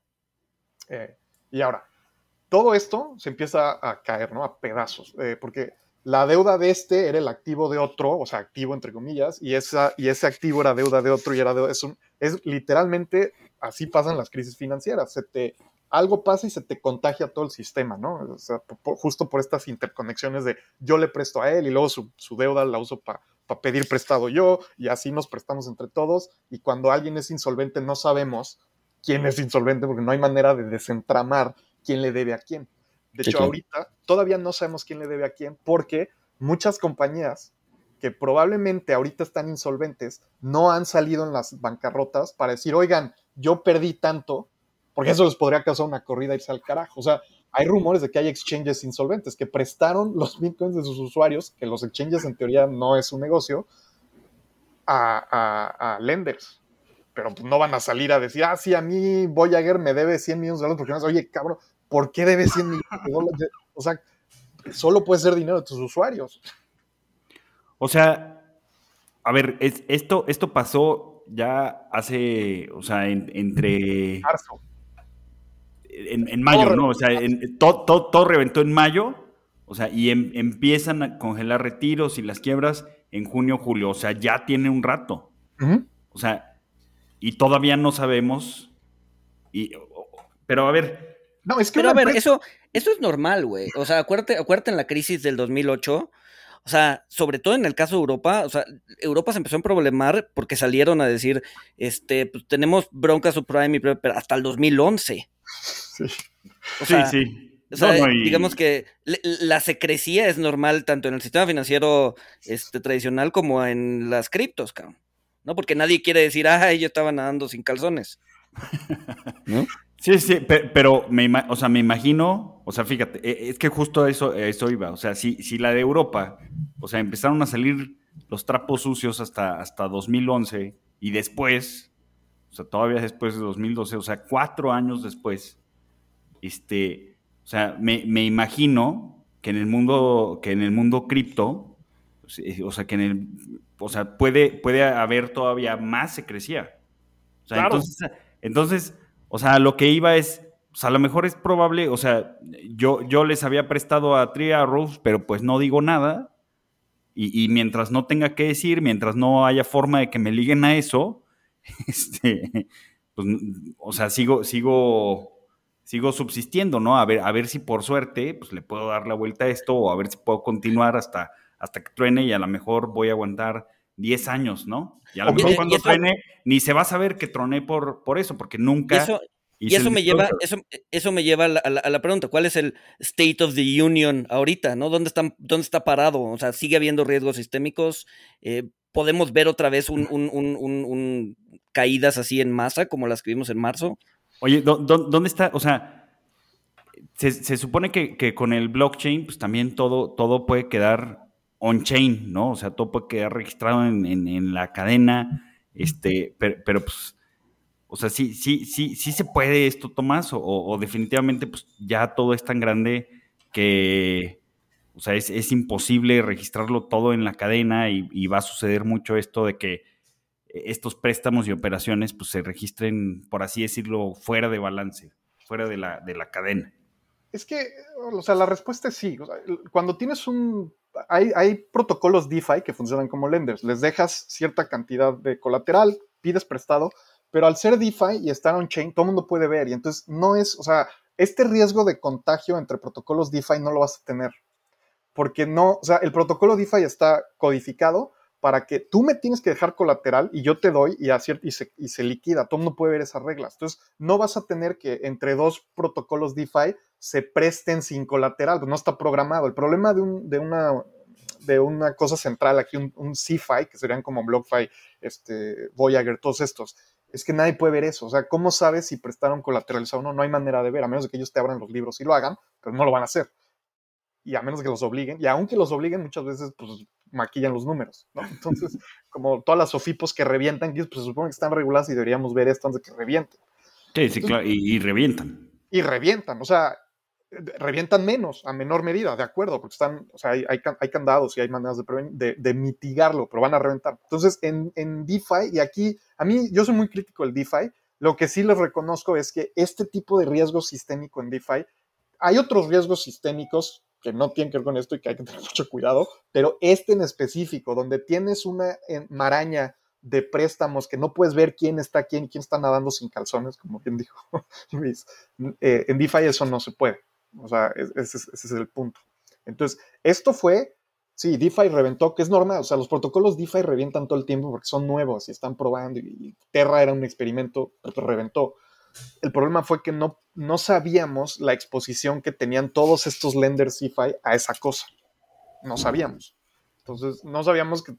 Eh, 0.88 1.16
y 1.50 1.62
ahora, 1.62 1.84
todo 2.50 2.74
esto 2.74 3.14
se 3.16 3.30
empieza 3.30 3.78
a 3.80 4.03
caer, 4.03 4.32
¿no? 4.32 4.44
A 4.44 4.61
pedazos, 4.61 5.14
eh, 5.18 5.38
porque 5.40 5.72
la 6.05 6.26
deuda 6.26 6.59
de 6.59 6.70
este 6.70 7.09
era 7.09 7.18
el 7.18 7.28
activo 7.28 7.68
de 7.68 7.78
otro, 7.78 8.18
o 8.18 8.26
sea, 8.26 8.40
activo 8.40 8.74
entre 8.74 8.92
comillas, 8.92 9.40
y, 9.40 9.55
esa, 9.55 9.94
y 9.96 10.09
ese 10.09 10.26
activo 10.26 10.61
era 10.61 10.74
deuda 10.74 11.00
de 11.00 11.11
otro 11.11 11.34
y 11.34 11.40
era 11.40 11.55
deuda. 11.55 11.70
Es, 11.70 11.82
un, 11.84 11.96
es 12.18 12.44
literalmente 12.44 13.32
así 13.63 13.87
pasan 13.87 14.19
las 14.19 14.29
crisis 14.29 14.57
financieras. 14.57 15.13
Se 15.13 15.23
te, 15.23 15.57
algo 15.89 16.25
pasa 16.25 16.47
y 16.47 16.51
se 16.51 16.61
te 16.61 16.81
contagia 16.81 17.33
todo 17.33 17.45
el 17.45 17.51
sistema, 17.51 17.97
¿no? 17.97 18.35
O 18.35 18.39
sea, 18.39 18.63
justo 18.83 19.31
por 19.31 19.41
estas 19.41 19.69
interconexiones 19.69 20.45
de 20.45 20.57
yo 20.81 20.99
le 20.99 21.09
presto 21.09 21.41
a 21.41 21.51
él 21.51 21.67
y 21.67 21.71
luego 21.71 21.89
su, 21.89 22.11
deuda 22.37 22.65
la 22.65 22.79
uso 22.79 23.01
para 23.01 23.21
pedir 23.63 23.87
prestado 23.89 24.29
yo 24.29 24.61
y 24.77 24.89
así 24.89 25.13
nos 25.13 25.29
prestamos 25.29 25.69
entre 25.69 25.89
todos. 25.89 26.31
Y 26.51 26.59
cuando 26.59 26.91
alguien 26.91 27.17
es 27.17 27.31
insolvente 27.31 27.81
no 27.81 27.95
sabemos 27.95 28.59
quién 29.03 29.27
es 29.27 29.39
insolvente 29.39 29.87
porque 29.87 30.03
no 30.03 30.13
hay 30.13 30.19
manera 30.19 30.55
de 30.55 30.65
desentramar 30.65 31.55
quién 31.85 32.03
le 32.03 32.13
debe 32.13 32.35
a 32.35 32.39
quién. 32.39 32.69
De 33.13 33.23
hecho, 33.23 33.39
ahorita 33.41 33.89
todavía 34.07 34.39
no 34.39 34.53
sabemos 34.53 34.85
quién 34.85 34.99
le 34.99 35.07
debe 35.07 35.27
a 35.27 35.35
quién 35.35 35.59
porque 35.63 36.09
muchas 36.39 36.79
compañías 36.79 37.53
que 38.03 38.11
probablemente 38.11 38.94
ahorita 38.94 39.22
están 39.22 39.48
insolventes 39.48 40.22
no 40.40 40.72
han 40.72 40.86
salido 40.86 41.24
en 41.24 41.32
las 41.32 41.61
bancarrotas 41.61 42.32
para 42.32 42.50
decir, 42.50 42.74
oigan, 42.74 43.14
yo 43.36 43.62
perdí 43.62 43.94
tanto, 43.94 44.48
porque 44.92 45.12
eso 45.12 45.24
les 45.24 45.36
podría 45.36 45.62
causar 45.62 45.86
una 45.86 46.03
corrida 46.03 46.34
irse 46.34 46.50
al 46.50 46.61
carajo. 46.62 46.98
O 46.98 47.03
sea, 47.05 47.22
hay 47.53 47.64
rumores 47.64 48.03
de 48.03 48.11
que 48.11 48.18
hay 48.18 48.26
exchanges 48.26 48.82
insolventes 48.82 49.36
que 49.36 49.46
prestaron 49.46 50.14
los 50.16 50.40
bitcoins 50.40 50.74
de 50.74 50.82
sus 50.82 50.98
usuarios, 50.98 51.53
que 51.53 51.64
los 51.64 51.84
exchanges 51.84 52.24
en 52.24 52.34
teoría 52.34 52.66
no 52.66 52.96
es 52.96 53.12
un 53.12 53.20
negocio, 53.20 53.68
a, 54.84 55.98
lenders. 56.00 56.61
Pero 57.14 57.32
pues 57.32 57.44
no 57.44 57.61
van 57.61 57.72
a 57.72 57.78
salir 57.78 58.12
a 58.12 58.18
decir, 58.18 58.42
ah, 58.42 58.57
sí, 58.57 58.74
a 58.74 58.80
mí 58.80 59.28
Voyager 59.28 59.78
me 59.78 59.94
debe 59.94 60.18
100 60.18 60.40
millones 60.40 60.59
de 60.59 60.64
dólares 60.64 60.78
porque 60.78 60.92
no 60.92 61.07
oye, 61.07 61.30
cabrón, 61.30 61.59
¿por 61.88 62.11
qué 62.11 62.24
debe 62.24 62.48
100 62.48 62.66
millones 62.66 63.05
de 63.05 63.12
dólares? 63.12 63.48
O 63.74 63.80
sea, 63.80 64.00
solo 64.72 65.05
puede 65.05 65.20
ser 65.20 65.36
dinero 65.36 65.61
de 65.61 65.66
tus 65.66 65.78
usuarios. 65.78 66.42
O 67.85 67.89
sea, 67.89 68.41
a 69.24 69.33
ver, 69.33 69.57
esto, 69.59 70.24
esto 70.28 70.53
pasó 70.53 71.24
ya 71.26 71.89
hace, 71.91 72.68
o 72.72 72.80
sea, 72.80 73.09
entre... 73.09 74.20
Marzo. 74.20 74.61
En, 75.89 76.43
mayo, 76.45 76.76
¿no? 76.76 76.91
O 76.91 76.95
sea, 76.95 77.09
todo, 77.59 77.85
todo, 77.85 78.24
reventó 78.24 78.61
en 78.61 78.72
mayo, 78.72 79.26
o 79.64 79.74
sea, 79.74 79.89
y 79.89 80.11
em, 80.11 80.30
empiezan 80.35 81.03
a 81.03 81.18
congelar 81.18 81.61
retiros 81.61 82.18
y 82.18 82.22
las 82.22 82.39
quiebras 82.39 82.87
en 83.11 83.24
junio, 83.24 83.59
julio, 83.59 83.91
o 83.91 83.95
sea, 83.95 84.12
ya 84.12 84.47
tiene 84.47 84.70
un 84.70 84.85
rato. 84.85 85.33
O 86.11 86.18
sea, 86.20 86.61
y 87.18 87.33
todavía 87.33 87.76
no 87.76 87.91
sabemos, 87.91 88.70
y, 89.51 89.72
pero 90.47 90.68
a 90.68 90.70
ver, 90.70 91.18
no, 91.43 91.59
es 91.59 91.72
que. 91.72 91.80
Pero 91.80 91.91
a 91.91 91.95
ver, 91.95 92.11
eso, 92.11 92.41
eso 92.72 92.93
es 92.93 93.01
normal, 93.01 93.45
güey. 93.45 93.70
O 93.74 93.85
sea, 93.85 93.99
acuérdate, 93.99 94.39
acuérdate 94.39 94.70
en 94.70 94.76
la 94.76 94.87
crisis 94.87 95.24
del 95.24 95.37
2008. 95.37 96.11
O 96.65 96.69
sea, 96.69 97.05
sobre 97.09 97.39
todo 97.41 97.55
en 97.55 97.65
el 97.65 97.75
caso 97.75 97.97
de 97.97 98.01
Europa, 98.01 98.45
o 98.45 98.49
sea, 98.49 98.65
Europa 98.99 99.33
se 99.33 99.39
empezó 99.39 99.57
a 99.57 99.63
problemar 99.63 100.31
porque 100.33 100.55
salieron 100.55 101.01
a 101.01 101.07
decir, 101.07 101.43
este, 101.77 102.27
pues 102.27 102.47
tenemos 102.47 102.89
bronca 102.93 103.33
subprime 103.33 103.79
y 103.79 103.81
pero 103.81 104.15
hasta 104.15 104.37
el 104.37 104.43
2011. 104.43 105.29
Sí, 105.97 106.05
sí, 106.85 106.95
sí. 107.11 107.49
O 107.73 107.77
sea, 107.77 108.07
digamos 108.07 108.55
que 108.55 108.85
la 109.05 109.61
secrecía 109.61 110.29
es 110.29 110.37
normal 110.37 110.85
tanto 110.85 111.09
en 111.09 111.15
el 111.15 111.23
sistema 111.23 111.47
financiero 111.47 112.17
este, 112.45 112.81
tradicional 112.81 113.33
como 113.33 113.65
en 113.65 114.11
las 114.11 114.29
criptos, 114.29 114.73
cabrón. 114.73 114.99
¿No? 115.45 115.57
Porque 115.57 115.75
nadie 115.75 116.03
quiere 116.03 116.21
decir, 116.21 116.47
ah, 116.47 116.71
ellos 116.71 116.89
estaban 116.89 117.17
nadando 117.17 117.49
sin 117.49 117.63
calzones. 117.63 118.21
¿No? 119.47 119.67
Sí, 120.03 120.18
sí, 120.18 120.38
pero, 120.74 121.07
me, 121.11 121.30
o 121.48 121.55
sea, 121.55 121.68
me 121.68 121.78
imagino, 121.78 122.61
o 122.64 122.72
sea, 122.72 122.84
fíjate, 122.84 123.20
e, 123.22 123.50
es 123.50 123.57
que 123.57 123.68
justo 123.68 124.09
eso, 124.09 124.34
eso 124.34 124.68
iba, 124.68 124.90
o 124.90 124.96
sea, 124.96 125.14
si, 125.14 125.36
si 125.44 125.59
la 125.59 125.72
de 125.72 125.78
Europa, 125.78 126.38
o 126.80 126.88
sea, 126.88 126.98
empezaron 126.98 127.40
a 127.40 127.46
salir 127.46 128.00
los 128.28 128.44
trapos 128.44 128.82
sucios 128.82 129.20
hasta, 129.20 129.61
hasta 129.61 129.86
2011 129.86 130.76
y 130.98 131.11
después, 131.12 131.92
o 132.50 132.55
sea, 132.55 132.64
todavía 132.64 133.00
después 133.00 133.36
de 133.36 133.42
2012, 133.42 133.94
o 133.94 134.03
sea, 134.03 134.24
cuatro 134.24 134.72
años 134.72 135.05
después, 135.05 135.61
este, 136.40 137.16
o 137.44 137.46
sea, 137.46 137.76
me, 137.78 138.03
me 138.05 138.24
imagino 138.24 139.24
que 139.40 139.50
en 139.50 139.57
el 139.57 139.66
mundo, 139.66 140.40
que 140.42 140.50
en 140.50 140.62
el 140.62 140.72
mundo 140.72 141.07
cripto, 141.07 141.76
o 142.64 142.72
sea, 142.72 142.88
que 142.88 142.96
en 142.96 143.00
el, 143.00 143.28
o 143.78 143.88
sea, 143.88 144.18
puede, 144.18 144.50
puede 144.50 144.82
haber 144.82 145.28
todavía 145.28 145.76
más 145.76 146.12
secrecía. 146.12 146.80
O 147.44 147.46
sea, 147.46 147.62
entonces, 147.62 147.98
entonces 148.40 148.98
o 149.35 149.39
sea, 149.39 149.59
lo 149.59 149.78
que 149.78 149.89
iba 149.89 150.14
es, 150.16 150.43
a 150.83 150.91
lo 150.91 150.99
mejor 150.99 151.24
es 151.24 151.35
probable, 151.37 151.89
o 151.89 151.97
sea, 151.97 152.37
yo, 152.68 153.01
yo 153.01 153.24
les 153.24 153.43
había 153.45 153.66
prestado 153.66 154.14
a 154.14 154.35
Tria 154.35 154.66
Rose, 154.66 155.01
pero 155.03 155.26
pues 155.26 155.43
no 155.43 155.59
digo 155.59 155.80
nada. 155.80 156.37
Y, 157.14 157.49
mientras 157.49 157.91
no 157.91 158.05
tenga 158.05 158.35
que 158.35 158.49
decir, 158.49 158.83
mientras 158.83 159.16
no 159.16 159.47
haya 159.47 159.64
forma 159.64 160.01
de 160.01 160.11
que 160.11 160.18
me 160.18 160.33
liguen 160.33 160.66
a 160.66 160.76
eso, 160.76 161.24
este, 161.87 162.68
pues, 163.14 163.26
o 163.78 163.93
sea, 163.93 164.11
sigo, 164.11 164.45
sigo, 164.45 165.47
sigo 165.83 166.12
subsistiendo, 166.12 166.78
¿no? 166.78 166.99
A 166.99 167.07
ver, 167.07 167.20
a 167.20 167.33
ver 167.33 167.49
si 167.49 167.59
por 167.59 167.83
suerte, 167.83 168.35
pues 168.35 168.53
le 168.53 168.61
puedo 168.61 168.89
dar 168.89 169.07
la 169.07 169.14
vuelta 169.14 169.47
a 169.47 169.49
esto, 169.49 169.74
o 169.74 169.91
a 169.91 169.97
ver 169.97 170.09
si 170.09 170.18
puedo 170.18 170.43
continuar 170.43 170.95
hasta, 170.95 171.30
hasta 171.59 171.83
que 171.83 171.93
truene 171.95 172.24
y 172.24 172.33
a 172.35 172.39
lo 172.39 172.49
mejor 172.49 172.93
voy 172.93 173.09
a 173.09 173.12
aguantar 173.12 173.66
10 173.97 174.28
años, 174.28 174.66
¿no? 174.66 175.01
Y 175.14 175.20
a 175.20 175.24
lo 175.24 175.32
mejor 175.32 175.55
cuando 175.55 175.78
truene, 175.78 176.22
ni 176.45 176.61
se 176.61 176.72
va 176.72 176.82
a 176.82 176.84
saber 176.84 177.16
que 177.16 177.26
troné 177.26 177.62
por, 177.62 178.03
por 178.05 178.18
eso, 178.18 178.36
porque 178.36 178.59
nunca. 178.59 179.03
Eso, 179.03 179.20
y 179.59 179.76
eso 179.76 179.93
me, 179.93 180.03
lleva, 180.03 180.28
eso, 180.40 180.57
eso 180.90 181.12
me 181.12 181.22
lleva 181.22 181.45
a 181.45 181.70
la, 181.70 182.03
pregunta: 182.03 182.28
¿cuál 182.28 182.47
es 182.47 182.57
el 182.57 182.74
state 182.99 183.45
of 183.45 183.55
the 183.55 183.82
union 183.82 184.26
ahorita? 184.28 184.74
¿no? 184.74 184.90
¿Dónde, 184.90 185.09
están, 185.09 185.36
dónde 185.38 185.62
está 185.62 185.84
parado? 185.84 186.20
O 186.20 186.36
sea, 186.36 186.53
¿sigue 186.53 186.74
habiendo 186.74 187.05
riesgos 187.05 187.36
sistémicos? 187.36 188.09
Eh, 188.40 188.64
¿Podemos 188.90 189.32
ver 189.32 189.47
otra 189.47 189.70
vez 189.70 189.88
un, 189.88 190.09
un, 190.11 191.36
caídas 191.70 192.18
así 192.18 192.40
en 192.40 192.51
masa 192.51 192.86
como 192.86 193.07
las 193.07 193.22
que 193.22 193.30
vimos 193.30 193.51
en 193.51 193.59
marzo? 193.59 193.99
Oye, 194.40 194.62
¿dónde 194.62 195.28
está? 195.28 195.51
O 195.55 195.61
sea, 195.61 196.09
se, 197.14 197.57
supone 197.57 197.93
que, 197.93 198.16
que, 198.16 198.34
con 198.34 198.53
el 198.53 198.68
blockchain, 198.68 199.24
pues 199.24 199.38
también 199.38 199.76
todo, 199.76 200.11
todo 200.11 200.45
puede 200.45 200.68
quedar 200.68 201.22
on-chain, 201.65 202.33
¿no? 202.33 202.51
O 202.51 202.57
sea, 202.57 202.73
todo 202.73 202.91
puede 202.91 203.07
quedar 203.07 203.33
registrado 203.33 203.87
en, 203.87 204.53
la 204.53 204.73
cadena, 204.73 205.61
este, 205.75 206.35
pero, 206.37 206.81
pues, 206.81 207.17
o 207.87 207.97
sea, 207.97 208.11
sí, 208.11 208.35
sí, 208.35 208.65
sí, 208.65 208.97
sí 208.97 209.13
se 209.13 209.25
puede 209.25 209.69
esto, 209.69 209.89
Tomás, 209.89 210.31
o, 210.33 210.77
definitivamente 210.81 211.47
pues 211.47 211.69
ya 211.79 212.17
todo 212.17 212.35
es 212.35 212.45
tan 212.45 212.59
grande 212.59 213.09
que, 213.53 214.41
o 214.97 214.99
sea, 214.99 215.15
es, 215.15 215.53
imposible 215.53 216.21
registrarlo 216.21 216.89
todo 216.89 217.13
en 217.13 217.23
la 217.23 217.35
cadena 217.35 217.91
y, 217.91 218.27
va 218.27 218.39
a 218.39 218.43
suceder 218.43 218.85
mucho 218.85 219.17
esto 219.17 219.47
de 219.47 219.57
que 219.57 219.85
estos 220.49 220.97
préstamos 220.97 221.47
y 221.47 221.53
operaciones 221.53 222.13
pues 222.13 222.31
se 222.31 222.43
registren, 222.43 223.23
por 223.31 223.45
así 223.45 223.63
decirlo, 223.63 224.15
fuera 224.15 224.49
de 224.49 224.59
balance, 224.59 225.13
fuera 225.47 225.69
de 225.69 225.77
la, 225.77 226.01
de 226.01 226.17
la 226.17 226.33
cadena. 226.33 226.75
Es 227.31 227.47
que, 227.47 227.69
o 228.13 228.21
sea, 228.21 228.35
la 228.35 228.47
respuesta 228.47 228.89
es 228.89 228.97
sí. 228.97 229.17
cuando 229.71 229.97
tienes 229.97 230.27
un 230.27 230.75
hay, 231.09 231.55
protocolos 231.72 232.28
DeFi 232.28 232.62
que 232.64 232.74
funcionan 232.74 233.09
como 233.09 233.28
lenders. 233.28 233.64
Les 233.64 233.80
dejas 233.80 234.26
cierta 234.28 234.68
cantidad 234.68 235.12
de 235.12 235.38
colateral, 235.40 235.99
pides 236.20 236.45
prestado, 236.45 236.90
pero 237.30 237.47
al 237.47 237.57
ser 237.57 237.78
DeFi 237.78 238.18
y 238.22 238.30
estar 238.30 238.55
on-chain, 238.55 238.93
todo 238.93 239.05
el 239.05 239.07
mundo 239.09 239.26
puede 239.26 239.49
ver. 239.49 239.68
Y 239.68 239.72
entonces 239.72 240.09
no 240.09 240.36
es, 240.36 240.59
o 240.59 240.62
sea, 240.62 240.88
este 241.16 241.45
riesgo 241.45 241.84
de 241.84 242.01
contagio 242.01 242.59
entre 242.59 242.78
protocolos 242.78 243.30
DeFi 243.30 243.61
no 243.61 243.72
lo 243.72 243.80
vas 243.80 244.01
a 244.01 244.05
tener. 244.05 244.30
Porque 245.12 245.47
no, 245.47 245.78
o 245.82 245.84
sea, 245.84 245.97
el 245.99 246.12
protocolo 246.12 246.57
DeFi 246.57 246.82
está 246.84 247.22
codificado 247.36 248.12
para 248.43 248.66
que 248.66 248.80
tú 248.80 249.05
me 249.05 249.14
tienes 249.14 249.40
que 249.40 249.51
dejar 249.51 249.76
colateral 249.76 250.28
y 250.32 250.43
yo 250.43 250.59
te 250.59 250.72
doy 250.72 250.97
y, 250.99 251.12
y, 251.12 251.51
se, 251.53 251.72
y 251.76 251.88
se 251.88 252.03
liquida. 252.03 252.49
Todo 252.49 252.59
el 252.59 252.64
mundo 252.64 252.76
puede 252.76 252.90
ver 252.90 253.01
esas 253.01 253.22
reglas. 253.22 253.55
Entonces, 253.55 253.80
no 253.99 254.18
vas 254.18 254.36
a 254.36 254.45
tener 254.47 254.78
que 254.78 254.99
entre 255.05 255.36
dos 255.36 255.64
protocolos 255.76 256.34
DeFi 256.34 256.74
se 256.99 257.22
presten 257.22 257.82
sin 257.82 258.05
colateral, 258.05 258.59
pues 258.59 258.68
no 258.68 258.74
está 258.74 258.99
programado. 258.99 259.47
El 259.47 259.55
problema 259.55 259.95
de, 259.95 260.01
un, 260.01 260.28
de, 260.28 260.40
una, 260.40 260.72
de 261.43 261.61
una 261.61 261.95
cosa 261.95 262.16
central 262.16 262.59
aquí, 262.59 262.76
un, 262.76 262.93
un 262.97 263.12
CFI, 263.12 263.66
que 263.70 263.78
serían 263.78 264.03
como 264.03 264.24
BlockFi, 264.24 264.68
este, 265.01 265.68
Voyager, 265.76 266.18
todos 266.18 266.40
estos, 266.40 266.76
es 267.12 267.24
que 267.24 267.32
nadie 267.32 267.53
puede 267.53 267.74
ver 267.74 267.84
eso. 267.84 268.07
O 268.07 268.11
sea, 268.11 268.26
¿cómo 268.26 268.51
sabes 268.51 268.88
si 268.88 268.97
prestaron 268.97 269.40
colateralizado 269.40 270.01
o 270.01 270.03
no? 270.03 270.12
No 270.12 270.22
hay 270.22 270.28
manera 270.28 270.64
de 270.64 270.72
ver, 270.72 270.82
a 270.82 270.88
menos 270.88 271.05
de 271.05 271.11
que 271.11 271.16
ellos 271.16 271.32
te 271.32 271.38
abran 271.38 271.61
los 271.61 271.70
libros 271.70 272.01
y 272.01 272.05
lo 272.05 272.12
hagan, 272.12 272.34
pero 272.61 272.74
no 272.74 272.84
lo 272.84 272.90
van 272.90 273.03
a 273.03 273.05
hacer. 273.05 273.30
Y 274.24 274.34
a 274.34 274.43
menos 274.43 274.62
que 274.62 274.68
los 274.68 274.82
obliguen, 274.82 275.18
y 275.20 275.26
aunque 275.26 275.55
los 275.55 275.70
obliguen, 275.70 276.03
muchas 276.03 276.24
veces, 276.24 276.53
pues 276.59 276.84
maquillan 277.13 277.53
los 277.53 277.65
números, 277.65 278.09
¿no? 278.15 278.23
Entonces, 278.31 278.79
como 279.09 279.43
todas 279.43 279.59
las 279.59 279.71
SOFIPOS 279.71 280.15
que 280.15 280.25
revientan, 280.25 280.75
pues 280.75 280.89
se 280.91 281.05
supone 281.05 281.29
que 281.29 281.35
están 281.35 281.53
reguladas 281.53 281.89
y 281.91 281.93
deberíamos 281.93 282.35
ver 282.35 282.49
esto 282.49 282.69
antes 282.69 282.83
de 282.83 282.91
que 282.91 282.97
revienten. 282.97 283.41
Sí, 283.95 284.09
sí, 284.09 284.23
claro, 284.23 284.43
y, 284.45 284.79
revientan. 284.79 285.51
Y 285.71 285.83
revientan, 285.83 286.41
o 286.41 286.45
sea, 286.45 286.79
revientan 287.31 288.05
menos, 288.05 288.43
a 288.47 288.53
menor 288.53 288.83
medida, 288.83 289.15
de 289.17 289.23
acuerdo, 289.23 289.61
porque 289.61 289.75
están, 289.75 290.07
o 290.13 290.19
sea, 290.19 290.31
hay, 290.31 290.45
hay, 290.49 290.91
candados 290.91 291.37
y 291.37 291.43
hay 291.43 291.49
maneras 291.49 291.79
de, 292.13 292.35
de, 292.39 292.55
mitigarlo, 292.55 293.29
pero 293.29 293.43
van 293.43 293.55
a 293.55 293.59
reventar. 293.59 293.99
Entonces, 294.03 294.39
en, 294.43 294.73
en 294.77 295.05
DeFi, 295.05 295.51
y 295.53 295.59
aquí, 295.59 295.99
a 296.17 296.25
mí, 296.25 296.49
yo 296.53 296.65
soy 296.65 296.75
muy 296.75 296.89
crítico 296.89 297.25
del 297.25 297.35
DeFi, 297.35 297.71
lo 297.99 298.17
que 298.17 298.29
sí 298.29 298.43
les 298.43 298.59
reconozco 298.59 299.17
es 299.17 299.31
que 299.31 299.53
este 299.55 299.85
tipo 299.85 300.19
de 300.19 300.27
riesgo 300.27 300.61
sistémico 300.61 301.23
en 301.23 301.31
DeFi, 301.31 301.65
hay 302.19 302.39
otros 302.39 302.69
riesgos 302.69 303.03
sistémicos 303.03 303.85
que 304.03 304.12
no 304.12 304.30
tienen 304.30 304.50
que 304.50 304.59
ver 304.59 304.64
con 304.64 304.76
esto 304.76 304.94
y 304.94 305.00
que 305.00 305.09
hay 305.09 305.16
que 305.16 305.24
tener 305.24 305.40
mucho 305.40 305.68
cuidado, 305.68 306.09
pero 306.32 306.59
este 306.61 306.92
en 306.92 307.03
específico, 307.03 307.74
donde 307.74 307.98
tienes 307.98 308.44
una 308.44 308.78
eh, 308.88 309.07
maraña 309.09 309.76
de 310.03 310.22
préstamos 310.22 310.88
que 310.88 310.98
no 310.98 311.14
puedes 311.14 311.34
ver 311.34 311.55
quién 311.55 311.78
está 311.78 312.03
quién, 312.05 312.26
quién 312.26 312.40
está 312.40 312.59
nadando 312.59 312.90
sin 312.90 313.09
calzones, 313.09 313.57
como 313.57 313.78
bien 313.80 313.96
dijo 313.96 314.16
Luis, 314.72 315.07
eh, 315.61 315.84
en 315.88 315.98
DeFi 315.98 316.24
eso 316.24 316.44
no 316.44 316.61
se 316.61 316.72
puede. 316.72 316.98
O 317.38 317.48
sea, 317.48 317.72
ese, 317.96 318.18
es 318.18 318.50
el 318.50 318.68
punto. 318.68 319.00
Entonces, 319.46 319.78
esto 320.03 320.34
fue, 320.34 320.76
sí, 321.14 321.36
DeFi 321.36 321.68
reventó, 321.68 322.14
que 322.14 322.22
es 322.22 322.28
normal, 322.28 322.61
o 322.61 322.64
sea, 322.64 322.76
los 322.76 322.88
protocolos 322.88 323.36
DeFi 323.36 323.62
revientan 323.62 324.07
todo 324.07 324.18
el 324.18 324.26
tiempo 324.26 324.50
porque 324.50 324.66
son 324.66 324.86
nuevos 324.86 325.28
y 325.28 325.32
están 325.32 325.57
probando 325.57 325.98
y 326.00 326.36
Terra 326.50 326.82
era 326.82 326.92
un 326.92 327.05
experimento, 327.05 327.72
pero 327.80 328.07
reventó. 328.07 328.57
El 329.22 329.32
problema 329.32 329.62
fue 329.62 329.82
que 329.82 329.93
no, 329.93 330.20
no 330.34 330.59
sabíamos 330.59 331.40
la 331.40 331.53
exposición 331.53 332.22
que 332.22 332.32
tenían 332.32 332.70
todos 332.70 333.07
estos 333.07 333.34
lenders 333.34 333.78
DeFi 333.80 334.16
a 334.22 334.34
esa 334.34 334.55
cosa. 334.55 334.86
No 335.62 335.76
sabíamos. 335.76 336.36
Entonces, 336.78 337.24
no 337.24 337.45
sabíamos 337.45 337.84
que 337.84 337.95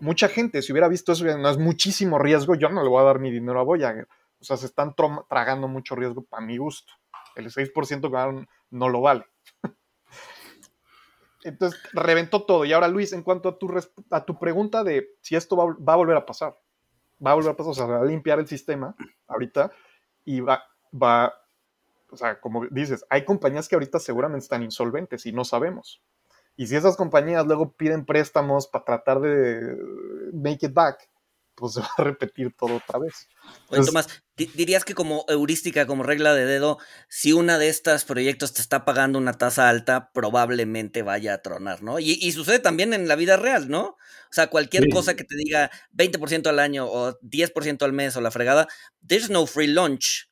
mucha 0.00 0.28
gente, 0.28 0.62
si 0.62 0.72
hubiera 0.72 0.88
visto 0.88 1.12
eso, 1.12 1.24
no 1.36 1.50
es 1.50 1.58
muchísimo 1.58 2.18
riesgo, 2.18 2.54
yo 2.54 2.68
no 2.68 2.82
le 2.82 2.88
voy 2.88 3.00
a 3.00 3.06
dar 3.06 3.18
mi 3.18 3.32
dinero 3.32 3.58
a 3.58 3.64
Voyager. 3.64 4.06
O 4.38 4.44
sea, 4.44 4.56
se 4.56 4.66
están 4.66 4.94
tragando 5.28 5.66
mucho 5.66 5.96
riesgo 5.96 6.22
para 6.22 6.44
mi 6.44 6.56
gusto. 6.56 6.92
El 7.34 7.50
6% 7.50 8.46
no 8.70 8.88
lo 8.88 9.00
vale. 9.00 9.24
Entonces, 11.44 11.80
reventó 11.92 12.44
todo. 12.44 12.64
Y 12.64 12.72
ahora, 12.72 12.88
Luis, 12.88 13.12
en 13.12 13.22
cuanto 13.22 13.48
a 13.48 13.58
tu, 13.58 13.68
a 14.10 14.24
tu 14.24 14.38
pregunta 14.38 14.84
de 14.84 15.08
si 15.20 15.34
esto 15.34 15.56
va, 15.56 15.64
va, 15.76 15.94
a 15.94 15.96
volver 15.96 16.16
a 16.16 16.24
pasar, 16.24 16.56
va 17.24 17.32
a 17.32 17.34
volver 17.34 17.52
a 17.52 17.56
pasar, 17.56 17.70
o 17.72 17.74
sea, 17.74 17.86
va 17.86 18.00
a 18.00 18.04
limpiar 18.04 18.38
el 18.38 18.46
sistema 18.46 18.94
ahorita, 19.26 19.72
y 20.24 20.40
va, 20.40 20.64
va, 20.92 21.34
o 22.10 22.16
sea, 22.16 22.40
como 22.40 22.66
dices, 22.66 23.04
hay 23.10 23.24
compañías 23.24 23.68
que 23.68 23.76
ahorita 23.76 23.98
seguramente 23.98 24.44
están 24.44 24.62
insolventes 24.62 25.26
y 25.26 25.32
no 25.32 25.44
sabemos. 25.44 26.02
Y 26.56 26.66
si 26.68 26.76
esas 26.76 26.96
compañías 26.96 27.46
luego 27.46 27.72
piden 27.72 28.06
préstamos 28.06 28.68
para 28.68 28.84
tratar 28.84 29.20
de 29.20 29.76
make 30.32 30.66
it 30.66 30.72
back, 30.72 31.08
pues 31.54 31.74
se 31.74 31.80
va 31.80 31.90
a 31.96 32.04
repetir 32.04 32.54
todo 32.56 32.76
otra 32.76 32.98
vez. 32.98 33.28
Oye, 33.68 33.84
Tomás, 33.84 34.08
dirías 34.36 34.84
que 34.84 34.94
como 34.94 35.24
heurística, 35.28 35.86
como 35.86 36.02
regla 36.02 36.34
de 36.34 36.44
dedo, 36.44 36.78
si 37.08 37.32
una 37.32 37.58
de 37.58 37.68
estas 37.68 38.04
proyectos 38.04 38.52
te 38.52 38.60
está 38.60 38.84
pagando 38.84 39.18
una 39.18 39.34
tasa 39.34 39.68
alta, 39.68 40.10
probablemente 40.12 41.02
vaya 41.02 41.34
a 41.34 41.42
tronar, 41.42 41.82
¿no? 41.82 41.98
Y, 41.98 42.32
sucede 42.32 42.58
también 42.58 42.92
en 42.92 43.08
la 43.08 43.16
vida 43.16 43.36
real, 43.36 43.68
¿no? 43.68 43.82
O 43.84 44.32
sea, 44.32 44.48
cualquier 44.48 44.88
cosa 44.88 45.14
que 45.14 45.24
te 45.24 45.36
diga 45.36 45.70
20% 45.92 46.48
al 46.48 46.58
año 46.58 46.86
o 46.86 47.18
10% 47.20 47.82
al 47.82 47.92
mes 47.92 48.16
o 48.16 48.20
la 48.20 48.30
fregada, 48.30 48.66
there's 49.06 49.30
no 49.30 49.46
free 49.46 49.68
lunch, 49.68 50.28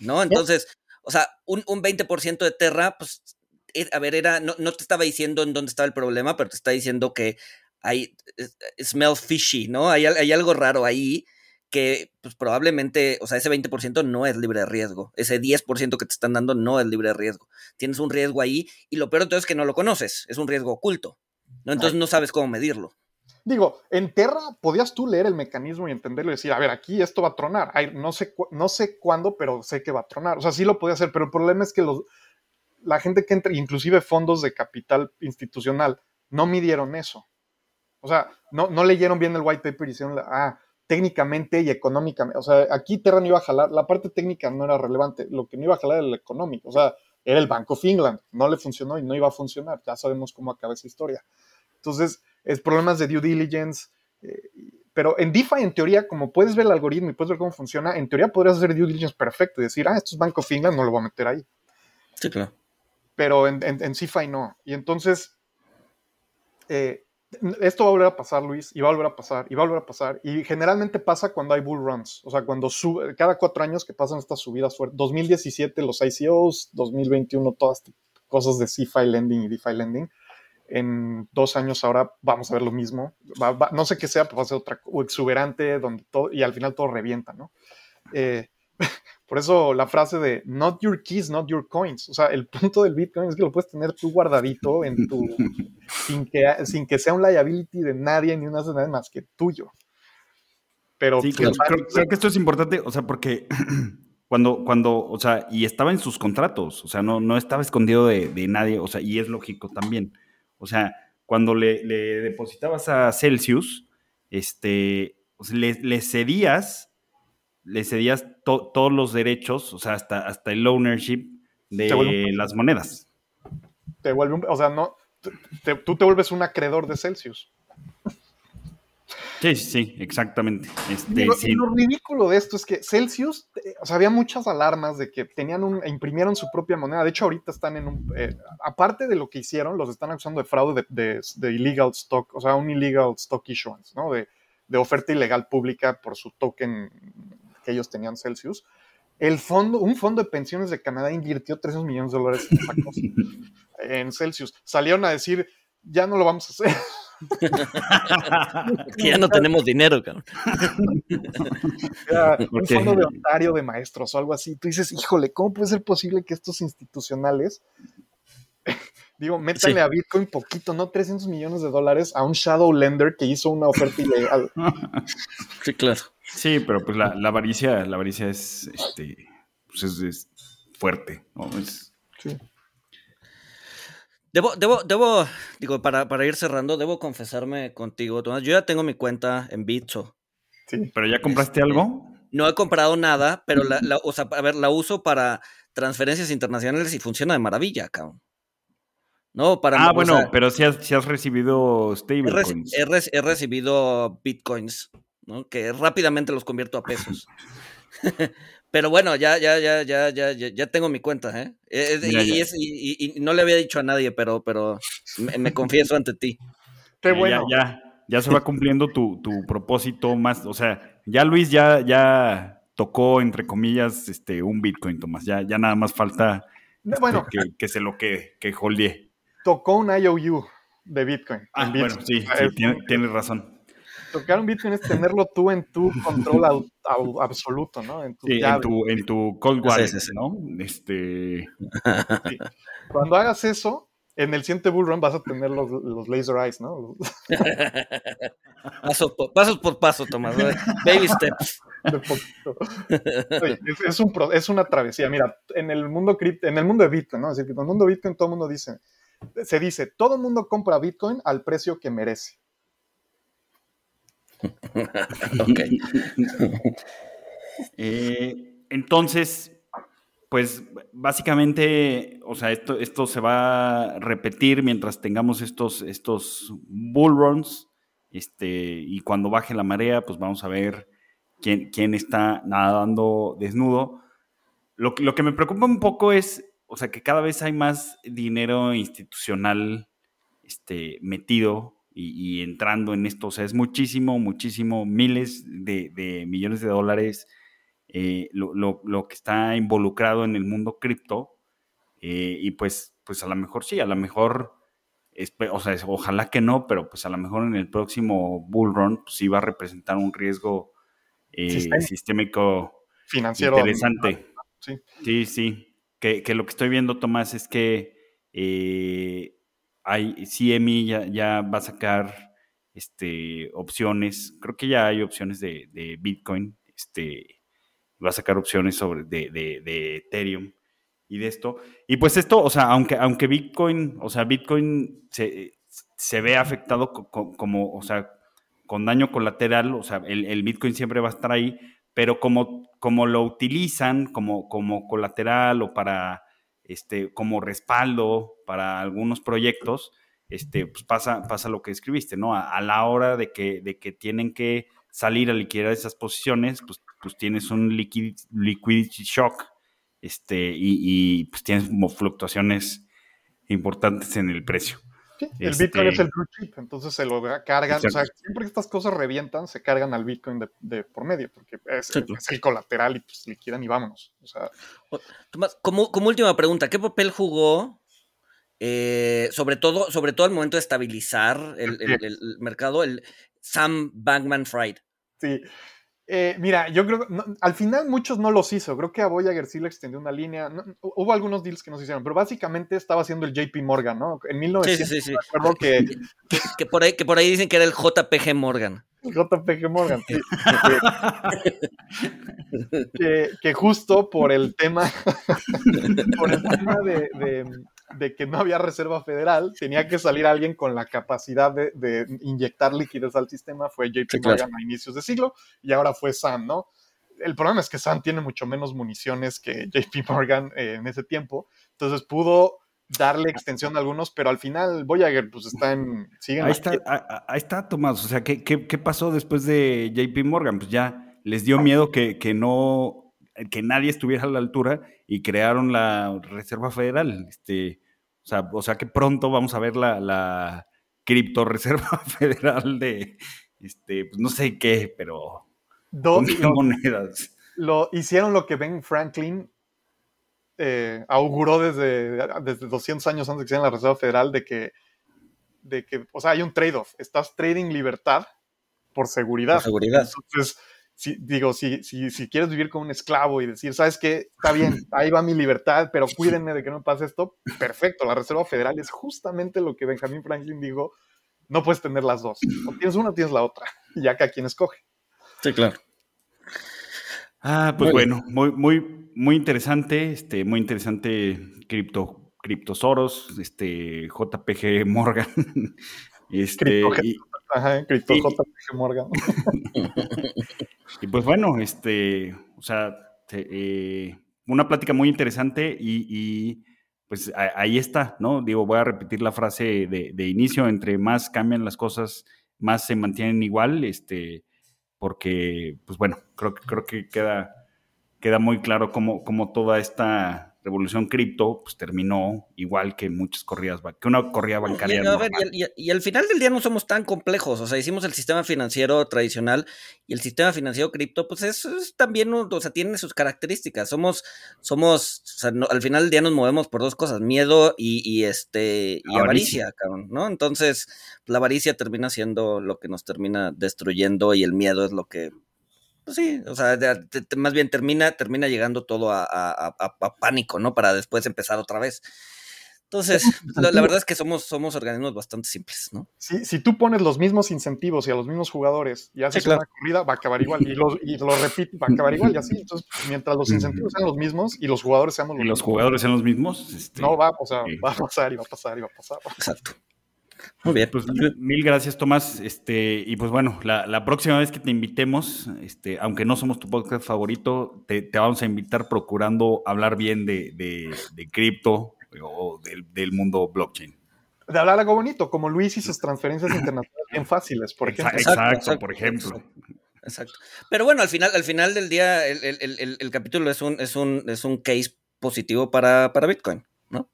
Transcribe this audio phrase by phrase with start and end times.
[0.00, 0.22] ¿no?
[0.22, 0.68] Entonces,
[1.02, 3.22] o sea, un, un 20% de Terra, pues,
[3.92, 6.56] a ver, era, no, no te estaba diciendo en dónde estaba el problema, pero te
[6.56, 7.36] está diciendo que
[7.82, 8.16] hay,
[8.82, 9.90] smell fishy, ¿no?
[9.90, 11.24] Hay, hay algo raro ahí
[11.70, 16.06] que pues probablemente, o sea, ese 20% no es libre de riesgo, ese 10% que
[16.06, 17.48] te están dando no es libre de riesgo.
[17.76, 20.38] Tienes un riesgo ahí y lo peor de todo es que no lo conoces, es
[20.38, 21.18] un riesgo oculto,
[21.64, 21.72] ¿no?
[21.72, 22.96] Entonces no sabes cómo medirlo.
[23.44, 27.00] Digo, en Terra podías tú leer el mecanismo y entenderlo y decir, a ver, aquí
[27.00, 27.72] esto va a tronar.
[27.94, 30.38] no, sé no sé cuándo, pero sé que va a tronar.
[30.38, 32.02] O sea, sí lo podía hacer, pero el problema es que los,
[32.82, 37.26] la gente que entra, inclusive fondos de capital institucional, no midieron eso.
[38.00, 42.38] O sea, no, no leyeron bien el white paper y hicieron, ah, técnicamente y económicamente.
[42.38, 45.46] O sea, aquí Terra no iba a jalar, la parte técnica no era relevante, lo
[45.46, 46.70] que no iba a jalar era el económico.
[46.70, 46.94] O sea,
[47.24, 49.82] era el Bank of England, no le funcionó y no iba a funcionar.
[49.86, 51.22] Ya sabemos cómo acaba esa historia.
[51.74, 53.88] Entonces, es problemas de due diligence.
[54.22, 54.50] Eh,
[54.94, 57.96] pero en DeFi, en teoría, como puedes ver el algoritmo y puedes ver cómo funciona,
[57.96, 60.76] en teoría podrías hacer due diligence perfecto y decir, ah, esto es Bank of England,
[60.76, 61.46] no lo voy a meter ahí.
[62.14, 62.52] Sí, claro.
[63.14, 64.56] Pero en, en, en no.
[64.64, 65.36] Y entonces,
[66.68, 67.04] eh,
[67.60, 69.62] esto va a volver a pasar, Luis, y va a volver a pasar, y va
[69.62, 70.20] a volver a pasar.
[70.24, 73.92] Y generalmente pasa cuando hay bull runs, o sea, cuando sube, cada cuatro años que
[73.92, 74.96] pasan estas subidas fuertes.
[74.96, 77.82] 2017 los ICOs, 2021 todas
[78.28, 80.10] cosas de CFI lending y DeFi lending.
[80.70, 83.14] En dos años ahora vamos a ver lo mismo.
[83.72, 86.74] no sé qué sea, pero va a ser otra exuberante, donde todo, y al final
[86.74, 87.52] todo revienta, ¿no?
[88.12, 88.48] Eh,
[89.28, 92.08] por eso la frase de not your keys, not your coins.
[92.08, 95.20] O sea, el punto del Bitcoin es que lo puedes tener tú guardadito en tu,
[96.06, 99.70] sin que, sin que sea un liability de nadie ni una nada más que tuyo.
[100.96, 103.46] Pero sí, creo, que esto es importante, o sea, porque
[104.28, 108.06] cuando, cuando, o sea, y estaba en sus contratos, o sea, no, no estaba escondido
[108.06, 110.14] de, nadie, o sea, y es lógico también.
[110.56, 110.94] O sea,
[111.26, 113.86] cuando le, depositabas a Celsius,
[114.30, 115.18] este,
[115.52, 116.87] le, le cedías
[117.68, 121.28] le cedías todos los derechos, o sea, hasta, hasta el ownership
[121.68, 123.08] de las monedas.
[124.00, 124.96] Te vuelve o sea, no,
[125.84, 127.52] tú te vuelves un acreedor de Celsius.
[129.40, 130.68] Sí, sí, exactamente.
[130.90, 135.10] Este, lo, ridículo de esto es que Celsius, eh, o sea, había muchas alarmas de
[135.12, 137.04] que tenían un, e imprimieron su propia moneda.
[137.04, 140.42] De hecho, ahorita están en un, eh, aparte de lo que hicieron, los están acusando
[140.42, 144.10] de fraude de, de, illegal stock, o sea, un illegal stock issuance, ¿no?
[144.10, 144.26] De,
[144.66, 146.90] de oferta ilegal pública por su token
[147.72, 148.64] ellos tenían Celsius,
[149.18, 152.48] el fondo, un fondo de pensiones de Canadá invirtió 300 millones de dólares
[153.80, 154.54] en, Celsius.
[154.64, 155.48] Salieron a decir,
[155.82, 156.76] ya no lo vamos a hacer.
[158.96, 160.24] que ya no tenemos dinero, cabrón.
[162.52, 164.54] un fondo de Ontario de maestros o algo así.
[164.54, 167.60] Tú dices, híjole, ¿cómo puede ser posible que estos institucionales,
[169.18, 173.26] digo, métanle a Bitcoin poquito, no 300 millones de dólares a un shadow lender que
[173.26, 174.50] hizo una oferta ilegal?
[175.62, 176.00] Sí, claro.
[176.22, 179.28] Sí, pero pues la, la avaricia, la avaricia es, este,
[179.66, 180.28] pues es,
[180.78, 181.50] fuerte, ¿no?
[182.18, 182.36] sí.
[184.32, 185.26] Debo, debo, debo,
[185.58, 188.42] digo, para, para, ir cerrando, debo confesarme contigo, Tomás.
[188.42, 190.16] Yo ya tengo mi cuenta en Bitso.
[190.66, 190.92] Sí.
[190.94, 192.06] ¿Pero ya compraste este, algo?
[192.30, 195.40] No he comprado nada, pero la, la, o sea, a ver, la uso para
[195.72, 198.20] transferencias internacionales y funciona de maravilla, cabrón.
[199.32, 202.72] No, para ah, bueno, pero si has, si has recibido stablecoins.
[202.72, 204.90] he, he, recibido bitcoins
[205.50, 207.26] que rápidamente los convierto a pesos.
[208.70, 211.54] Pero bueno, ya, ya, ya, ya, ya, ya tengo mi cuenta, ¿eh?
[211.70, 214.78] y, no le había dicho a nadie, pero, pero
[215.38, 216.38] me, confieso ante ti.
[217.00, 217.46] Qué bueno.
[217.50, 223.22] Ya, ya, se va cumpliendo tu, propósito más, o sea, ya Luis ya, ya tocó,
[223.22, 225.24] entre comillas, este, un Bitcoin, Tomás.
[225.24, 226.44] Ya, ya nada más falta
[226.84, 227.26] este, bueno,
[227.56, 228.52] que, se lo que, que
[229.48, 230.44] Tocó un IOU
[230.84, 231.40] de Bitcoin.
[231.54, 232.22] Ah, bueno, sí,
[232.86, 233.58] tienes razón
[234.12, 236.70] tocar un Bitcoin es tenerlo tú en tu control
[237.20, 238.04] absoluto, ¿no?
[238.04, 240.36] En tu, sí, en tu, en tu cold wallet, ¿no?
[240.58, 241.46] Este...
[242.88, 246.60] Cuando hagas eso, en el siguiente bull run vas a tener los, los laser eyes,
[246.60, 246.96] ¿no?
[248.82, 250.36] pasos, por, pasos por paso, Tomás.
[250.84, 251.60] Baby steps.
[253.86, 255.08] es, un, es, una travesía.
[255.08, 257.30] Mira, en el mundo cripto, en el mundo de Bitcoin, ¿no?
[257.30, 258.78] Es decir, en el mundo de Bitcoin todo el mundo dice,
[259.44, 262.38] se dice, todo el mundo compra Bitcoin al precio que merece.
[265.40, 265.60] ok.
[267.76, 269.58] Eh, entonces,
[270.28, 270.62] pues
[270.92, 277.68] básicamente, o sea, esto, esto se va a repetir mientras tengamos estos, estos bull runs.
[278.10, 280.88] Este, y cuando baje la marea, pues vamos a ver
[281.40, 284.02] quién, quién está nadando desnudo.
[284.76, 287.98] Lo, lo que me preocupa un poco es, o sea, que cada vez hay más
[288.04, 289.88] dinero institucional
[290.42, 293.28] este, metido y, entrando en esto.
[293.28, 297.26] O sea, es muchísimo, muchísimo, miles de, millones de dólares
[297.88, 301.36] eh, lo, que está involucrado en el mundo cripto.
[302.00, 304.52] Eh, y pues, pues a lo mejor sí, a lo mejor,
[305.50, 309.02] o sea, ojalá que no, pero pues a lo mejor en el próximo bull run
[309.02, 310.72] pues sí va a representar un riesgo
[311.32, 314.26] eh, sistémico financiero interesante.
[314.60, 315.26] Sí, sí.
[315.26, 315.67] sí.
[316.00, 317.98] Que, que, lo que estoy viendo, Tomás, es que
[319.84, 322.34] hay, CME ya, va a sacar
[322.74, 327.40] este, opciones, creo que ya hay opciones de, Bitcoin, este,
[328.04, 330.52] va a sacar opciones sobre, de, Ethereum
[331.08, 331.56] y de esto.
[331.86, 335.58] Y pues esto, o sea, aunque, aunque Bitcoin, o sea, Bitcoin se,
[335.96, 338.10] se ve afectado como, o sea,
[338.66, 341.58] con daño colateral, o sea, el, Bitcoin siempre va a estar ahí,
[341.94, 346.22] pero como, como lo utilizan como, como colateral o para
[346.64, 349.90] este, como respaldo para algunos proyectos,
[350.28, 352.34] este, pues pasa, pasa lo que escribiste, ¿no?
[352.34, 356.82] A, la hora de que, de que tienen que salir a liquidar esas posiciones, pues,
[357.00, 359.44] pues tienes un liquidity shock
[360.02, 362.86] este, y, pues tienes como fluctuaciones
[363.48, 364.78] importantes en el precio
[365.20, 367.78] el Bitcoin es este el blue chip, entonces se lo cargan.
[367.84, 371.58] O sea, siempre que estas cosas revientan, se cargan al Bitcoin de, por medio, porque
[371.66, 371.90] es,
[372.30, 374.12] el colateral y pues liquidan y vámonos.
[374.22, 374.50] O sea,
[375.30, 377.80] Tomás, como, como última pregunta, ¿qué papel jugó,
[378.60, 383.02] eh, sobre, todo, sobre todo al momento de estabilizar el, el mercado, el
[383.40, 384.76] Sam Bankman Fried?
[385.20, 385.40] Sí,
[386.10, 387.06] eh, mira, yo creo que
[387.42, 388.74] al final muchos no los hizo.
[388.78, 390.50] Creo que a Voyager sí le extendió una línea.
[390.80, 394.18] hubo algunos deals que no se hicieron, pero básicamente estaba haciendo el JP Morgan, ¿no?
[394.26, 395.16] En 1900, sí, sí, sí.
[395.60, 395.84] que,
[396.58, 398.82] que, por ahí, que por ahí dicen que era el JPG Morgan.
[399.02, 400.16] El JPG Morgan, sí.
[403.42, 404.90] que, justo por el tema,
[406.18, 407.44] por el tema de, de
[408.16, 413.16] que no había reserva federal, tenía que salir alguien con la capacidad de, inyectar liquidez
[413.16, 416.66] al sistema, fue JP Morgan a inicios de siglo, y ahora fue Sam, ¿no?
[417.18, 421.02] El problema es que Sam tiene mucho menos municiones que JP Morgan eh, en ese
[421.02, 422.58] tiempo, entonces pudo
[422.88, 426.08] darle extensión a algunos, pero al final Voyager pues está en...
[426.42, 426.72] ahí, está,
[427.26, 430.58] ahí está, Tomás, o sea, ¿qué, ¿qué, pasó después de JP Morgan?
[430.58, 433.07] Pues ya les dio miedo que, que no
[433.50, 437.26] que nadie estuviera a la altura y crearon la Reserva Federal.
[437.28, 437.80] Este,
[438.22, 440.66] o, sea, o sea que pronto vamos a ver la, la
[441.04, 443.16] cripto Reserva Federal de,
[443.60, 445.48] este, pues no sé qué, pero
[445.90, 447.34] Dos monedas.
[447.56, 449.50] Lo, hicieron lo que Ben Franklin
[450.58, 454.44] eh, auguró desde, desde 200 años antes de que sea en la Reserva Federal de
[454.44, 454.72] que,
[455.62, 456.94] de que, o sea, hay un trade-off.
[456.98, 458.26] Estás trading libertad
[458.92, 459.54] por seguridad.
[459.54, 460.08] Por seguridad.
[460.24, 460.58] Entonces,
[460.98, 464.30] si, digo, si, si, si, quieres vivir como un esclavo y decir, ¿sabes qué?
[464.34, 468.04] Está bien, ahí va mi libertad, pero cuídenme de que no pase esto, perfecto.
[468.04, 470.94] La Reserva Federal es justamente lo que Benjamin Franklin dijo,
[471.46, 472.40] no puedes tener las dos.
[472.66, 474.78] O tienes una o tienes la otra, ya que a quien escoge.
[475.40, 475.78] Sí, claro.
[477.42, 481.38] Ah, pues bueno, muy, muy, muy interesante, este, muy interesante
[481.68, 485.28] cripto, criptosoros, este, JPG Morgan.
[486.30, 486.82] Este,
[487.54, 489.06] Ajá, JPG Morgan.
[491.00, 492.96] y pues bueno, este, o sea,
[493.30, 496.64] eh, una plática muy interesante y,
[497.08, 498.42] pues ahí está, ¿no?
[498.42, 502.24] Digo, voy a repetir la frase de, inicio, entre más cambian las cosas,
[502.58, 504.44] más se mantienen igual, este,
[504.98, 507.54] porque, pues bueno, creo, creo que queda,
[508.20, 513.80] queda muy claro cómo, cómo toda esta revolución cripto pues terminó igual que muchas corridas,
[514.00, 515.02] que una corrida bancaria.
[515.76, 519.06] Y, al final del día no somos tan complejos, o sea, hicimos el sistema financiero
[519.08, 519.66] tradicional
[520.06, 523.88] y el sistema financiero cripto, pues es, también, o sea, tiene sus características.
[523.88, 524.24] Somos,
[524.60, 529.00] somos, o sea, al final del día nos movemos por dos cosas, miedo y, este,
[529.04, 530.26] y avaricia, cabrón, ¿no?
[530.26, 530.86] Entonces,
[531.26, 535.30] la avaricia termina siendo lo que nos termina destruyendo y el miedo es lo que
[536.08, 536.78] pues sí, o sea,
[537.36, 539.76] más bien termina, termina llegando todo a,
[540.18, 540.74] pánico, ¿no?
[540.74, 542.00] Para después empezar otra vez.
[542.84, 543.22] Entonces,
[543.56, 546.08] la, verdad es que somos, somos organismos bastante simples, ¿no?
[546.16, 549.58] Si, si tú pones los mismos incentivos y a los mismos jugadores y haces una
[549.58, 550.62] corrida, va a acabar igual.
[550.62, 552.56] Y, los, y lo repito, va a acabar igual y así.
[552.58, 555.58] Entonces, mientras los incentivos sean los mismos y los jugadores seamos los mismos.
[555.58, 556.72] los jugadores sean los mismos.
[556.72, 558.96] Este, no, va, o sea, va a pasar y va a pasar y va a
[558.96, 559.18] pasar.
[559.36, 559.72] Exacto.
[560.64, 560.88] Muy bien.
[560.90, 562.40] Pues mil gracias, Tomás.
[562.40, 566.68] Este, y pues bueno, la, próxima vez que te invitemos, este, aunque no somos tu
[566.68, 572.60] podcast favorito, te, vamos a invitar procurando hablar bien de, de, cripto o
[572.92, 573.96] del, mundo blockchain.
[574.46, 578.18] De hablar algo bonito, como Luis y sus transferencias internacionales bien fáciles, por ejemplo.
[578.18, 579.42] Exacto, por ejemplo.
[580.02, 580.34] Exacto.
[580.70, 584.44] Pero bueno, al final, al final del día, el, capítulo es un, es un, es
[584.44, 587.10] un case positivo para, para Bitcoin, ¿no?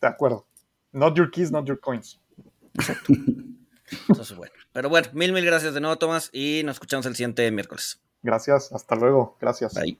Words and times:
De 0.00 0.08
acuerdo. 0.08 0.46
Not 0.92 1.16
your 1.16 1.30
keys, 1.30 1.50
not 1.50 1.66
your 1.66 1.80
coins. 1.80 2.20
Entonces, 4.08 4.36
bueno. 4.36 4.52
Pero 4.72 4.88
bueno, 4.88 5.08
mil, 5.12 5.32
mil 5.32 5.44
gracias 5.44 5.74
de 5.74 5.80
nuevo, 5.80 5.96
Tomás, 5.96 6.30
y 6.32 6.62
nos 6.64 6.76
escuchamos 6.76 7.06
el 7.06 7.16
siguiente 7.16 7.50
miércoles. 7.50 8.00
Gracias, 8.22 8.72
hasta 8.72 8.96
luego. 8.96 9.36
Gracias. 9.40 9.74
Bye. 9.74 9.98